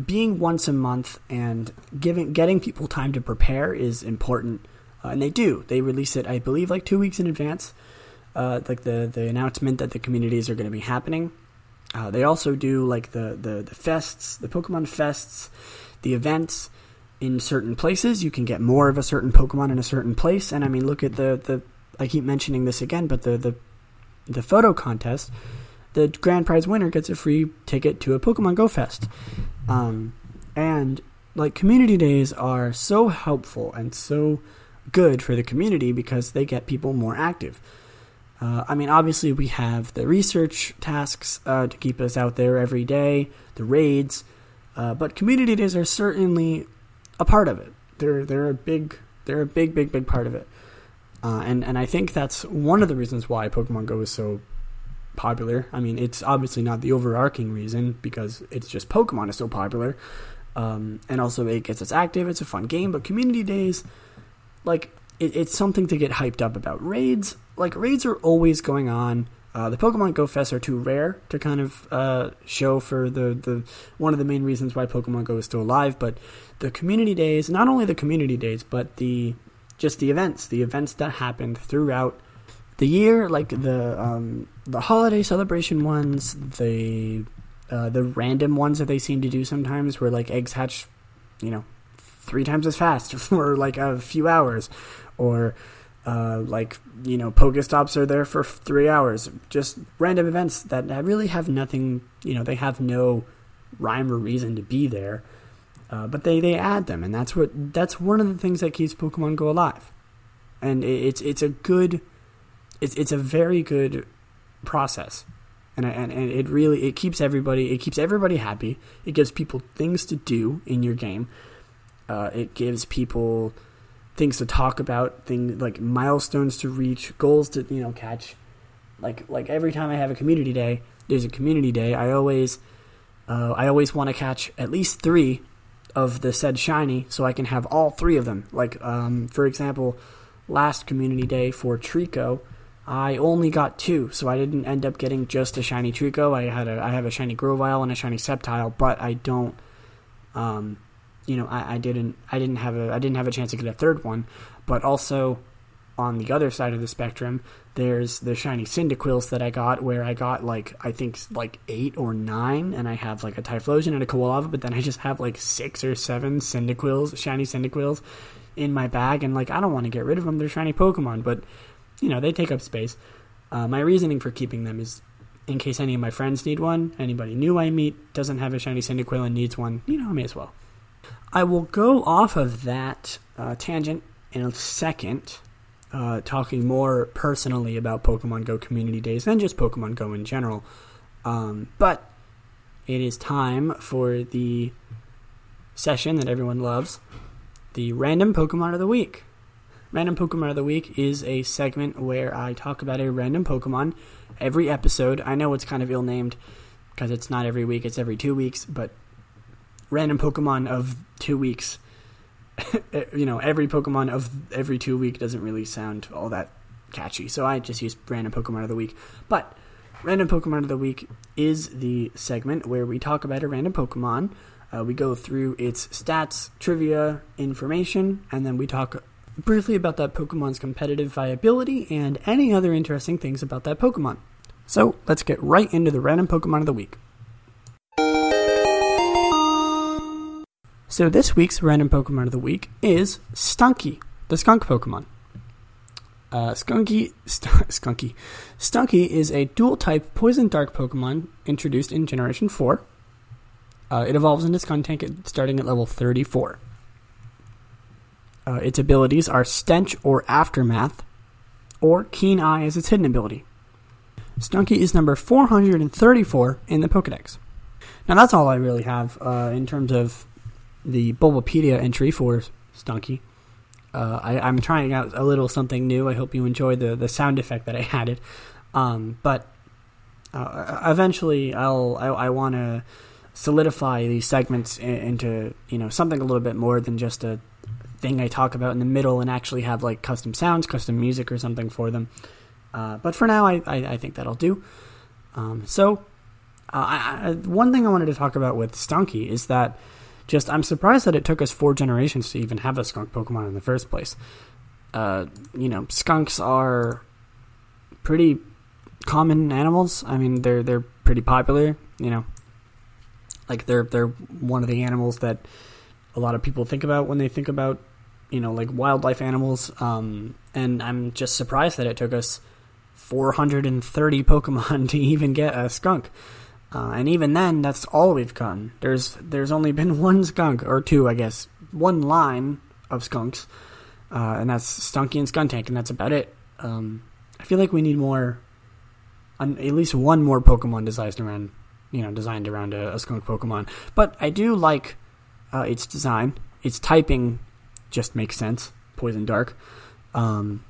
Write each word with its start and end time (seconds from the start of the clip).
being 0.06 0.40
once 0.40 0.68
a 0.68 0.74
month 0.74 1.20
and 1.30 1.72
giving 1.98 2.34
getting 2.34 2.60
people 2.60 2.88
time 2.88 3.14
to 3.14 3.22
prepare 3.22 3.74
is 3.74 4.04
important 4.04 4.68
uh, 5.06 5.10
and 5.10 5.22
they 5.22 5.30
do. 5.30 5.64
They 5.68 5.82
release 5.82 6.16
it, 6.16 6.28
I 6.28 6.40
believe, 6.40 6.70
like 6.70 6.84
two 6.86 7.00
weeks 7.00 7.20
in 7.20 7.28
advance, 7.28 7.74
uh, 8.36 8.62
like 8.68 8.82
the 8.82 9.10
the 9.12 9.28
announcement 9.28 9.78
that 9.78 9.92
the 9.92 10.00
communities 10.00 10.50
are 10.50 10.56
going 10.56 10.66
to 10.66 10.72
be 10.72 10.80
happening. 10.80 11.32
Uh, 11.94 12.12
they 12.12 12.24
also 12.24 12.56
do 12.56 12.86
like 12.86 13.12
the, 13.12 13.38
the 13.40 13.62
the 13.62 13.76
fests, 13.76 14.40
the 14.40 14.48
Pokemon 14.48 14.84
fests, 14.84 15.50
the 16.02 16.14
events 16.14 16.70
in 17.22 17.40
certain 17.40 17.76
places. 17.76 18.24
You 18.24 18.32
can 18.32 18.46
get 18.46 18.60
more 18.60 18.90
of 18.90 18.98
a 18.98 19.04
certain 19.04 19.32
Pokemon 19.32 19.72
in 19.72 19.80
a 19.80 19.84
certain 19.84 20.16
place. 20.16 20.52
And 20.52 20.64
I 20.64 20.68
mean, 20.68 20.86
look 20.86 21.04
at 21.04 21.16
the 21.16 21.40
the. 21.42 21.62
I 21.98 22.08
keep 22.08 22.26
mentioning 22.26 22.66
this 22.66 22.82
again, 22.82 23.08
but 23.08 23.22
the 23.22 23.38
the 23.38 23.56
the 24.28 24.42
photo 24.42 24.74
contest, 24.74 25.32
the 25.94 26.08
grand 26.08 26.46
prize 26.46 26.68
winner 26.68 26.90
gets 26.90 27.10
a 27.10 27.16
free 27.16 27.48
ticket 27.66 28.00
to 28.02 28.14
a 28.14 28.20
Pokemon 28.20 28.56
Go 28.56 28.68
Fest. 28.68 29.08
Um, 29.70 30.14
and 30.56 31.02
like 31.36 31.54
community 31.54 31.98
days 31.98 32.34
are 32.34 32.74
so 32.74 33.10
helpful 33.10 33.74
and 33.74 33.94
so 33.94 34.42
good 34.92 35.22
for 35.22 35.36
the 35.36 35.44
community 35.44 35.92
because 35.92 36.32
they 36.32 36.46
get 36.46 36.66
people 36.66 36.94
more 36.94 37.16
active. 37.16 37.60
Uh, 38.42 38.66
I 38.68 38.76
mean, 38.76 38.90
obviously, 38.90 39.32
we 39.32 39.48
have 39.48 39.94
the 39.94 40.08
research 40.08 40.74
tasks 40.82 41.40
uh, 41.46 41.68
to 41.68 41.78
keep 41.78 42.02
us 42.02 42.18
out 42.18 42.36
there 42.36 42.58
every 42.58 42.84
day, 42.84 43.30
the 43.56 43.64
raids, 43.64 44.24
uh, 44.76 44.94
but 44.94 45.16
community 45.16 45.56
days 45.56 45.76
are 45.76 45.86
certainly 45.86 46.68
a 47.20 47.26
part 47.26 47.48
of 47.48 47.60
it. 47.60 47.72
They're 47.98 48.26
they're 48.26 48.50
a 48.50 48.54
big 48.54 48.98
they're 49.24 49.42
a 49.42 49.46
big 49.46 49.74
big 49.74 49.92
big 49.92 50.06
part 50.06 50.28
of 50.28 50.36
it. 50.36 50.48
Uh, 51.24 51.42
and 51.46 51.64
and 51.64 51.78
I 51.78 51.86
think 51.86 52.14
that's 52.14 52.44
one 52.46 52.84
of 52.84 52.90
the 52.90 52.96
reasons 52.96 53.30
why 53.30 53.48
Pokemon 53.48 53.86
Go 53.86 54.02
is 54.02 54.12
so 54.12 54.42
popular. 55.16 55.68
I 55.72 55.80
mean, 55.80 55.98
it's 55.98 56.22
obviously 56.22 56.62
not 56.62 56.82
the 56.82 56.92
overarching 56.92 57.54
reason 57.54 57.98
because 58.02 58.44
it's 58.52 58.68
just 58.68 58.90
Pokemon 58.90 59.30
is 59.30 59.38
so 59.38 59.48
popular, 59.48 59.96
um, 60.58 61.00
and 61.08 61.22
also 61.22 61.48
it 61.48 61.64
gets 61.64 61.82
us 61.82 61.94
active. 61.94 62.28
It's 62.28 62.42
a 62.42 62.46
fun 62.46 62.64
game, 62.64 62.92
but 62.92 63.06
community 63.06 63.44
days, 63.44 63.86
like 64.66 64.92
it, 65.20 65.36
it's 65.36 65.56
something 65.56 65.88
to 65.88 65.98
get 65.98 66.12
hyped 66.12 66.42
up 66.42 66.56
about. 66.56 66.86
Raids, 66.86 67.38
like 67.58 67.76
raids, 67.76 68.06
are 68.06 68.16
always 68.18 68.62
going 68.62 68.90
on. 68.90 69.28
Uh, 69.54 69.70
the 69.70 69.78
Pokemon 69.78 70.14
Go 70.14 70.28
Fest 70.28 70.52
are 70.52 70.60
too 70.60 70.78
rare 70.78 71.18
to 71.30 71.40
kind 71.40 71.62
of 71.62 71.88
uh, 71.92 72.32
show 72.46 72.82
for 72.82 73.10
the, 73.10 73.34
the 73.34 73.64
one 73.98 74.12
of 74.12 74.20
the 74.20 74.26
main 74.26 74.44
reasons 74.44 74.76
why 74.76 74.86
Pokemon 74.86 75.24
Go 75.24 75.38
is 75.38 75.46
still 75.46 75.62
alive. 75.62 75.98
But 75.98 76.18
the 76.60 76.70
community 76.70 77.16
days, 77.16 77.50
not 77.50 77.70
only 77.70 77.86
the 77.86 77.96
community 77.96 78.36
days, 78.36 78.64
but 78.64 78.98
the 78.98 79.36
just 79.78 80.00
the 80.00 80.12
events, 80.12 80.48
the 80.48 80.62
events 80.62 80.94
that 80.94 81.12
happened 81.12 81.58
throughout 81.58 82.20
the 82.78 82.88
year, 82.88 83.30
like 83.30 83.50
the 83.50 84.00
um, 84.02 84.50
the 84.66 84.82
holiday 84.82 85.24
celebration 85.24 85.84
ones, 85.84 86.36
the 86.58 87.24
uh, 87.72 87.90
the 87.90 88.04
random 88.04 88.56
ones 88.56 88.80
that 88.80 88.86
they 88.86 89.00
seem 89.00 89.22
to 89.22 89.30
do 89.30 89.46
sometimes, 89.46 90.02
where 90.02 90.12
like 90.12 90.30
eggs 90.30 90.54
hatch, 90.54 90.86
you 91.42 91.50
know, 91.50 91.64
three 91.98 92.44
times 92.44 92.68
as 92.68 92.76
fast 92.76 93.14
for 93.16 93.56
like 93.56 93.78
a 93.78 94.00
few 94.00 94.28
hours, 94.28 94.70
or 95.18 95.56
uh, 96.06 96.42
like 96.46 96.80
you 97.04 97.18
know, 97.18 97.32
Pokestops 97.32 97.98
are 97.98 98.06
there 98.06 98.26
for 98.26 98.44
three 98.44 98.88
hours. 98.88 99.30
Just 99.50 99.80
random 99.98 100.28
events 100.28 100.62
that 100.64 100.86
really 101.04 101.28
have 101.28 101.50
nothing. 101.50 102.02
You 102.24 102.36
know, 102.36 102.44
they 102.44 102.56
have 102.56 102.80
no 102.80 103.26
rhyme 103.80 104.12
or 104.12 104.18
reason 104.18 104.56
to 104.56 104.62
be 104.62 104.88
there, 104.88 105.24
uh, 105.90 106.08
but 106.08 106.24
they 106.24 106.40
they 106.40 106.56
add 106.56 106.86
them, 106.88 107.04
and 107.04 107.14
that's 107.14 107.36
what 107.36 107.74
that's 107.74 108.00
one 108.00 108.20
of 108.20 108.28
the 108.28 108.38
things 108.38 108.60
that 108.60 108.74
keeps 108.74 108.94
Pokemon 108.94 109.36
Go 109.36 109.50
alive. 109.50 109.92
And 110.62 110.84
it's 110.84 111.22
it's 111.22 111.42
a 111.42 111.50
good 111.50 112.02
it's 112.82 112.96
it's 112.96 113.12
a 113.12 113.18
very 113.18 113.64
good 113.64 114.06
process, 114.64 115.26
and 115.76 115.86
and 115.86 116.12
and 116.12 116.32
it 116.32 116.48
really 116.48 116.84
it 116.84 116.96
keeps 116.96 117.20
everybody 117.20 117.72
it 117.72 117.80
keeps 117.80 117.98
everybody 117.98 118.38
happy. 118.38 118.78
It 119.06 119.14
gives 119.14 119.32
people 119.32 119.62
things 119.76 120.06
to 120.06 120.16
do 120.16 120.62
in 120.68 120.84
your 120.84 120.96
game. 120.96 121.30
Uh, 122.08 122.30
it 122.34 122.54
gives 122.54 122.86
people 122.86 123.54
things 124.16 124.38
to 124.38 124.46
talk 124.46 124.80
about, 124.80 125.26
things 125.26 125.62
like 125.62 125.80
milestones 125.80 126.58
to 126.58 126.70
reach, 126.70 127.18
goals 127.18 127.50
to 127.50 127.66
you 127.70 127.82
know 127.82 127.92
catch. 127.92 128.36
Like 129.00 129.30
like 129.30 129.50
every 129.50 129.72
time 129.72 129.90
I 129.90 129.96
have 129.96 130.12
a 130.12 130.16
community 130.16 130.54
day, 130.54 130.82
there's 131.08 131.26
a 131.26 131.30
community 131.30 131.72
day. 131.72 131.94
I 131.94 132.12
always 132.12 132.60
uh, 133.28 133.52
I 133.52 133.68
always 133.68 133.94
want 133.94 134.10
to 134.10 134.14
catch 134.14 134.52
at 134.58 134.72
least 134.72 135.02
three 135.02 135.42
of 135.96 136.22
the 136.22 136.34
said 136.34 136.60
shiny, 136.60 137.06
so 137.10 137.26
I 137.26 137.34
can 137.34 137.46
have 137.46 137.66
all 137.68 137.90
three 137.90 138.18
of 138.18 138.26
them. 138.26 138.48
Like 138.52 138.82
um, 138.84 139.28
for 139.28 139.46
example, 139.46 139.98
last 140.48 140.88
community 140.88 141.28
day 141.28 141.52
for 141.52 141.78
Treecko, 141.78 142.40
I 142.88 143.18
only 143.18 143.50
got 143.50 143.80
two, 143.80 144.12
so 144.12 144.28
I 144.28 144.38
didn't 144.38 144.66
end 144.66 144.86
up 144.86 144.98
getting 144.98 145.28
just 145.28 145.58
a 145.58 145.64
shiny 145.64 145.92
Treecko. 145.92 146.34
I 146.34 146.44
had 146.44 146.68
a 146.68 146.82
I 146.82 146.90
have 146.90 147.06
a 147.06 147.12
shiny 147.12 147.34
Grovyle 147.34 147.84
and 147.84 147.92
a 147.92 147.96
shiny 147.96 148.18
Sceptile, 148.18 148.74
but 148.78 149.02
I 149.02 149.14
don't 149.14 149.56
um 150.34 150.78
you 151.26 151.38
know, 151.38 151.48
I, 151.48 151.76
I 151.76 151.78
didn't 151.78 152.18
I 152.32 152.40
didn't 152.40 152.58
have 152.58 152.76
a 152.76 152.92
I 152.94 153.00
didn't 153.00 153.18
have 153.18 153.28
a 153.28 153.32
chance 153.32 153.52
to 153.52 153.58
get 153.58 153.68
a 153.68 153.74
third 153.74 154.04
one. 154.04 154.26
But 154.66 154.84
also 154.84 155.40
on 155.98 156.18
the 156.18 156.32
other 156.32 156.52
side 156.52 156.74
of 156.74 156.82
the 156.82 156.88
spectrum, 156.88 157.42
there's 157.76 158.20
the 158.20 158.36
shiny 158.36 158.66
Cyndaquils 158.66 159.30
that 159.30 159.42
I 159.42 159.50
got, 159.50 159.82
where 159.82 160.04
I 160.04 160.14
got 160.14 160.44
like 160.44 160.76
I 160.82 160.92
think 160.92 161.18
like 161.32 161.60
eight 161.68 161.98
or 161.98 162.14
nine, 162.14 162.74
and 162.74 162.88
I 162.88 162.94
have 162.94 163.24
like 163.24 163.38
a 163.38 163.42
Typhlosion 163.42 163.94
and 163.94 164.04
a 164.04 164.06
Quilava, 164.06 164.50
but 164.50 164.62
then 164.62 164.74
I 164.74 164.82
just 164.82 165.00
have 165.00 165.20
like 165.20 165.38
six 165.38 165.84
or 165.84 165.96
seven 165.96 166.40
Cyndaquils, 166.40 167.18
shiny 167.18 167.44
Cyndaquils, 167.44 168.02
in 168.56 168.74
my 168.74 168.88
bag, 168.88 169.24
and 169.24 169.34
like 169.34 169.50
I 169.50 169.60
don't 169.60 169.74
want 169.74 169.86
to 169.86 169.90
get 169.90 170.06
rid 170.06 170.18
of 170.18 170.26
them. 170.26 170.38
They're 170.38 170.50
shiny 170.50 170.74
Pokemon, 170.74 171.24
but 171.24 171.44
you 172.02 172.10
know, 172.10 172.20
they 172.20 172.32
take 172.32 172.52
up 172.52 172.62
space. 172.62 172.98
Uh, 173.52 173.68
my 173.68 173.80
reasoning 173.80 174.20
for 174.20 174.32
keeping 174.32 174.64
them 174.64 174.80
is 174.80 175.02
in 175.48 175.60
case 175.60 175.80
any 175.80 175.94
of 175.94 176.02
my 176.02 176.10
friends 176.10 176.46
need 176.46 176.60
one, 176.60 176.94
anybody 176.98 177.36
new 177.36 177.58
I 177.60 177.70
meet 177.70 178.14
doesn't 178.14 178.40
have 178.40 178.54
a 178.54 178.60
shiny 178.60 178.82
Cyndaquil 178.82 179.26
and 179.26 179.36
needs 179.36 179.58
one, 179.58 179.82
you 179.86 179.98
know, 179.98 180.10
I 180.10 180.14
may 180.14 180.24
as 180.24 180.36
well. 180.36 180.54
I 181.36 181.44
will 181.44 181.64
go 181.64 182.02
off 182.04 182.38
of 182.38 182.64
that 182.64 183.20
uh, 183.38 183.56
tangent 183.60 184.04
in 184.32 184.42
a 184.42 184.54
second, 184.54 185.40
uh, 185.92 186.22
talking 186.22 186.66
more 186.66 187.08
personally 187.08 187.76
about 187.76 188.06
Pokemon 188.06 188.46
Go 188.46 188.58
community 188.58 189.02
days 189.02 189.28
and 189.28 189.42
just 189.42 189.58
Pokemon 189.58 189.96
Go 189.96 190.14
in 190.14 190.24
general. 190.24 190.64
Um, 191.26 191.68
but 191.78 192.10
it 192.88 193.02
is 193.02 193.18
time 193.18 193.74
for 193.82 194.24
the 194.24 194.72
session 195.76 196.16
that 196.16 196.30
everyone 196.30 196.62
loves 196.62 197.02
the 197.74 197.92
random 197.92 198.34
Pokemon 198.34 198.74
of 198.74 198.80
the 198.80 198.88
week. 198.88 199.26
Random 199.92 200.16
Pokemon 200.16 200.50
of 200.50 200.56
the 200.56 200.64
Week 200.64 200.98
is 200.98 201.24
a 201.24 201.44
segment 201.44 202.02
where 202.02 202.36
I 202.36 202.54
talk 202.54 202.82
about 202.82 203.00
a 203.00 203.12
random 203.12 203.44
Pokemon 203.46 203.94
every 204.40 204.70
episode. 204.70 205.22
I 205.22 205.36
know 205.36 205.54
it's 205.54 205.66
kind 205.66 205.84
of 205.84 205.92
ill 205.92 206.02
named 206.02 206.36
because 206.92 207.12
it's 207.12 207.30
not 207.30 207.46
every 207.46 207.66
week, 207.66 207.86
it's 207.86 207.98
every 207.98 208.18
two 208.18 208.34
weeks, 208.34 208.66
but 208.66 208.92
random 209.90 210.18
Pokemon 210.18 210.68
of 210.68 210.96
two 211.20 211.38
weeks. 211.38 211.80
you 213.14 213.26
know, 213.26 213.40
every 213.40 213.68
Pokemon 213.68 214.10
of 214.10 214.30
every 214.52 214.78
two 214.78 214.98
week 214.98 215.20
doesn't 215.20 215.42
really 215.42 215.66
sound 215.66 216.08
all 216.14 216.30
that 216.30 216.50
catchy, 216.94 217.28
so 217.28 217.46
I 217.46 217.60
just 217.60 217.82
use 217.82 217.98
random 218.08 218.32
Pokemon 218.32 218.64
of 218.64 218.70
the 218.70 218.76
week. 218.76 218.96
But 219.28 219.58
random 220.04 220.28
Pokemon 220.28 220.60
of 220.60 220.68
the 220.68 220.78
week 220.78 221.10
is 221.36 221.70
the 221.70 222.12
segment 222.16 222.66
where 222.66 222.86
we 222.86 223.00
talk 223.00 223.24
about 223.24 223.44
a 223.44 223.48
random 223.48 223.74
Pokemon. 223.74 224.32
Uh, 224.76 224.84
we 224.84 224.94
go 224.94 225.16
through 225.16 225.56
its 225.58 225.88
stats, 225.88 226.50
trivia, 226.60 227.22
information, 227.38 228.26
and 228.32 228.46
then 228.46 228.58
we 228.58 228.68
talk 228.68 229.04
briefly 229.38 229.76
about 229.76 229.98
that 229.98 230.14
Pokemon's 230.14 230.60
competitive 230.60 231.12
viability 231.12 231.88
and 231.90 232.20
any 232.26 232.54
other 232.54 232.74
interesting 232.74 233.18
things 233.18 233.44
about 233.44 233.64
that 233.66 233.80
Pokemon. 233.80 234.18
So 234.66 234.96
let's 235.08 235.24
get 235.24 235.42
right 235.44 235.72
into 235.74 235.92
the 235.92 236.02
random 236.02 236.28
Pokemon 236.28 236.62
of 236.62 236.66
the 236.66 236.74
week. 236.74 236.98
So 240.88 241.10
this 241.10 241.36
week's 241.36 241.64
random 241.64 241.90
Pokemon 241.90 242.24
of 242.24 242.32
the 242.32 242.40
week 242.40 242.70
is 242.82 243.20
Stunky, 243.34 244.00
the 244.28 244.38
skunk 244.38 244.66
Pokemon. 244.66 245.06
Uh, 246.32 246.52
Skunky, 246.52 247.14
st- 247.26 247.54
Skunky, 247.70 248.14
Stunky 248.60 249.08
is 249.08 249.32
a 249.32 249.46
dual 249.46 249.78
type 249.78 250.14
poison 250.14 250.48
dark 250.48 250.74
Pokemon 250.74 251.28
introduced 251.46 251.92
in 251.92 252.06
Generation 252.06 252.50
4. 252.50 252.82
Uh, 253.90 254.06
it 254.08 254.16
evolves 254.16 254.46
into 254.46 254.60
Skuntank 254.60 255.28
starting 255.28 255.60
at 255.60 255.66
level 255.66 255.86
34. 255.86 256.60
Uh, 258.48 258.54
its 258.56 258.78
abilities 258.78 259.28
are 259.28 259.44
Stench 259.44 259.96
or 260.04 260.24
Aftermath, 260.28 261.04
or 261.82 262.04
Keen 262.04 262.40
Eye 262.40 262.66
as 262.66 262.78
its 262.78 262.90
hidden 262.90 263.06
ability. 263.06 263.44
Stunky 264.40 264.78
is 264.78 264.94
number 264.94 265.16
434 265.16 266.60
in 266.68 266.82
the 266.82 266.90
Pokedex. 266.90 267.38
Now 268.08 268.16
that's 268.16 268.34
all 268.34 268.48
I 268.48 268.56
really 268.56 268.84
have 268.84 269.18
uh, 269.20 269.52
in 269.54 269.66
terms 269.66 269.92
of 269.92 270.28
the 270.86 271.14
Bulbapedia 271.14 271.82
entry 271.82 272.12
for 272.12 272.44
Stunky. 272.76 273.20
Uh, 273.94 274.20
I, 274.22 274.48
am 274.48 274.60
trying 274.60 274.92
out 274.94 275.18
a 275.18 275.24
little 275.24 275.48
something 275.48 275.88
new. 275.88 276.10
I 276.10 276.14
hope 276.14 276.36
you 276.36 276.46
enjoy 276.46 276.76
the, 276.76 276.96
the 276.96 277.08
sound 277.08 277.40
effect 277.40 277.66
that 277.66 277.76
I 277.76 277.88
added. 277.92 278.20
Um, 278.74 279.18
but 279.24 279.48
uh, 280.34 280.82
eventually, 280.86 281.54
I'll 281.54 281.96
I, 281.98 282.08
I 282.08 282.30
want 282.30 282.56
to 282.56 282.84
solidify 283.34 284.08
these 284.08 284.26
segments 284.26 284.78
into 284.78 285.54
you 285.70 285.78
know 285.78 285.90
something 285.90 286.20
a 286.20 286.24
little 286.26 286.42
bit 286.42 286.58
more 286.58 286.82
than 286.82 286.98
just 286.98 287.24
a 287.24 287.40
thing 288.00 288.20
I 288.20 288.28
talk 288.28 288.54
about 288.54 288.72
in 288.72 288.80
the 288.80 288.86
middle 288.86 289.22
and 289.22 289.30
actually 289.30 289.62
have 289.62 289.82
like 289.82 290.02
custom 290.02 290.34
sounds, 290.34 290.68
custom 290.68 291.00
music, 291.00 291.32
or 291.32 291.38
something 291.38 291.70
for 291.70 291.90
them. 291.90 292.10
Uh, 292.74 292.98
but 292.98 293.16
for 293.16 293.28
now, 293.28 293.46
I, 293.46 293.62
I, 293.66 293.76
I 293.76 293.98
think 293.98 294.16
that'll 294.16 294.36
do. 294.36 294.62
Um, 295.36 295.64
so, 295.66 296.06
uh, 296.74 296.86
I, 296.86 297.32
one 297.46 297.72
thing 297.72 297.88
I 297.88 297.90
wanted 297.90 298.08
to 298.08 298.14
talk 298.14 298.36
about 298.36 298.58
with 298.58 298.74
Stunky 298.74 299.30
is 299.30 299.48
that 299.48 299.80
just 300.28 300.50
I'm 300.50 300.64
surprised 300.64 301.06
that 301.06 301.16
it 301.16 301.26
took 301.26 301.42
us 301.42 301.52
four 301.52 301.74
generations 301.74 302.32
to 302.32 302.40
even 302.40 302.60
have 302.60 302.78
a 302.78 302.84
skunk 302.84 303.12
Pokemon 303.12 303.48
in 303.48 303.54
the 303.54 303.62
first 303.62 303.90
place. 303.90 304.16
Uh, 304.94 305.26
you 305.54 305.70
know, 305.70 305.86
skunks 305.90 306.40
are 306.40 307.02
pretty 308.04 308.38
common 309.06 309.52
animals. 309.52 310.04
I 310.08 310.18
mean, 310.18 310.42
they're 310.42 310.64
they're 310.64 310.82
pretty 311.04 311.22
popular. 311.22 311.78
You 312.00 312.10
know, 312.10 312.26
like 313.48 313.66
they're 313.66 313.84
they're 313.84 314.08
one 314.08 314.64
of 314.64 314.70
the 314.70 314.84
animals 314.84 315.20
that 315.20 315.40
a 316.16 316.20
lot 316.20 316.36
of 316.36 316.42
people 316.42 316.66
think 316.66 316.84
about 316.84 317.08
when 317.08 317.18
they 317.18 317.28
think 317.28 317.48
about 317.48 317.80
you 318.30 318.40
know 318.40 318.54
like 318.54 318.70
wildlife 318.72 319.22
animals. 319.22 319.72
Um, 319.82 320.36
and 320.54 320.82
I'm 320.82 321.12
just 321.12 321.36
surprised 321.36 321.78
that 321.78 321.88
it 321.88 321.98
took 321.98 322.14
us 322.14 322.40
430 322.94 324.24
Pokemon 324.24 324.90
to 324.90 324.98
even 324.98 325.34
get 325.34 325.56
a 325.56 325.70
skunk. 325.70 326.10
Uh, 326.76 326.92
and 326.92 327.08
even 327.08 327.32
then, 327.32 327.62
that's 327.62 327.86
all 327.86 328.14
we've 328.14 328.34
gotten. 328.34 328.74
There's 328.82 329.18
there's 329.22 329.52
only 329.52 329.72
been 329.72 330.02
one 330.02 330.26
skunk 330.26 330.62
or 330.64 330.82
two, 330.82 331.08
I 331.08 331.14
guess, 331.14 331.48
one 331.72 332.02
line 332.02 332.60
of 332.90 333.02
skunks, 333.02 333.48
uh, 334.12 334.36
and 334.40 334.50
that's 334.50 334.92
Stunky 334.92 335.20
and 335.20 335.32
Skuntank, 335.32 335.70
and 335.70 335.78
that's 335.78 335.90
about 335.90 336.12
it. 336.12 336.36
Um, 336.60 337.04
I 337.40 337.46
feel 337.46 337.60
like 337.60 337.72
we 337.72 337.82
need 337.82 337.96
more, 337.96 338.40
at 339.40 339.58
least 339.58 339.96
one 339.96 340.22
more 340.22 340.42
Pokemon 340.42 340.84
designed 340.84 341.18
around, 341.22 341.52
you 341.92 342.02
know, 342.02 342.12
designed 342.12 342.50
around 342.50 342.74
a, 342.74 342.96
a 342.96 343.00
skunk 343.00 343.24
Pokemon. 343.24 343.70
But 343.96 344.18
I 344.20 344.30
do 344.30 344.54
like 344.54 344.98
uh, 345.54 345.62
its 345.62 345.86
design. 345.86 346.38
Its 346.62 346.78
typing 346.78 347.40
just 347.90 348.18
makes 348.18 348.36
sense. 348.36 348.74
Poison 348.98 349.26
Dark. 349.26 349.58
Um, 350.14 350.66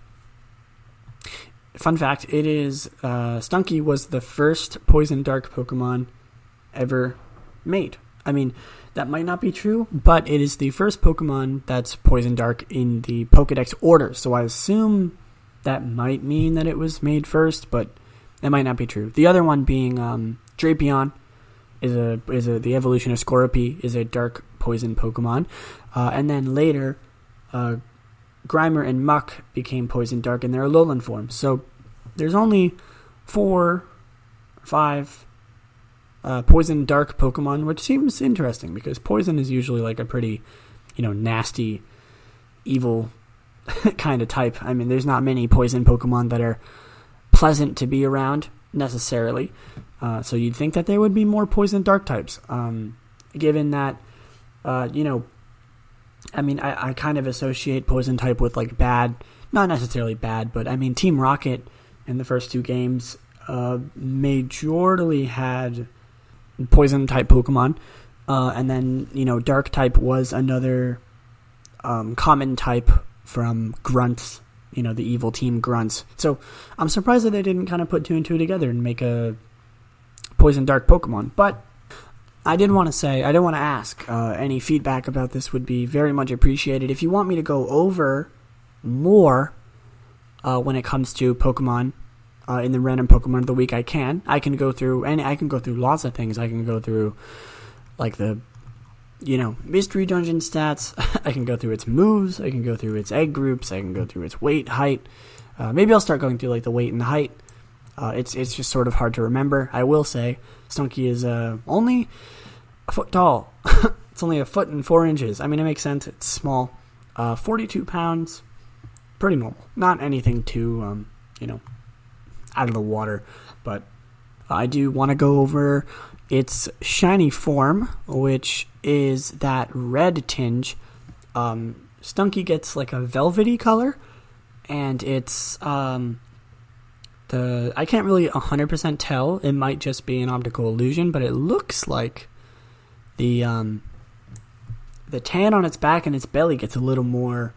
fun 1.78 1.98
fact: 1.98 2.26
it 2.30 2.46
is 2.46 2.90
uh, 3.04 3.40
Stunky 3.40 3.84
was 3.84 4.08
the 4.08 4.22
first 4.22 4.86
Poison 4.86 5.24
Dark 5.24 5.52
Pokemon 5.54 6.08
ever 6.74 7.16
made. 7.64 7.98
I 8.26 8.32
mean, 8.32 8.54
that 8.96 9.10
might 9.10 9.26
not 9.26 9.42
be 9.42 9.52
true, 9.52 9.88
but 9.92 10.28
it 10.28 10.42
is 10.42 10.58
the 10.58 10.72
first 10.72 11.02
Pokemon 11.02 11.62
that's 11.66 11.96
Poison 11.96 12.36
Dark 12.36 12.66
in 12.70 13.02
the 13.02 13.26
Pokedex 13.26 13.74
order. 13.82 14.14
So 14.14 14.34
I 14.34 14.44
assume 14.44 15.18
that 15.64 15.86
might 15.86 16.24
mean 16.24 16.56
that 16.56 16.68
it 16.68 16.78
was 16.78 17.04
made 17.04 17.28
first, 17.28 17.70
but 17.70 17.90
it 18.42 18.50
might 18.50 18.64
not 18.64 18.78
be 18.78 18.88
true. 18.88 19.10
The 19.10 19.28
other 19.28 19.44
one 19.44 19.64
being 19.64 20.00
um, 20.00 20.40
Drapion 20.58 21.12
is 21.82 21.96
a 21.96 22.22
is 22.32 22.48
a 22.48 22.60
the 22.60 22.76
evolution 22.76 23.12
of 23.12 23.20
Skorupi 23.20 23.84
is 23.84 23.96
a 23.96 24.04
dark 24.04 24.44
poison 24.60 24.96
Pokemon, 24.96 25.46
uh, 25.94 26.12
and 26.14 26.30
then 26.30 26.56
later, 26.56 26.98
uh, 27.54 27.78
Grimer 28.48 28.88
and 28.88 29.06
Muck 29.06 29.44
became 29.54 29.88
poison 29.88 30.22
dark 30.22 30.44
in 30.44 30.52
their 30.52 30.64
Alolan 30.64 31.02
form. 31.02 31.30
So 31.30 31.64
there's 32.16 32.36
only 32.36 32.74
four, 33.26 33.84
five 34.64 35.26
uh, 36.24 36.42
poison 36.44 36.86
dark 36.86 37.18
Pokemon, 37.18 37.66
which 37.66 37.80
seems 37.80 38.22
interesting 38.22 38.74
because 38.74 39.00
poison 39.00 39.40
is 39.40 39.52
usually 39.52 39.82
like 39.82 40.00
a 40.00 40.06
pretty, 40.06 40.42
you 40.96 41.02
know, 41.02 41.14
nasty, 41.14 41.82
evil 42.66 43.12
kind 43.98 44.22
of 44.22 44.28
type. 44.28 44.62
I 44.64 44.74
mean, 44.74 44.90
there's 44.90 45.06
not 45.06 45.24
many 45.24 45.48
poison 45.48 45.86
Pokemon 45.86 46.30
that 46.30 46.42
are 46.42 46.60
pleasant 47.32 47.78
to 47.78 47.88
be 47.88 48.06
around 48.06 48.50
necessarily. 48.74 49.52
Uh, 50.02 50.22
so 50.22 50.36
you'd 50.36 50.56
think 50.56 50.74
that 50.74 50.86
there 50.86 51.00
would 51.00 51.14
be 51.14 51.26
more 51.26 51.46
poison 51.46 51.82
dark 51.82 52.06
types, 52.06 52.40
um, 52.50 52.98
given 53.34 53.72
that, 53.72 53.98
uh, 54.64 54.90
you 54.94 55.04
know, 55.04 55.26
I 56.36 56.42
mean, 56.42 56.60
I, 56.60 56.90
I 56.90 56.94
kind 56.94 57.18
of 57.18 57.28
associate 57.28 57.88
poison 57.88 58.18
type 58.18 58.42
with 58.42 58.56
like 58.58 58.78
bad, 58.78 59.16
not 59.52 59.70
necessarily 59.70 60.14
bad, 60.14 60.54
but 60.54 60.68
I 60.68 60.76
mean, 60.76 60.96
Team 60.96 61.20
Rocket 61.20 61.66
in 62.08 62.18
the 62.18 62.26
first 62.26 62.52
two 62.52 62.62
games 62.62 63.18
uh, 63.48 63.80
majorly 64.00 65.28
had 65.28 65.88
poison 66.70 67.08
type 67.08 67.28
Pokemon, 67.28 67.78
uh, 68.28 68.54
and 68.56 68.70
then 68.70 69.10
you 69.14 69.26
know, 69.26 69.40
dark 69.40 69.70
type 69.70 69.98
was 69.98 70.34
another 70.34 71.00
um, 71.84 72.16
common 72.16 72.56
type 72.56 72.90
from 73.24 73.74
Grunts 73.84 74.42
you 74.76 74.84
know 74.84 74.94
the 74.94 75.04
evil 75.04 75.32
team 75.32 75.60
grunts. 75.60 76.06
So 76.18 76.38
I'm 76.78 76.90
surprised 76.90 77.26
that 77.26 77.32
they 77.32 77.42
didn't 77.42 77.66
kind 77.66 77.82
of 77.82 77.90
put 77.90 78.04
two 78.04 78.16
and 78.16 78.26
two 78.26 78.38
together 78.38 78.70
and 78.70 78.84
make 78.84 79.02
a 79.02 79.36
poison 80.38 80.66
dark 80.66 80.86
Pokemon. 80.86 81.32
But 81.36 81.64
I 82.46 82.56
did 82.56 82.72
want 82.72 82.88
to 82.88 82.92
say 82.92 83.24
I 83.24 83.30
didn't 83.30 83.44
want 83.44 83.56
to 83.56 83.62
ask 83.62 84.08
uh, 84.08 84.32
any 84.38 84.60
feedback 84.60 85.08
about 85.08 85.32
this 85.32 85.52
would 85.52 85.66
be 85.66 85.86
very 85.86 86.14
much 86.14 86.30
appreciated. 86.30 86.92
If 86.92 87.02
you 87.02 87.10
want 87.10 87.28
me 87.28 87.36
to 87.36 87.42
go 87.42 87.68
over 87.68 88.32
more 88.84 89.54
uh, 90.44 90.60
when 90.60 90.76
it 90.76 90.84
comes 90.84 91.14
to 91.16 91.34
Pokemon 91.34 91.94
uh, 92.48 92.62
in 92.62 92.72
the 92.72 92.80
random 92.80 93.08
Pokemon 93.08 93.40
of 93.40 93.46
the 93.48 93.54
week, 93.54 93.74
I 93.74 93.82
can. 93.82 94.22
I 94.28 94.40
can 94.40 94.56
go 94.56 94.72
through 94.72 95.06
and 95.06 95.20
I 95.22 95.36
can 95.36 95.48
go 95.48 95.60
through 95.60 95.76
lots 95.76 96.06
of 96.06 96.14
things. 96.14 96.38
I 96.38 96.48
can 96.48 96.66
go 96.66 96.80
through 96.80 97.16
like 97.98 98.18
the 98.18 98.40
you 99.22 99.38
know, 99.38 99.56
mystery 99.64 100.06
dungeon 100.06 100.40
stats. 100.40 100.94
I 101.26 101.32
can 101.32 101.46
go 101.46 101.58
through 101.58 101.72
its 101.72 101.88
moves. 101.88 102.40
I 102.40 102.50
can 102.52 102.64
go 102.64 102.76
through 102.76 102.96
its 102.96 103.12
egg 103.12 103.34
groups. 103.34 103.72
I 103.72 103.80
can 103.80 103.94
go 103.94 104.06
through 104.06 104.24
its 104.24 104.42
weight, 104.42 104.70
height. 104.70 105.06
Uh, 105.58 105.74
maybe 105.74 105.94
I'll 105.94 106.02
start 106.02 106.20
going 106.20 106.38
through 106.38 106.50
like 106.50 106.64
the 106.64 106.72
weight 106.72 106.92
and 106.92 107.02
the 107.02 107.06
height. 107.06 107.32
Uh, 107.98 108.14
it's 108.16 108.36
it's 108.36 108.54
just 108.54 108.70
sort 108.70 108.88
of 108.88 108.96
hard 108.96 109.14
to 109.14 109.22
remember. 109.22 109.70
I 109.72 109.84
will 109.84 110.04
say, 110.04 110.38
Stunky 110.70 111.08
is 111.10 111.24
uh, 111.24 111.58
only 111.68 112.10
a 112.88 112.92
foot 112.92 113.12
tall. 113.12 113.54
it's 114.12 114.22
only 114.22 114.40
a 114.40 114.46
foot 114.46 114.68
and 114.68 114.86
four 114.86 115.06
inches. 115.06 115.40
I 115.40 115.48
mean, 115.48 115.60
it 115.60 115.64
makes 115.64 115.82
sense. 115.82 116.08
It's 116.08 116.26
small. 116.26 116.78
Uh, 117.16 117.36
Forty-two 117.36 117.86
pounds, 117.86 118.44
pretty 119.20 119.38
normal. 119.38 119.66
Not 119.76 120.02
anything 120.02 120.44
too, 120.44 120.82
um, 120.84 121.10
you 121.40 121.48
know, 121.48 121.62
out 122.56 122.68
of 122.68 122.74
the 122.74 122.82
water. 122.82 123.24
But 123.64 123.84
I 124.50 124.66
do 124.66 124.92
want 124.92 125.10
to 125.10 125.16
go 125.16 125.40
over 125.40 125.86
its 126.30 126.68
shiny 126.82 127.30
form, 127.30 127.90
which 128.08 128.68
is 128.84 129.32
that 129.32 129.70
red 129.74 130.28
tinge. 130.28 130.76
Um, 131.34 131.88
Stunky 132.02 132.44
gets 132.46 132.76
like 132.76 132.94
a 132.94 133.00
velvety 133.00 133.58
color, 133.58 133.98
and 134.68 135.02
it's 135.04 135.62
um, 135.62 136.20
the 137.30 137.74
I 137.76 137.86
can't 137.86 138.06
really 138.06 138.28
100% 138.28 138.96
tell. 139.00 139.38
It 139.40 139.54
might 139.54 139.80
just 139.80 140.06
be 140.06 140.22
an 140.22 140.30
optical 140.30 140.68
illusion, 140.68 141.12
but 141.12 141.22
it 141.22 141.32
looks 141.32 141.88
like 141.88 142.28
the 143.18 143.44
um, 143.44 143.84
the 145.08 145.20
tan 145.20 145.54
on 145.54 145.66
its 145.66 145.78
back 145.78 146.06
and 146.06 146.16
its 146.16 146.26
belly 146.26 146.58
gets 146.58 146.76
a 146.76 146.80
little 146.80 147.04
more 147.04 147.54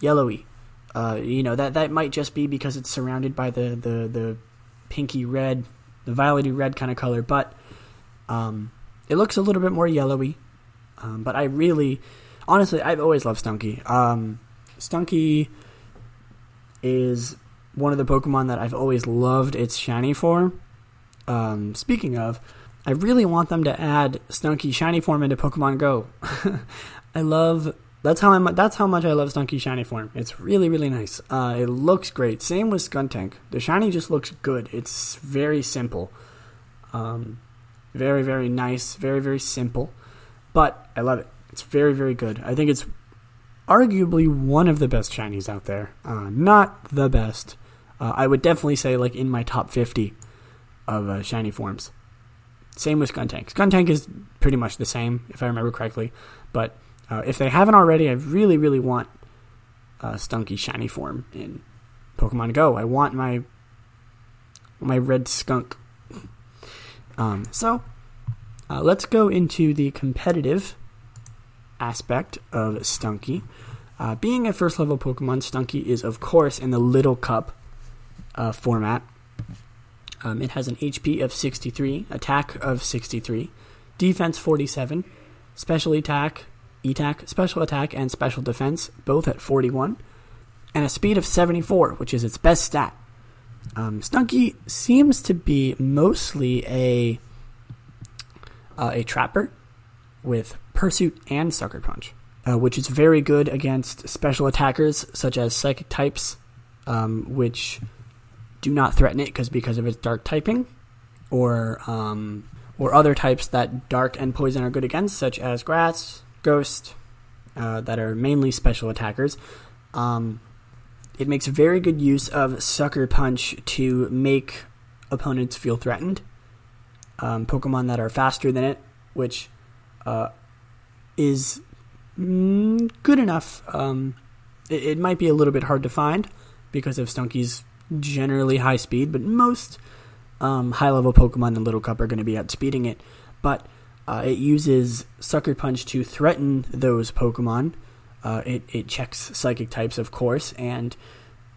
yellowy. 0.00 0.46
Uh, 0.94 1.20
you 1.22 1.42
know 1.42 1.54
that 1.54 1.74
that 1.74 1.90
might 1.90 2.10
just 2.10 2.34
be 2.34 2.46
because 2.46 2.76
it's 2.76 2.90
surrounded 2.90 3.36
by 3.36 3.50
the 3.50 3.70
the 3.76 4.08
the 4.08 4.36
pinky 4.88 5.24
red, 5.24 5.64
the 6.04 6.12
violety 6.12 6.56
red 6.56 6.76
kind 6.76 6.90
of 6.90 6.96
color, 6.96 7.22
but 7.22 7.52
um, 8.28 8.70
it 9.08 9.16
looks 9.16 9.36
a 9.36 9.42
little 9.42 9.62
bit 9.62 9.72
more 9.72 9.86
yellowy, 9.86 10.36
um, 10.98 11.22
but 11.22 11.36
I 11.36 11.44
really, 11.44 12.00
honestly, 12.48 12.80
I've 12.80 13.00
always 13.00 13.24
loved 13.24 13.44
Stunky. 13.44 13.88
Um, 13.88 14.40
Stunky 14.78 15.48
is 16.82 17.36
one 17.76 17.92
of 17.92 17.98
the 17.98 18.04
Pokemon 18.04 18.48
that 18.48 18.58
I've 18.58 18.74
always 18.74 19.06
loved 19.06 19.54
its 19.54 19.76
shiny 19.76 20.12
form. 20.12 20.60
Um, 21.28 21.74
speaking 21.74 22.18
of, 22.18 22.40
I 22.84 22.92
really 22.92 23.24
want 23.24 23.48
them 23.48 23.62
to 23.64 23.80
add 23.80 24.20
Stunky 24.28 24.74
shiny 24.74 25.00
form 25.00 25.22
into 25.22 25.36
Pokemon 25.36 25.78
Go. 25.78 26.08
I 27.14 27.20
love 27.20 27.74
that's 28.02 28.20
how 28.20 28.32
I 28.32 28.52
that's 28.52 28.76
how 28.76 28.86
much 28.86 29.04
I 29.04 29.12
love 29.12 29.32
Stunky 29.32 29.60
shiny 29.60 29.84
form. 29.84 30.10
It's 30.14 30.40
really 30.40 30.68
really 30.68 30.88
nice. 30.88 31.20
Uh, 31.28 31.56
it 31.58 31.66
looks 31.66 32.10
great. 32.10 32.42
Same 32.42 32.70
with 32.70 32.88
Skuntank. 32.88 33.34
The 33.50 33.60
shiny 33.60 33.90
just 33.90 34.10
looks 34.10 34.30
good. 34.42 34.68
It's 34.72 35.16
very 35.16 35.62
simple. 35.62 36.12
Um, 36.92 37.40
very, 37.96 38.22
very 38.22 38.48
nice, 38.48 38.94
very, 38.94 39.20
very 39.20 39.40
simple, 39.40 39.90
but 40.52 40.88
I 40.94 41.00
love 41.00 41.18
it. 41.18 41.26
It's 41.50 41.62
very, 41.62 41.94
very 41.94 42.14
good. 42.14 42.40
I 42.44 42.54
think 42.54 42.70
it's 42.70 42.86
arguably 43.66 44.28
one 44.28 44.68
of 44.68 44.78
the 44.78 44.88
best 44.88 45.12
shinies 45.12 45.48
out 45.48 45.64
there. 45.64 45.90
Uh, 46.04 46.30
not 46.30 46.84
the 46.90 47.08
best. 47.08 47.56
Uh, 48.00 48.12
I 48.14 48.26
would 48.26 48.42
definitely 48.42 48.76
say 48.76 48.96
like 48.96 49.14
in 49.14 49.28
my 49.28 49.42
top 49.42 49.70
50 49.70 50.14
of 50.86 51.08
uh, 51.08 51.22
shiny 51.22 51.50
forms. 51.50 51.90
Same 52.76 52.98
with 52.98 53.12
Skuntank. 53.12 53.52
Skuntank 53.52 53.88
is 53.88 54.06
pretty 54.40 54.56
much 54.56 54.76
the 54.76 54.84
same, 54.84 55.24
if 55.30 55.42
I 55.42 55.46
remember 55.46 55.70
correctly. 55.70 56.12
But 56.52 56.76
uh, 57.10 57.22
if 57.24 57.38
they 57.38 57.48
haven't 57.48 57.74
already, 57.74 58.08
I 58.08 58.12
really, 58.12 58.58
really 58.58 58.80
want 58.80 59.08
uh, 60.00 60.14
Stunky 60.14 60.58
shiny 60.58 60.88
form 60.88 61.24
in 61.32 61.62
Pokemon 62.18 62.52
Go. 62.52 62.76
I 62.76 62.84
want 62.84 63.14
my 63.14 63.42
my 64.78 64.98
red 64.98 65.26
skunk 65.26 65.74
um, 67.18 67.46
so 67.50 67.82
uh, 68.68 68.82
let's 68.82 69.06
go 69.06 69.28
into 69.28 69.72
the 69.72 69.90
competitive 69.92 70.76
aspect 71.80 72.38
of 72.52 72.74
Stunky. 72.76 73.42
Uh, 73.98 74.14
being 74.16 74.46
a 74.46 74.52
first 74.52 74.78
level 74.78 74.98
Pokemon, 74.98 75.38
Stunky 75.38 75.84
is, 75.84 76.04
of 76.04 76.20
course, 76.20 76.58
in 76.58 76.70
the 76.70 76.78
Little 76.78 77.16
Cup 77.16 77.56
uh, 78.36 78.52
format. 78.52 79.02
Um, 80.24 80.42
it 80.42 80.52
has 80.52 80.68
an 80.68 80.76
HP 80.76 81.22
of 81.22 81.32
63, 81.32 82.06
attack 82.10 82.56
of 82.56 82.82
63, 82.82 83.50
defense 83.98 84.38
47, 84.38 85.04
special 85.54 85.92
attack, 85.92 86.46
attack, 86.84 87.28
special 87.28 87.62
attack, 87.62 87.94
and 87.94 88.10
special 88.10 88.42
defense, 88.42 88.90
both 89.04 89.28
at 89.28 89.40
41, 89.40 89.96
and 90.74 90.84
a 90.84 90.88
speed 90.88 91.18
of 91.18 91.26
74, 91.26 91.92
which 91.94 92.14
is 92.14 92.24
its 92.24 92.38
best 92.38 92.64
stat. 92.64 92.94
Um, 93.74 94.00
Stunky 94.00 94.54
seems 94.68 95.20
to 95.22 95.34
be 95.34 95.74
mostly 95.78 96.64
a 96.66 97.18
uh, 98.78 98.90
a 98.92 99.02
trapper 99.02 99.50
with 100.22 100.56
Pursuit 100.74 101.18
and 101.30 101.52
Sucker 101.52 101.80
Punch, 101.80 102.12
uh, 102.46 102.58
which 102.58 102.78
is 102.78 102.88
very 102.88 103.20
good 103.20 103.48
against 103.48 104.08
special 104.08 104.46
attackers 104.46 105.06
such 105.14 105.38
as 105.38 105.54
Psychic 105.54 105.88
types, 105.88 106.36
um, 106.86 107.24
which 107.34 107.80
do 108.66 108.74
not 108.74 108.94
threaten 108.94 109.20
it 109.20 109.26
because 109.26 109.48
because 109.48 109.78
of 109.78 109.86
its 109.86 109.96
dark 109.96 110.24
typing, 110.24 110.66
or 111.30 111.80
um, 111.86 112.48
or 112.78 112.92
other 112.94 113.14
types 113.14 113.46
that 113.46 113.88
dark 113.88 114.20
and 114.20 114.34
poison 114.34 114.64
are 114.64 114.70
good 114.70 114.82
against, 114.82 115.16
such 115.16 115.38
as 115.38 115.62
Grass, 115.62 116.22
Ghost, 116.42 116.94
uh, 117.54 117.80
that 117.82 118.00
are 118.00 118.16
mainly 118.16 118.50
special 118.50 118.90
attackers. 118.90 119.38
Um, 119.94 120.40
it 121.16 121.28
makes 121.28 121.46
very 121.46 121.78
good 121.78 122.02
use 122.02 122.28
of 122.28 122.60
Sucker 122.60 123.06
Punch 123.06 123.54
to 123.64 124.08
make 124.10 124.64
opponents 125.12 125.54
feel 125.54 125.76
threatened. 125.76 126.22
Um, 127.20 127.46
Pokemon 127.46 127.86
that 127.86 128.00
are 128.00 128.10
faster 128.10 128.50
than 128.50 128.64
it, 128.64 128.78
which 129.14 129.48
uh, 130.04 130.30
is 131.16 131.62
mm, 132.18 132.90
good 133.04 133.20
enough. 133.20 133.62
Um, 133.72 134.16
it, 134.68 134.82
it, 134.82 134.98
might 134.98 135.18
be 135.18 135.28
a 135.28 135.34
little 135.34 135.52
bit 135.52 135.62
hard 135.62 135.84
to 135.84 135.88
find 135.88 136.28
because 136.72 136.98
of 136.98 137.08
Stunky's 137.08 137.62
generally 138.00 138.58
high 138.58 138.76
speed, 138.76 139.12
but 139.12 139.20
most 139.20 139.78
um, 140.40 140.72
high 140.72 140.90
level 140.90 141.12
Pokemon 141.12 141.56
in 141.56 141.64
Little 141.64 141.80
Cup 141.80 142.00
are 142.00 142.06
going 142.06 142.18
to 142.18 142.24
be 142.24 142.34
outspeeding 142.34 142.86
it. 142.86 143.00
But 143.42 143.66
uh, 144.08 144.22
it 144.24 144.38
uses 144.38 145.06
Sucker 145.20 145.54
Punch 145.54 145.86
to 145.86 146.04
threaten 146.04 146.64
those 146.70 147.10
Pokemon 147.10 147.74
uh, 148.26 148.42
it, 148.44 148.62
it 148.72 148.88
checks 148.88 149.30
psychic 149.38 149.70
types, 149.70 149.98
of 149.98 150.10
course, 150.10 150.52
and 150.54 150.96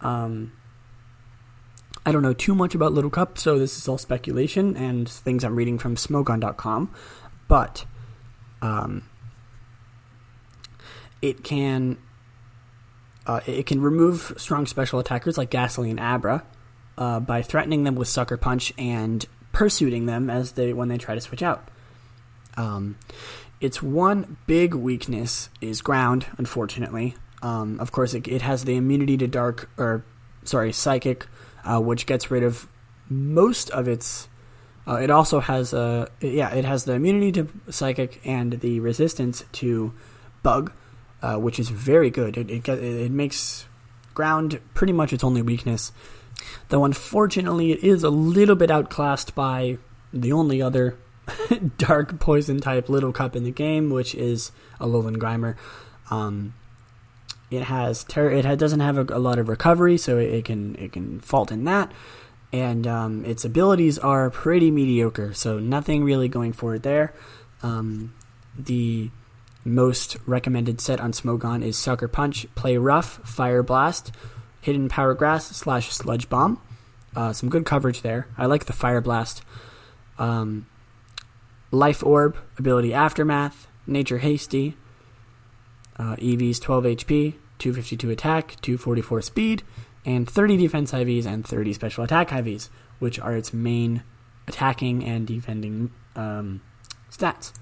um, 0.02 0.52
I 2.06 2.12
don't 2.12 2.22
know 2.22 2.32
too 2.32 2.54
much 2.54 2.76
about 2.76 2.92
Little 2.92 3.10
Cup, 3.10 3.38
so 3.38 3.58
this 3.58 3.76
is 3.76 3.88
all 3.88 3.98
speculation 3.98 4.76
and 4.76 5.08
things 5.08 5.42
I'm 5.42 5.56
reading 5.56 5.78
from 5.78 5.96
Smogon.com. 5.96 6.94
But 7.48 7.84
um, 8.62 9.02
it 11.20 11.42
can 11.42 11.98
uh, 13.30 13.40
it 13.46 13.64
can 13.64 13.80
remove 13.80 14.34
strong 14.38 14.66
special 14.66 14.98
attackers 14.98 15.38
like 15.38 15.50
Gastly 15.50 15.88
and 15.88 16.00
Abra 16.00 16.42
uh, 16.98 17.20
by 17.20 17.42
threatening 17.42 17.84
them 17.84 17.94
with 17.94 18.08
Sucker 18.08 18.36
Punch 18.36 18.72
and 18.76 19.24
pursuing 19.52 20.06
them 20.06 20.28
as 20.28 20.52
they 20.52 20.72
when 20.72 20.88
they 20.88 20.98
try 20.98 21.14
to 21.14 21.20
switch 21.20 21.40
out. 21.40 21.68
Um, 22.56 22.98
its 23.60 23.80
one 23.80 24.36
big 24.48 24.74
weakness 24.74 25.48
is 25.60 25.80
ground, 25.80 26.26
unfortunately. 26.38 27.14
Um, 27.40 27.78
of 27.78 27.92
course, 27.92 28.14
it, 28.14 28.26
it, 28.26 28.42
has 28.42 28.64
the 28.64 28.74
immunity 28.74 29.16
to 29.18 29.28
dark, 29.28 29.70
or 29.78 30.04
sorry, 30.42 30.72
psychic, 30.72 31.26
uh, 31.64 31.80
which 31.80 32.06
gets 32.06 32.32
rid 32.32 32.42
of 32.42 32.66
most 33.08 33.70
of 33.70 33.86
its. 33.86 34.28
Uh, 34.88 34.96
it 34.96 35.10
also 35.10 35.38
has 35.38 35.72
a 35.72 36.08
yeah, 36.20 36.52
it 36.52 36.64
has 36.64 36.84
the 36.84 36.94
immunity 36.94 37.30
to 37.30 37.48
psychic 37.70 38.20
and 38.24 38.54
the 38.54 38.80
resistance 38.80 39.44
to 39.52 39.92
bug, 40.42 40.72
uh, 41.22 41.36
which 41.36 41.58
is 41.58 41.68
very 41.68 42.10
good. 42.10 42.36
It, 42.36 42.50
it 42.50 42.68
it 42.68 43.10
makes 43.10 43.66
ground 44.14 44.60
pretty 44.74 44.92
much 44.92 45.12
its 45.12 45.24
only 45.24 45.42
weakness. 45.42 45.92
Though 46.68 46.84
unfortunately, 46.84 47.72
it 47.72 47.84
is 47.84 48.02
a 48.02 48.10
little 48.10 48.56
bit 48.56 48.70
outclassed 48.70 49.34
by 49.34 49.78
the 50.12 50.32
only 50.32 50.60
other 50.62 50.96
dark 51.78 52.18
poison 52.18 52.60
type 52.60 52.88
little 52.88 53.12
cup 53.12 53.36
in 53.36 53.44
the 53.44 53.50
game, 53.50 53.90
which 53.90 54.14
is 54.14 54.52
Alolan 54.80 55.16
Grimer. 55.16 55.56
Um, 56.10 56.54
it 57.50 57.64
has 57.64 58.04
ter- 58.04 58.30
it 58.30 58.58
doesn't 58.58 58.80
have 58.80 58.96
a, 58.96 59.14
a, 59.14 59.18
lot 59.18 59.38
of 59.38 59.48
recovery, 59.48 59.98
so 59.98 60.18
it, 60.18 60.30
it, 60.32 60.44
can 60.44 60.76
it 60.76 60.92
can 60.92 61.20
fault 61.20 61.50
in 61.50 61.64
that, 61.64 61.92
and 62.52 62.86
um, 62.86 63.24
its 63.24 63.44
abilities 63.44 63.98
are 63.98 64.30
pretty 64.30 64.70
mediocre. 64.70 65.34
So 65.34 65.58
nothing 65.58 66.04
really 66.04 66.28
going 66.28 66.52
for 66.52 66.74
it 66.74 66.82
there. 66.82 67.12
Um, 67.62 68.14
the 68.56 69.10
most 69.64 70.16
recommended 70.26 70.80
set 70.80 71.00
on 71.00 71.12
Smogon 71.12 71.64
is 71.64 71.76
Sucker 71.76 72.08
Punch, 72.08 72.46
Play 72.54 72.76
Rough, 72.76 73.20
Fire 73.24 73.62
Blast, 73.62 74.12
Hidden 74.60 74.88
Power 74.88 75.14
Grass 75.14 75.46
slash 75.48 75.90
Sludge 75.90 76.28
Bomb. 76.28 76.60
Uh, 77.14 77.32
some 77.32 77.48
good 77.48 77.66
coverage 77.66 78.02
there. 78.02 78.28
I 78.38 78.46
like 78.46 78.66
the 78.66 78.72
Fire 78.72 79.00
Blast. 79.00 79.42
Um, 80.18 80.66
Life 81.70 82.02
Orb, 82.02 82.36
ability 82.58 82.92
Aftermath, 82.92 83.66
Nature 83.86 84.18
Hasty, 84.18 84.76
uh, 85.98 86.16
EV's 86.18 86.58
12 86.58 86.84
HP, 86.84 87.34
252 87.58 88.10
attack, 88.10 88.56
244 88.60 89.22
speed, 89.22 89.62
and 90.04 90.28
30 90.28 90.56
defense 90.56 90.92
IVs 90.92 91.26
and 91.26 91.46
30 91.46 91.72
special 91.74 92.04
attack 92.04 92.30
IVs, 92.30 92.70
which 92.98 93.18
are 93.18 93.36
its 93.36 93.52
main 93.52 94.02
attacking 94.48 95.04
and 95.04 95.26
defending 95.26 95.90
um, 96.16 96.60
stats. 97.10 97.52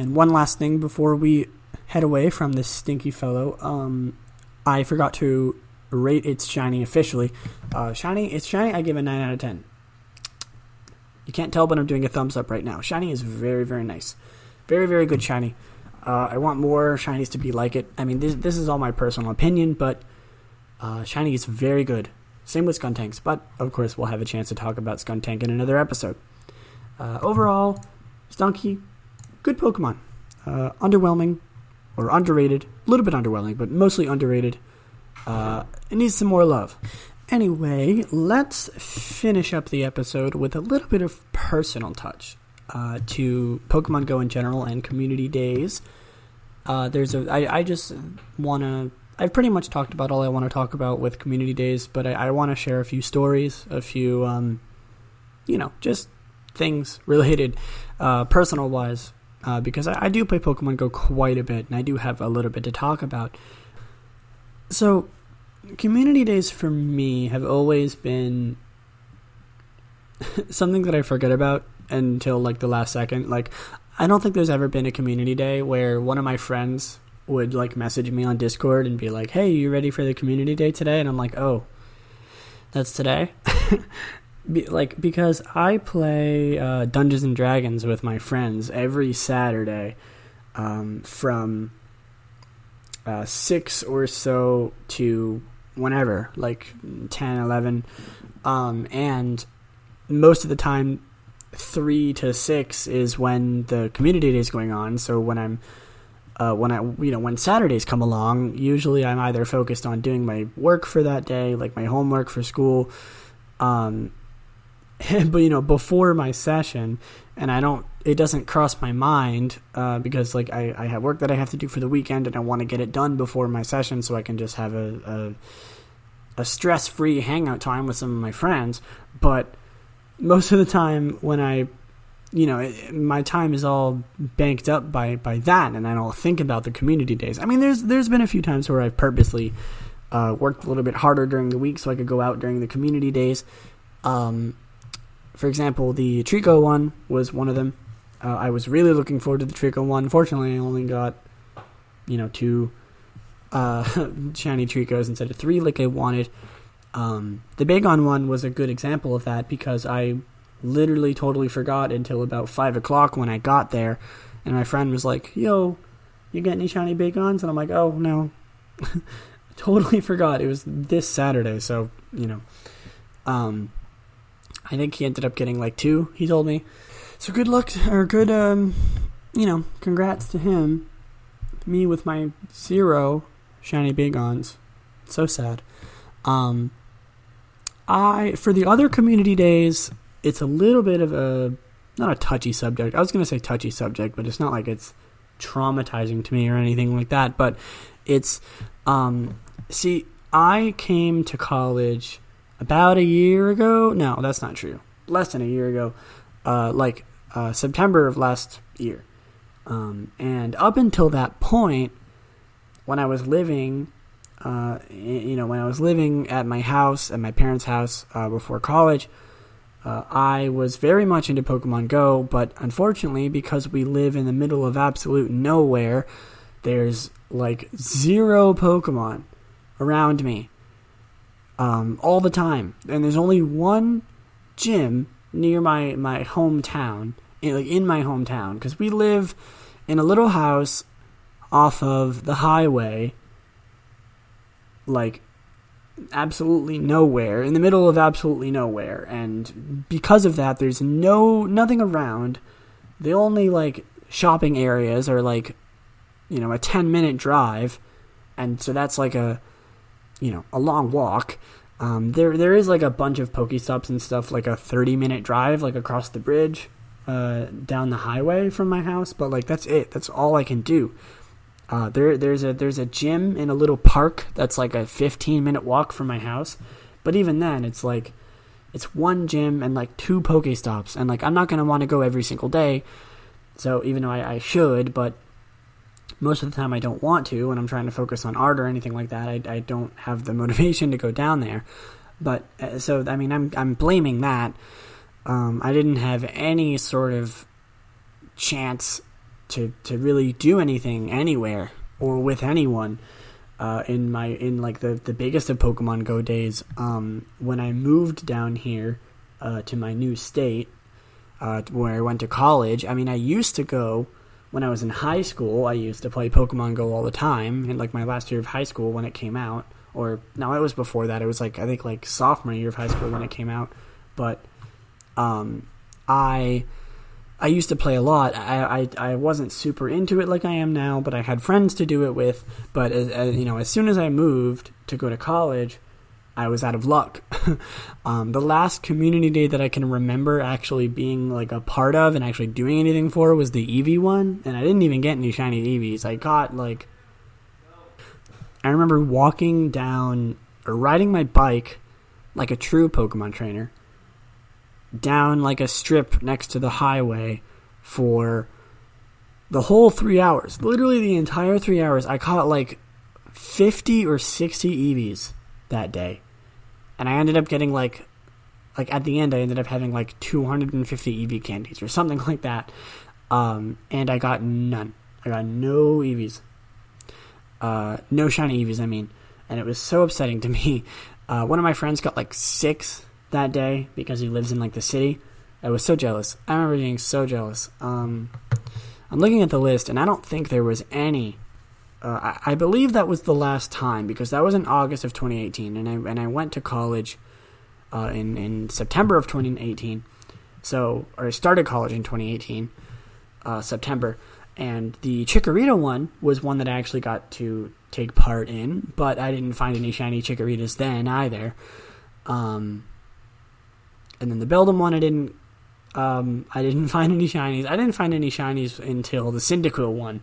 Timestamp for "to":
5.14-5.54, 17.32-17.38, 24.48-24.54, 43.06-43.60, 48.62-48.90, 50.44-50.48, 52.50-52.56, 62.64-62.72, 94.88-95.42, 102.14-102.32, 121.50-121.56, 122.60-122.64, 149.40-149.46, 180.28-180.38, 193.22-193.28, 196.24-196.34, 201.24-201.36, 281.82-281.86, 287.28-287.48, 287.86-287.90, 290.92-290.96, 299.48-299.72, 299.84-299.98, 309.62-309.76, 312.20-312.26, 313.56-313.62, 316.02-316.10, 327.70-327.76, 331.74-331.86, 334.88-334.96, 335.08-335.16, 356.48-356.58, 380.42-380.48, 396.54-396.60, 407.32-407.72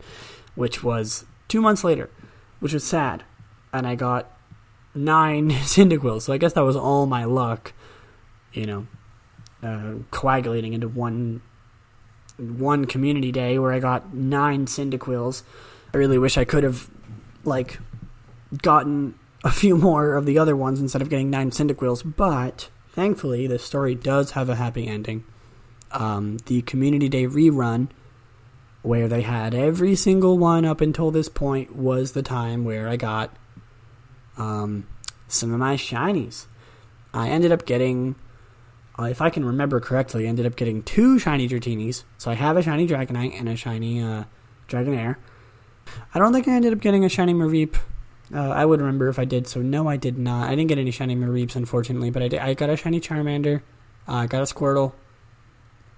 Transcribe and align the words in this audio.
which 0.55 0.83
was 0.83 1.25
two 1.47 1.61
months 1.61 1.83
later, 1.83 2.09
which 2.59 2.73
was 2.73 2.83
sad. 2.83 3.23
And 3.73 3.87
I 3.87 3.95
got 3.95 4.31
nine 4.95 5.49
Cyndaquils, 5.51 6.23
so 6.23 6.33
I 6.33 6.37
guess 6.37 6.53
that 6.53 6.61
was 6.61 6.75
all 6.75 7.05
my 7.05 7.25
luck, 7.25 7.73
you 8.53 8.65
know, 8.65 8.87
uh, 9.63 9.95
coagulating 10.11 10.73
into 10.73 10.87
one 10.87 11.41
one 12.37 12.85
community 12.85 13.31
day 13.31 13.57
where 13.57 13.73
I 13.73 13.79
got 13.79 14.13
nine 14.13 14.67
Cyndaquils. 14.67 15.41
I 15.93 15.97
really 15.97 16.19
wish 16.19 16.37
I 16.37 16.45
could 16.45 16.63
have, 16.63 16.87
like, 17.43 17.79
gotten 18.61 19.17
a 19.43 19.49
few 19.51 19.75
more 19.75 20.15
of 20.15 20.27
the 20.27 20.37
other 20.37 20.55
ones 20.55 20.79
instead 20.79 21.01
of 21.01 21.09
getting 21.09 21.31
nine 21.31 21.49
Cyndaquils, 21.49 22.13
but 22.15 22.69
Thankfully, 22.97 23.45
the 23.45 23.59
story 23.59 23.93
does 23.93 24.31
have 24.31 24.49
a 24.49 24.55
happy 24.55 24.87
ending. 24.87 25.23
Um, 25.91 26.37
the 26.47 26.63
Community 26.63 27.07
Day 27.07 27.27
rerun, 27.27 27.89
where 28.81 29.07
they 29.07 29.21
had 29.21 29.53
every 29.53 29.95
single 29.95 30.37
one 30.37 30.65
up 30.65 30.81
until 30.81 31.11
this 31.11 31.29
point, 31.29 31.75
was 31.75 32.11
the 32.11 32.21
time 32.21 32.63
where 32.63 32.87
I 32.87 32.95
got 32.95 33.35
um, 34.37 34.87
some 35.27 35.51
of 35.51 35.59
my 35.59 35.75
shinies. 35.75 36.45
I 37.13 37.29
ended 37.29 37.51
up 37.51 37.65
getting, 37.65 38.15
uh, 38.99 39.05
if 39.05 39.21
I 39.21 39.29
can 39.29 39.43
remember 39.43 39.79
correctly, 39.79 40.25
I 40.25 40.29
ended 40.29 40.45
up 40.45 40.55
getting 40.55 40.83
two 40.83 41.19
shiny 41.19 41.47
Dratinis. 41.47 42.03
So 42.17 42.31
I 42.31 42.35
have 42.35 42.57
a 42.57 42.61
shiny 42.61 42.87
Dragonite 42.87 43.37
and 43.39 43.49
a 43.49 43.55
shiny 43.55 44.01
uh, 44.01 44.25
Dragonair. 44.67 45.17
I 46.13 46.19
don't 46.19 46.33
think 46.33 46.47
I 46.47 46.51
ended 46.51 46.73
up 46.73 46.79
getting 46.79 47.03
a 47.03 47.09
shiny 47.09 47.33
Mareep 47.33 47.77
uh, 48.33 48.49
I 48.49 48.65
would 48.65 48.81
remember 48.81 49.07
if 49.07 49.19
I 49.19 49.25
did. 49.25 49.47
So 49.47 49.61
no, 49.61 49.87
I 49.87 49.97
did 49.97 50.17
not. 50.17 50.49
I 50.49 50.55
didn't 50.55 50.67
get 50.67 50.77
any 50.77 50.91
shiny 50.91 51.15
Mareeps, 51.15 51.55
unfortunately, 51.55 52.09
but 52.09 52.21
I 52.21 52.27
did. 52.27 52.39
I 52.39 52.53
got 52.53 52.69
a 52.69 52.75
shiny 52.75 52.99
Charmander. 52.99 53.61
Uh, 54.07 54.13
I 54.13 54.27
got 54.27 54.41
a 54.41 54.53
Squirtle. 54.53 54.93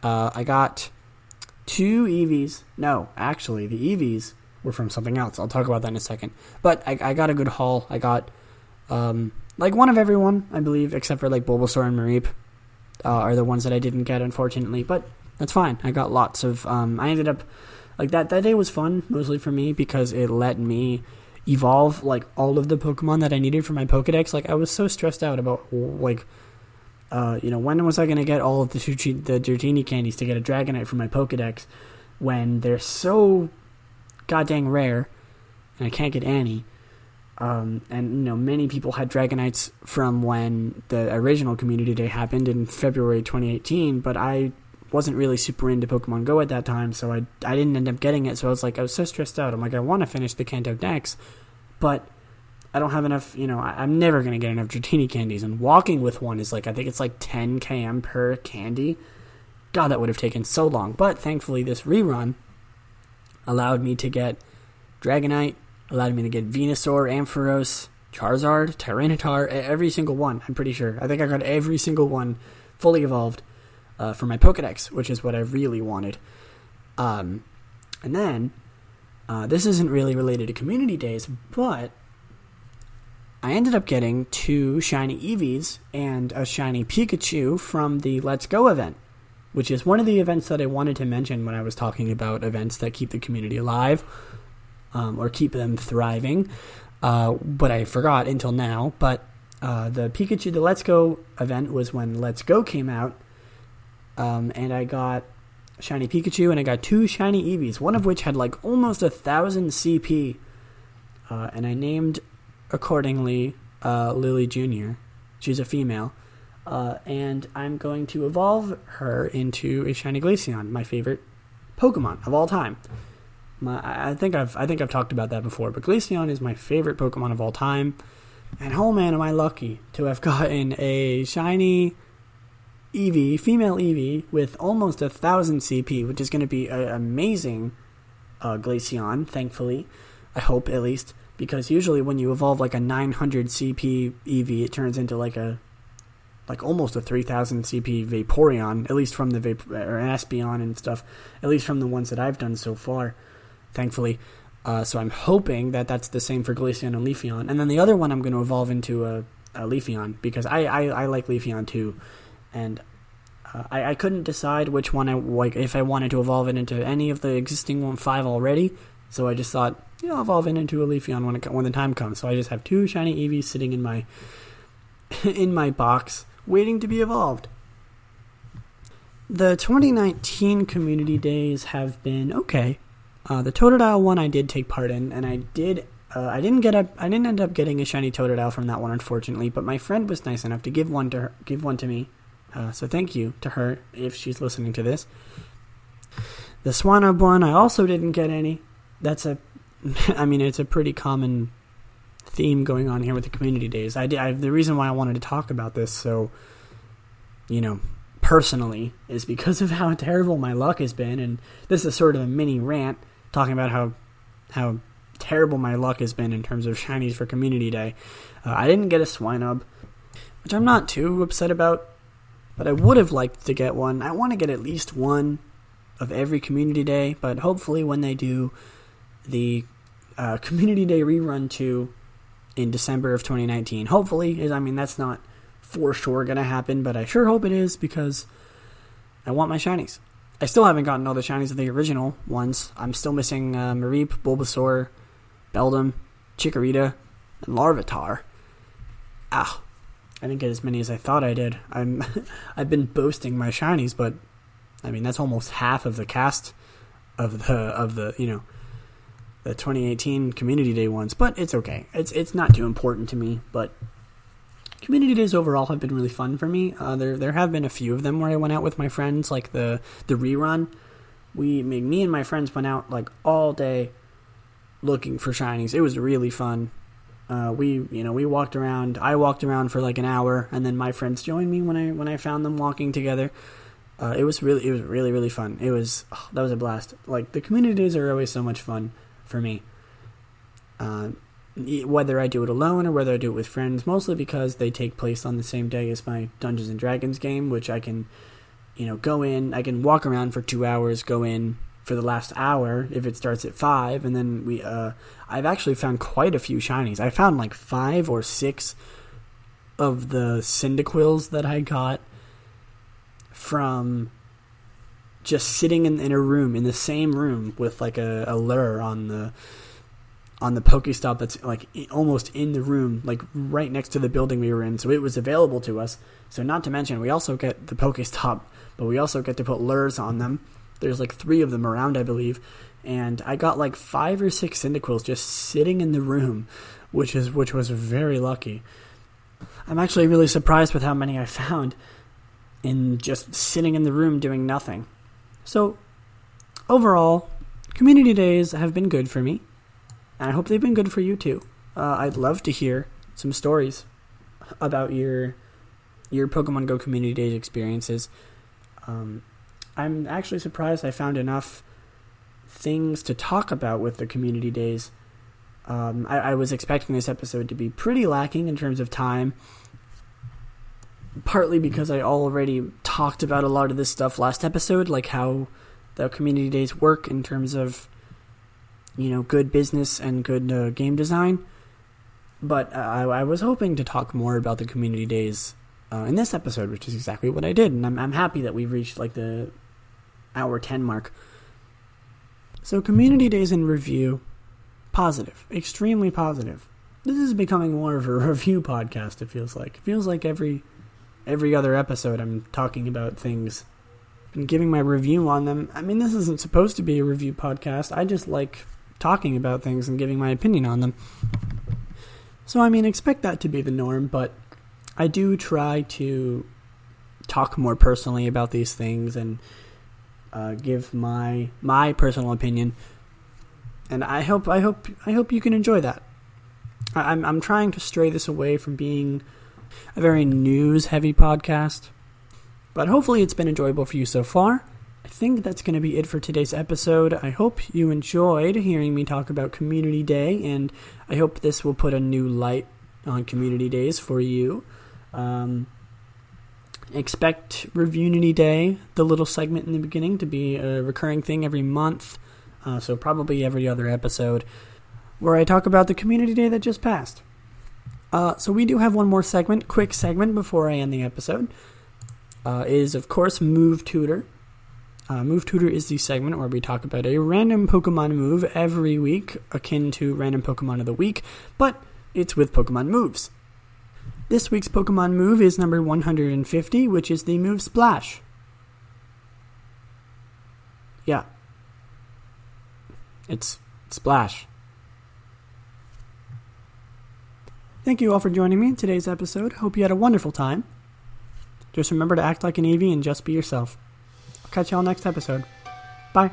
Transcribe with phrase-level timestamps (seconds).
[0.04, 0.90] Uh, I got
[1.70, 2.64] two Eevees.
[2.78, 5.38] No, actually, the Eevees were from something else.
[5.38, 6.32] I'll talk about that in a second.
[6.64, 7.86] But I, I got a good haul.
[7.92, 8.32] I got
[8.90, 12.26] um, like one of everyone, I believe, except for like Bulbasaur and Mareep,
[13.06, 14.82] uh, are the ones that I didn't get, unfortunately.
[14.82, 15.08] But
[15.38, 15.78] that's fine.
[15.84, 16.66] I got lots of.
[16.66, 17.44] Um, I ended up
[18.00, 18.30] like that.
[18.30, 21.04] That day was fun, mostly for me because it let me
[21.48, 24.34] evolve like all of the Pokemon that I needed for my Pokedex.
[24.34, 26.26] Like I was so stressed out about like
[27.12, 30.16] uh, you know, when was I going to get all of the the Dratini candies
[30.18, 31.66] to get a Dragonite from my Pokedex
[32.20, 33.50] when they're so
[34.28, 35.10] goddamn rare
[35.80, 36.66] and I can't get any.
[37.38, 42.48] Um, and you know, many people had Dragonites from when the original Community Day happened
[42.50, 44.52] in February 2018, but I
[44.92, 48.00] wasn't really super into Pokemon Go at that time, so I I didn't end up
[48.00, 48.38] getting it.
[48.38, 49.54] So I was like, I was so stressed out.
[49.54, 51.16] I'm like, I want to finish the Kanto Dex,
[51.80, 52.06] but
[52.74, 53.36] I don't have enough.
[53.38, 56.54] You know, I, am never gonna get enough Dratini candies, and walking with one is
[56.54, 58.98] like I think it's like 10 km per candy.
[59.72, 60.94] God, that would have taken so long.
[60.94, 62.36] But thankfully, this rerun
[63.46, 64.38] allowed me to get
[65.02, 65.56] Dragonite,
[65.90, 70.42] allowed me to get Venusaur, Ampharos, Charizard, Tyranitar, every single one.
[70.48, 70.98] I'm pretty sure.
[71.02, 72.38] I think I got every single one
[72.78, 73.42] fully evolved
[74.00, 76.18] uh, for my Pokedex, which is what I really wanted.
[76.98, 77.44] Um,
[78.04, 78.52] and then,
[79.28, 81.92] uh, this isn't really related to community days, but
[83.42, 88.68] I ended up getting two shiny Eevees and a shiny Pikachu from the Let's Go
[88.68, 88.98] event,
[89.54, 92.12] which is one of the events that I wanted to mention when I was talking
[92.12, 94.04] about events that keep the community alive
[94.94, 96.50] um, or keep them thriving.
[97.02, 98.92] Uh, but I forgot until now.
[99.00, 99.24] But
[99.62, 103.16] uh, the Pikachu, the Let's Go event was when Let's Go came out,
[104.18, 105.24] um, and I got
[105.80, 109.10] shiny Pikachu and I got two shiny Eevees, one of which had like almost a
[109.10, 110.36] thousand CP.
[111.30, 112.20] Uh, and I named
[112.72, 114.92] accordingly uh, Lily Jr.
[115.40, 116.14] She's a female.
[116.68, 121.22] Uh, and I'm going to evolve her into a shiny Glaceon, my favorite
[121.78, 122.78] Pokemon of all time.
[123.60, 126.54] My, I think I've I think I've talked about that before, but Glaceon is my
[126.54, 127.96] favorite Pokemon of all time.
[128.60, 131.96] And oh man, am I lucky to have gotten a shiny
[132.94, 137.72] Eevee, female Eevee, with almost a thousand CP, which is going to be an amazing
[138.42, 139.28] uh, Glaceon.
[139.28, 139.88] Thankfully,
[140.36, 144.72] I hope at least, because usually when you evolve like a 900 CP Eevee, it
[144.72, 145.58] turns into like a
[146.48, 151.04] like almost a 3000 CP Vaporeon, at least from the Vap- or Espeon and stuff,
[151.42, 153.16] at least from the ones that I've done so far
[153.74, 154.20] thankfully.
[154.66, 157.50] Uh, so I'm hoping that that's the same for Glaceon and Leafeon.
[157.50, 159.20] And then the other one I'm going to evolve into a,
[159.56, 162.00] a Leafeon because I, I, I like Leafeon too.
[162.54, 162.82] And
[163.54, 166.58] uh, I, I couldn't decide which one I like if I wanted to evolve it
[166.58, 168.72] into any of the existing one five already.
[169.10, 171.66] So I just thought, you know, I'll evolve it into a Leafeon when it, when
[171.66, 172.20] the time comes.
[172.20, 174.06] So I just have two shiny Eevees sitting in my
[175.24, 177.48] in my box waiting to be evolved.
[179.30, 182.80] The 2019 community days have been okay.
[183.28, 185.86] Uh, the Totodile one I did take part in, and I did.
[186.16, 186.88] Uh, I didn't get a.
[186.98, 189.50] I didn't end up getting a shiny Totodile from that one, unfortunately.
[189.50, 192.10] But my friend was nice enough to give one to her, give one to me.
[192.56, 195.06] Uh, so thank you to her if she's listening to this.
[196.64, 198.62] The Swinub one, I also didn't get any.
[199.02, 199.38] That's a.
[200.10, 201.52] I mean, it's a pretty common
[202.26, 203.98] theme going on here with the community days.
[203.98, 206.32] I, I the reason why I wanted to talk about this so,
[207.48, 207.80] you know,
[208.22, 212.22] personally is because of how terrible my luck has been, and this is sort of
[212.22, 212.98] a mini rant
[213.32, 213.94] talking about how
[214.52, 214.80] how
[215.18, 217.94] terrible my luck has been in terms of shinies for Community Day.
[218.46, 219.62] Uh, I didn't get a Swinub,
[220.44, 221.88] which I'm not too upset about,
[222.58, 224.02] but I would have liked to get one.
[224.02, 225.40] I want to get at least one
[226.00, 228.52] of every Community Day, but hopefully when they do
[229.30, 229.66] the
[230.18, 231.94] uh, Community Day rerun 2
[232.56, 235.22] in December of 2019, hopefully, is I mean that's not
[235.62, 238.26] for sure going to happen, but I sure hope it is because
[239.26, 240.00] I want my shinies.
[240.42, 242.72] I still haven't gotten all the shinies of the original ones.
[242.76, 244.88] I'm still missing uh, Mareep, Bulbasaur,
[245.54, 245.94] Beldum,
[246.38, 246.96] Chikorita,
[247.46, 248.22] and Larvitar.
[249.32, 249.62] Ah,
[250.22, 251.58] I didn't get as many as I thought I did.
[251.72, 252.04] I'm
[252.58, 254.14] I've been boasting my shinies, but
[254.84, 256.54] I mean that's almost half of the cast
[257.18, 258.44] of the of the you know
[259.44, 261.14] the 2018 Community Day ones.
[261.14, 261.88] But it's okay.
[261.94, 263.42] It's it's not too important to me.
[263.52, 263.72] But
[264.82, 266.74] community days overall have been really fun for me.
[266.80, 268.90] Uh, there there have been a few of them where I went out with my
[268.90, 270.72] friends, like the the rerun.
[271.36, 273.92] We me me and my friends went out like all day
[274.82, 275.74] looking for shinies.
[275.74, 276.72] It was really fun.
[277.30, 278.98] Uh, we you know we walked around.
[278.98, 281.92] I walked around for like an hour, and then my friends joined me when I
[281.92, 283.32] when I found them walking together.
[284.02, 285.58] Uh, it was really it was really really fun.
[285.62, 286.96] It was oh, that was a blast.
[287.06, 288.92] Like the community days are always so much fun
[289.30, 289.62] for me.
[290.80, 291.10] Uh,
[291.56, 294.72] whether I do it alone or whether I do it with friends, mostly because they
[294.72, 298.08] take place on the same day as my Dungeons and Dragons game, which I can,
[298.76, 302.02] you know, go in, I can walk around for two hours, go in for the
[302.02, 304.92] last hour if it starts at five, and then we, uh,
[305.28, 307.00] I've actually found quite a few shinies.
[307.00, 308.76] I found like five or six
[309.78, 312.00] of the Cyndaquils that I got
[313.32, 314.12] from
[315.24, 318.82] just sitting in, in a room, in the same room with like a, a lure
[318.82, 319.34] on the
[320.42, 324.40] on the Pokestop that's like almost in the room, like right next to the building
[324.40, 324.78] we were in.
[324.78, 325.98] So it was available to us.
[326.30, 328.42] So not to mention, we also get the Pokestop,
[328.78, 330.40] but we also get to put lures on them.
[330.80, 332.40] There's like three of them around, I believe,
[332.86, 336.48] and I got like five or six Cyndaquils just sitting in the room,
[336.92, 338.64] which is which was very lucky.
[339.68, 341.76] I'm actually really surprised with how many I found
[342.64, 344.88] in just sitting in the room doing nothing.
[345.44, 345.78] So
[346.70, 347.30] overall,
[347.74, 349.42] community days have been good for me.
[350.20, 351.42] And I hope they've been good for you too.
[351.76, 353.86] Uh, I'd love to hear some stories
[354.60, 355.36] about your
[356.12, 358.10] your Pokemon Go Community Days experiences.
[358.88, 359.24] Um,
[359.78, 361.64] I'm actually surprised I found enough
[362.48, 364.92] things to talk about with the Community Days.
[365.68, 369.34] Um, I, I was expecting this episode to be pretty lacking in terms of time,
[371.26, 375.48] partly because I already talked about a lot of this stuff last episode, like how
[375.96, 377.90] the Community Days work in terms of
[379.00, 381.46] you know, good business and good uh, game design.
[382.42, 385.56] But I, I, was hoping to talk more about the community days
[385.92, 388.54] uh, in this episode, which is exactly what I did, and I'm, I'm happy that
[388.54, 389.52] we've reached like the
[390.36, 391.14] hour ten mark.
[392.62, 394.20] So, community days in review,
[394.92, 396.68] positive, extremely positive.
[397.06, 399.22] This is becoming more of a review podcast.
[399.22, 400.64] It feels like it feels like every
[401.30, 403.66] every other episode I'm talking about things
[404.34, 405.70] and giving my review on them.
[405.74, 407.96] I mean, this isn't supposed to be a review podcast.
[407.96, 408.66] I just like
[409.00, 410.94] talking about things and giving my opinion on them.
[412.46, 414.34] So, I mean, expect that to be the norm, but
[414.98, 416.46] I do try to
[417.28, 419.40] talk more personally about these things and
[420.34, 422.76] uh, give my my personal opinion.
[423.90, 426.02] And I hope I hope I hope you can enjoy that.
[426.96, 429.22] I, I'm I'm trying to stray this away from being
[429.96, 431.90] a very news heavy podcast,
[432.74, 434.64] but hopefully it's been enjoyable for you so far.
[435.04, 437.14] I think that's going to be it for today's episode.
[437.14, 440.72] I hope you enjoyed hearing me talk about Community Day, and
[441.08, 442.68] I hope this will put a new light
[443.06, 444.64] on Community Days for you.
[445.14, 445.68] Um,
[446.94, 451.64] expect Reviewunity Day, the little segment in the beginning, to be a recurring thing every
[451.64, 452.18] month,
[452.66, 454.44] uh, so probably every other episode,
[455.20, 457.24] where I talk about the Community Day that just passed.
[458.12, 461.48] Uh, so we do have one more segment, quick segment before I end the episode.
[462.46, 464.26] Uh, is of course Move Tutor.
[465.08, 469.00] Uh, move Tutor is the segment where we talk about a random Pokemon move every
[469.00, 471.24] week, akin to Random Pokemon of the Week,
[471.58, 471.82] but
[472.14, 473.32] it's with Pokemon moves.
[474.30, 478.22] This week's Pokemon move is number 150, which is the move Splash.
[481.06, 481.24] Yeah.
[483.28, 483.58] It's
[483.90, 484.46] Splash.
[487.90, 489.54] Thank you all for joining me in today's episode.
[489.54, 490.64] Hope you had a wonderful time.
[491.74, 493.80] Just remember to act like an Eevee and just be yourself.
[494.52, 495.44] Catch y'all next episode.
[496.14, 496.30] Bye.